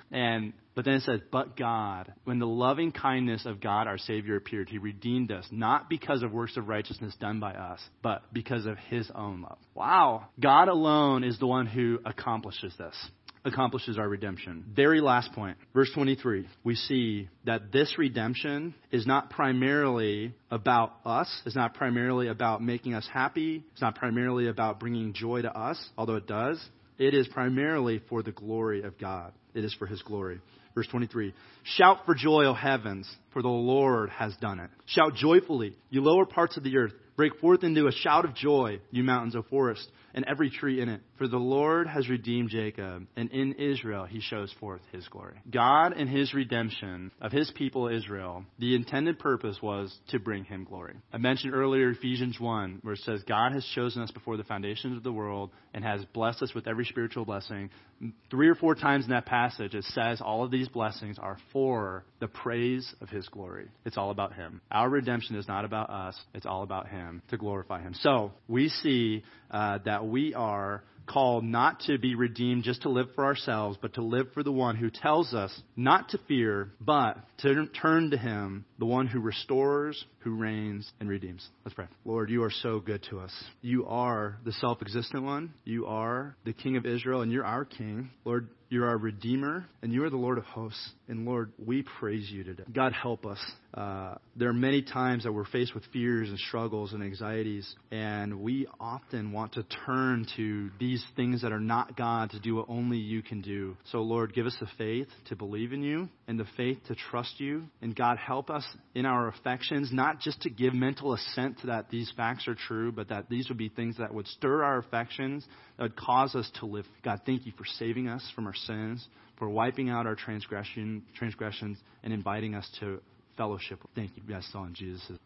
and 0.10 0.52
but 0.74 0.84
then 0.84 0.94
it 0.94 1.02
says, 1.04 1.20
but 1.32 1.56
God, 1.56 2.12
when 2.24 2.38
the 2.38 2.46
loving 2.46 2.92
kindness 2.92 3.46
of 3.46 3.62
God 3.62 3.86
our 3.86 3.96
Savior 3.96 4.36
appeared, 4.36 4.68
He 4.68 4.76
redeemed 4.76 5.32
us, 5.32 5.46
not 5.50 5.88
because 5.88 6.22
of 6.22 6.32
works 6.32 6.58
of 6.58 6.68
righteousness 6.68 7.14
done 7.18 7.40
by 7.40 7.54
us, 7.54 7.80
but 8.02 8.22
because 8.32 8.66
of 8.66 8.76
His 8.90 9.10
own 9.14 9.40
love. 9.40 9.56
Wow. 9.74 10.26
God 10.38 10.68
alone 10.68 11.24
is 11.24 11.38
the 11.38 11.46
one 11.46 11.66
who 11.66 11.98
accomplishes 12.04 12.74
this 12.76 12.94
accomplishes 13.46 13.96
our 13.96 14.08
redemption. 14.08 14.64
Very 14.74 15.00
last 15.00 15.32
point, 15.32 15.56
verse 15.72 15.90
23. 15.94 16.46
We 16.64 16.74
see 16.74 17.28
that 17.44 17.72
this 17.72 17.96
redemption 17.96 18.74
is 18.90 19.06
not 19.06 19.30
primarily 19.30 20.34
about 20.50 20.94
us. 21.04 21.30
It's 21.46 21.56
not 21.56 21.74
primarily 21.74 22.28
about 22.28 22.62
making 22.62 22.94
us 22.94 23.08
happy. 23.10 23.64
It's 23.72 23.80
not 23.80 23.94
primarily 23.94 24.48
about 24.48 24.80
bringing 24.80 25.14
joy 25.14 25.42
to 25.42 25.56
us, 25.56 25.82
although 25.96 26.16
it 26.16 26.26
does. 26.26 26.62
It 26.98 27.14
is 27.14 27.28
primarily 27.28 28.02
for 28.08 28.22
the 28.22 28.32
glory 28.32 28.82
of 28.82 28.98
God. 28.98 29.32
It 29.54 29.64
is 29.64 29.72
for 29.74 29.86
His 29.86 30.02
glory. 30.02 30.40
Verse 30.74 30.88
23. 30.88 31.32
Shout 31.62 32.00
for 32.04 32.14
joy, 32.14 32.44
O 32.44 32.52
heavens, 32.52 33.08
for 33.32 33.40
the 33.40 33.48
Lord 33.48 34.10
has 34.10 34.36
done 34.36 34.60
it. 34.60 34.70
Shout 34.86 35.14
joyfully, 35.14 35.74
you 35.88 36.02
lower 36.02 36.26
parts 36.26 36.56
of 36.56 36.64
the 36.64 36.76
earth. 36.76 36.92
Break 37.16 37.38
forth 37.40 37.64
into 37.64 37.86
a 37.86 37.92
shout 37.92 38.26
of 38.26 38.34
joy, 38.34 38.80
you 38.90 39.02
mountains, 39.02 39.34
of 39.34 39.46
forest, 39.46 39.88
and 40.14 40.24
every 40.26 40.50
tree 40.50 40.80
in 40.80 40.88
it. 40.88 41.00
For 41.18 41.28
the 41.28 41.36
Lord 41.36 41.86
has 41.86 42.08
redeemed 42.08 42.50
Jacob, 42.50 43.06
and 43.16 43.30
in 43.30 43.54
Israel 43.54 44.04
he 44.04 44.20
shows 44.20 44.54
forth 44.60 44.80
his 44.92 45.06
glory. 45.08 45.36
God 45.50 45.92
and 45.92 46.08
his 46.08 46.34
redemption 46.34 47.10
of 47.20 47.32
his 47.32 47.50
people 47.54 47.88
Israel, 47.88 48.44
the 48.58 48.74
intended 48.74 49.18
purpose 49.18 49.58
was 49.62 49.96
to 50.08 50.18
bring 50.18 50.44
him 50.44 50.64
glory. 50.64 50.94
I 51.12 51.18
mentioned 51.18 51.54
earlier 51.54 51.90
Ephesians 51.90 52.38
1, 52.38 52.80
where 52.82 52.94
it 52.94 53.00
says, 53.00 53.22
God 53.26 53.52
has 53.52 53.64
chosen 53.74 54.02
us 54.02 54.10
before 54.10 54.36
the 54.36 54.44
foundations 54.44 54.96
of 54.96 55.02
the 55.02 55.12
world 55.12 55.50
and 55.74 55.84
has 55.84 56.04
blessed 56.12 56.42
us 56.42 56.54
with 56.54 56.66
every 56.66 56.84
spiritual 56.84 57.24
blessing. 57.24 57.70
Three 58.30 58.48
or 58.48 58.54
four 58.54 58.74
times 58.74 59.04
in 59.04 59.10
that 59.10 59.26
passage, 59.26 59.74
it 59.74 59.84
says 59.84 60.20
all 60.20 60.44
of 60.44 60.50
these 60.50 60.68
blessings 60.68 61.18
are 61.18 61.38
for 61.52 62.04
the 62.20 62.28
praise 62.28 62.94
of 63.00 63.08
his 63.08 63.28
glory. 63.28 63.68
It's 63.84 63.96
all 63.96 64.10
about 64.10 64.34
him. 64.34 64.60
Our 64.70 64.88
redemption 64.88 65.36
is 65.36 65.48
not 65.48 65.64
about 65.64 65.90
us, 65.90 66.18
it's 66.34 66.46
all 66.46 66.62
about 66.62 66.88
him 66.88 67.22
to 67.28 67.36
glorify 67.36 67.82
him. 67.82 67.94
So 67.94 68.32
we 68.48 68.68
see 68.68 69.22
uh, 69.50 69.78
that 69.84 70.05
we 70.06 70.34
are 70.34 70.82
called 71.06 71.44
not 71.44 71.80
to 71.80 71.98
be 71.98 72.14
redeemed 72.14 72.64
just 72.64 72.82
to 72.82 72.88
live 72.88 73.08
for 73.14 73.24
ourselves, 73.24 73.78
but 73.80 73.94
to 73.94 74.02
live 74.02 74.26
for 74.34 74.42
the 74.42 74.52
one 74.52 74.76
who 74.76 74.90
tells 74.90 75.32
us 75.34 75.62
not 75.76 76.08
to 76.10 76.18
fear, 76.28 76.72
but 76.80 77.16
to 77.38 77.66
turn 77.80 78.10
to 78.10 78.18
him, 78.18 78.64
the 78.78 78.86
one 78.86 79.06
who 79.06 79.20
restores, 79.20 80.04
who 80.20 80.34
reigns, 80.34 80.90
and 81.00 81.08
redeems. 81.08 81.48
Let's 81.64 81.74
pray. 81.74 81.86
Lord, 82.04 82.30
you 82.30 82.42
are 82.42 82.50
so 82.50 82.80
good 82.80 83.04
to 83.10 83.20
us. 83.20 83.32
You 83.62 83.86
are 83.86 84.38
the 84.44 84.52
self 84.52 84.82
existent 84.82 85.22
one. 85.22 85.54
You 85.64 85.86
are 85.86 86.36
the 86.44 86.52
King 86.52 86.76
of 86.76 86.86
Israel, 86.86 87.22
and 87.22 87.32
you're 87.32 87.46
our 87.46 87.64
King. 87.64 88.10
Lord, 88.24 88.48
you're 88.68 88.88
our 88.88 88.98
Redeemer, 88.98 89.66
and 89.82 89.92
you 89.92 90.04
are 90.04 90.10
the 90.10 90.16
Lord 90.16 90.38
of 90.38 90.44
hosts. 90.44 90.90
And 91.08 91.24
Lord, 91.24 91.52
we 91.64 91.84
praise 92.00 92.28
you 92.30 92.42
today. 92.42 92.64
God, 92.72 92.92
help 92.92 93.24
us. 93.24 93.38
Uh, 93.72 94.14
there 94.34 94.48
are 94.48 94.54
many 94.54 94.82
times 94.82 95.24
that 95.24 95.32
we're 95.32 95.44
faced 95.44 95.74
with 95.74 95.84
fears 95.92 96.30
and 96.30 96.38
struggles 96.38 96.92
and 96.92 97.02
anxieties, 97.02 97.74
and 97.92 98.40
we 98.40 98.66
often 98.80 99.32
want 99.32 99.52
to 99.52 99.64
turn 99.84 100.26
to 100.36 100.70
these 100.80 101.04
things 101.14 101.42
that 101.42 101.52
are 101.52 101.60
not 101.60 101.96
God 101.96 102.30
to 102.30 102.40
do 102.40 102.56
what 102.56 102.66
only 102.68 102.96
you 102.96 103.22
can 103.22 103.42
do. 103.42 103.76
So, 103.92 103.98
Lord, 103.98 104.34
give 104.34 104.46
us 104.46 104.56
the 104.58 104.68
faith 104.78 105.08
to 105.28 105.36
believe 105.36 105.72
in 105.72 105.82
you 105.82 106.08
and 106.26 106.40
the 106.40 106.46
faith 106.56 106.78
to 106.88 106.94
trust 106.94 107.38
you. 107.38 107.64
And 107.82 107.94
God, 107.94 108.18
help 108.18 108.50
us 108.50 108.66
in 108.94 109.06
our 109.06 109.28
affections, 109.28 109.90
not 109.92 110.20
just 110.20 110.40
to 110.42 110.50
give 110.50 110.74
mental 110.74 111.12
assent 111.12 111.60
to 111.60 111.68
that 111.68 111.90
these 111.90 112.10
facts 112.16 112.48
are 112.48 112.56
true, 112.56 112.90
but 112.90 113.08
that 113.10 113.28
these 113.28 113.48
would 113.48 113.58
be 113.58 113.68
things 113.68 113.98
that 113.98 114.12
would 114.12 114.26
stir 114.26 114.64
our 114.64 114.78
affections, 114.78 115.46
that 115.76 115.84
would 115.84 115.96
cause 115.96 116.34
us 116.34 116.50
to 116.60 116.66
live. 116.66 116.86
God, 117.04 117.20
thank 117.26 117.46
you 117.46 117.52
for 117.56 117.64
saving 117.78 118.08
us 118.08 118.28
from 118.34 118.46
our 118.46 118.55
sins, 118.56 119.06
for 119.38 119.48
wiping 119.48 119.90
out 119.90 120.06
our 120.06 120.14
transgression, 120.14 121.02
transgressions, 121.14 121.78
and 122.02 122.12
inviting 122.12 122.54
us 122.54 122.68
to 122.80 123.00
fellowship. 123.36 123.80
Thank 123.94 124.16
you. 124.16 124.22
Yes, 124.28 124.48
all 124.54 124.64
in 124.64 124.74
Jesus' 124.74 125.18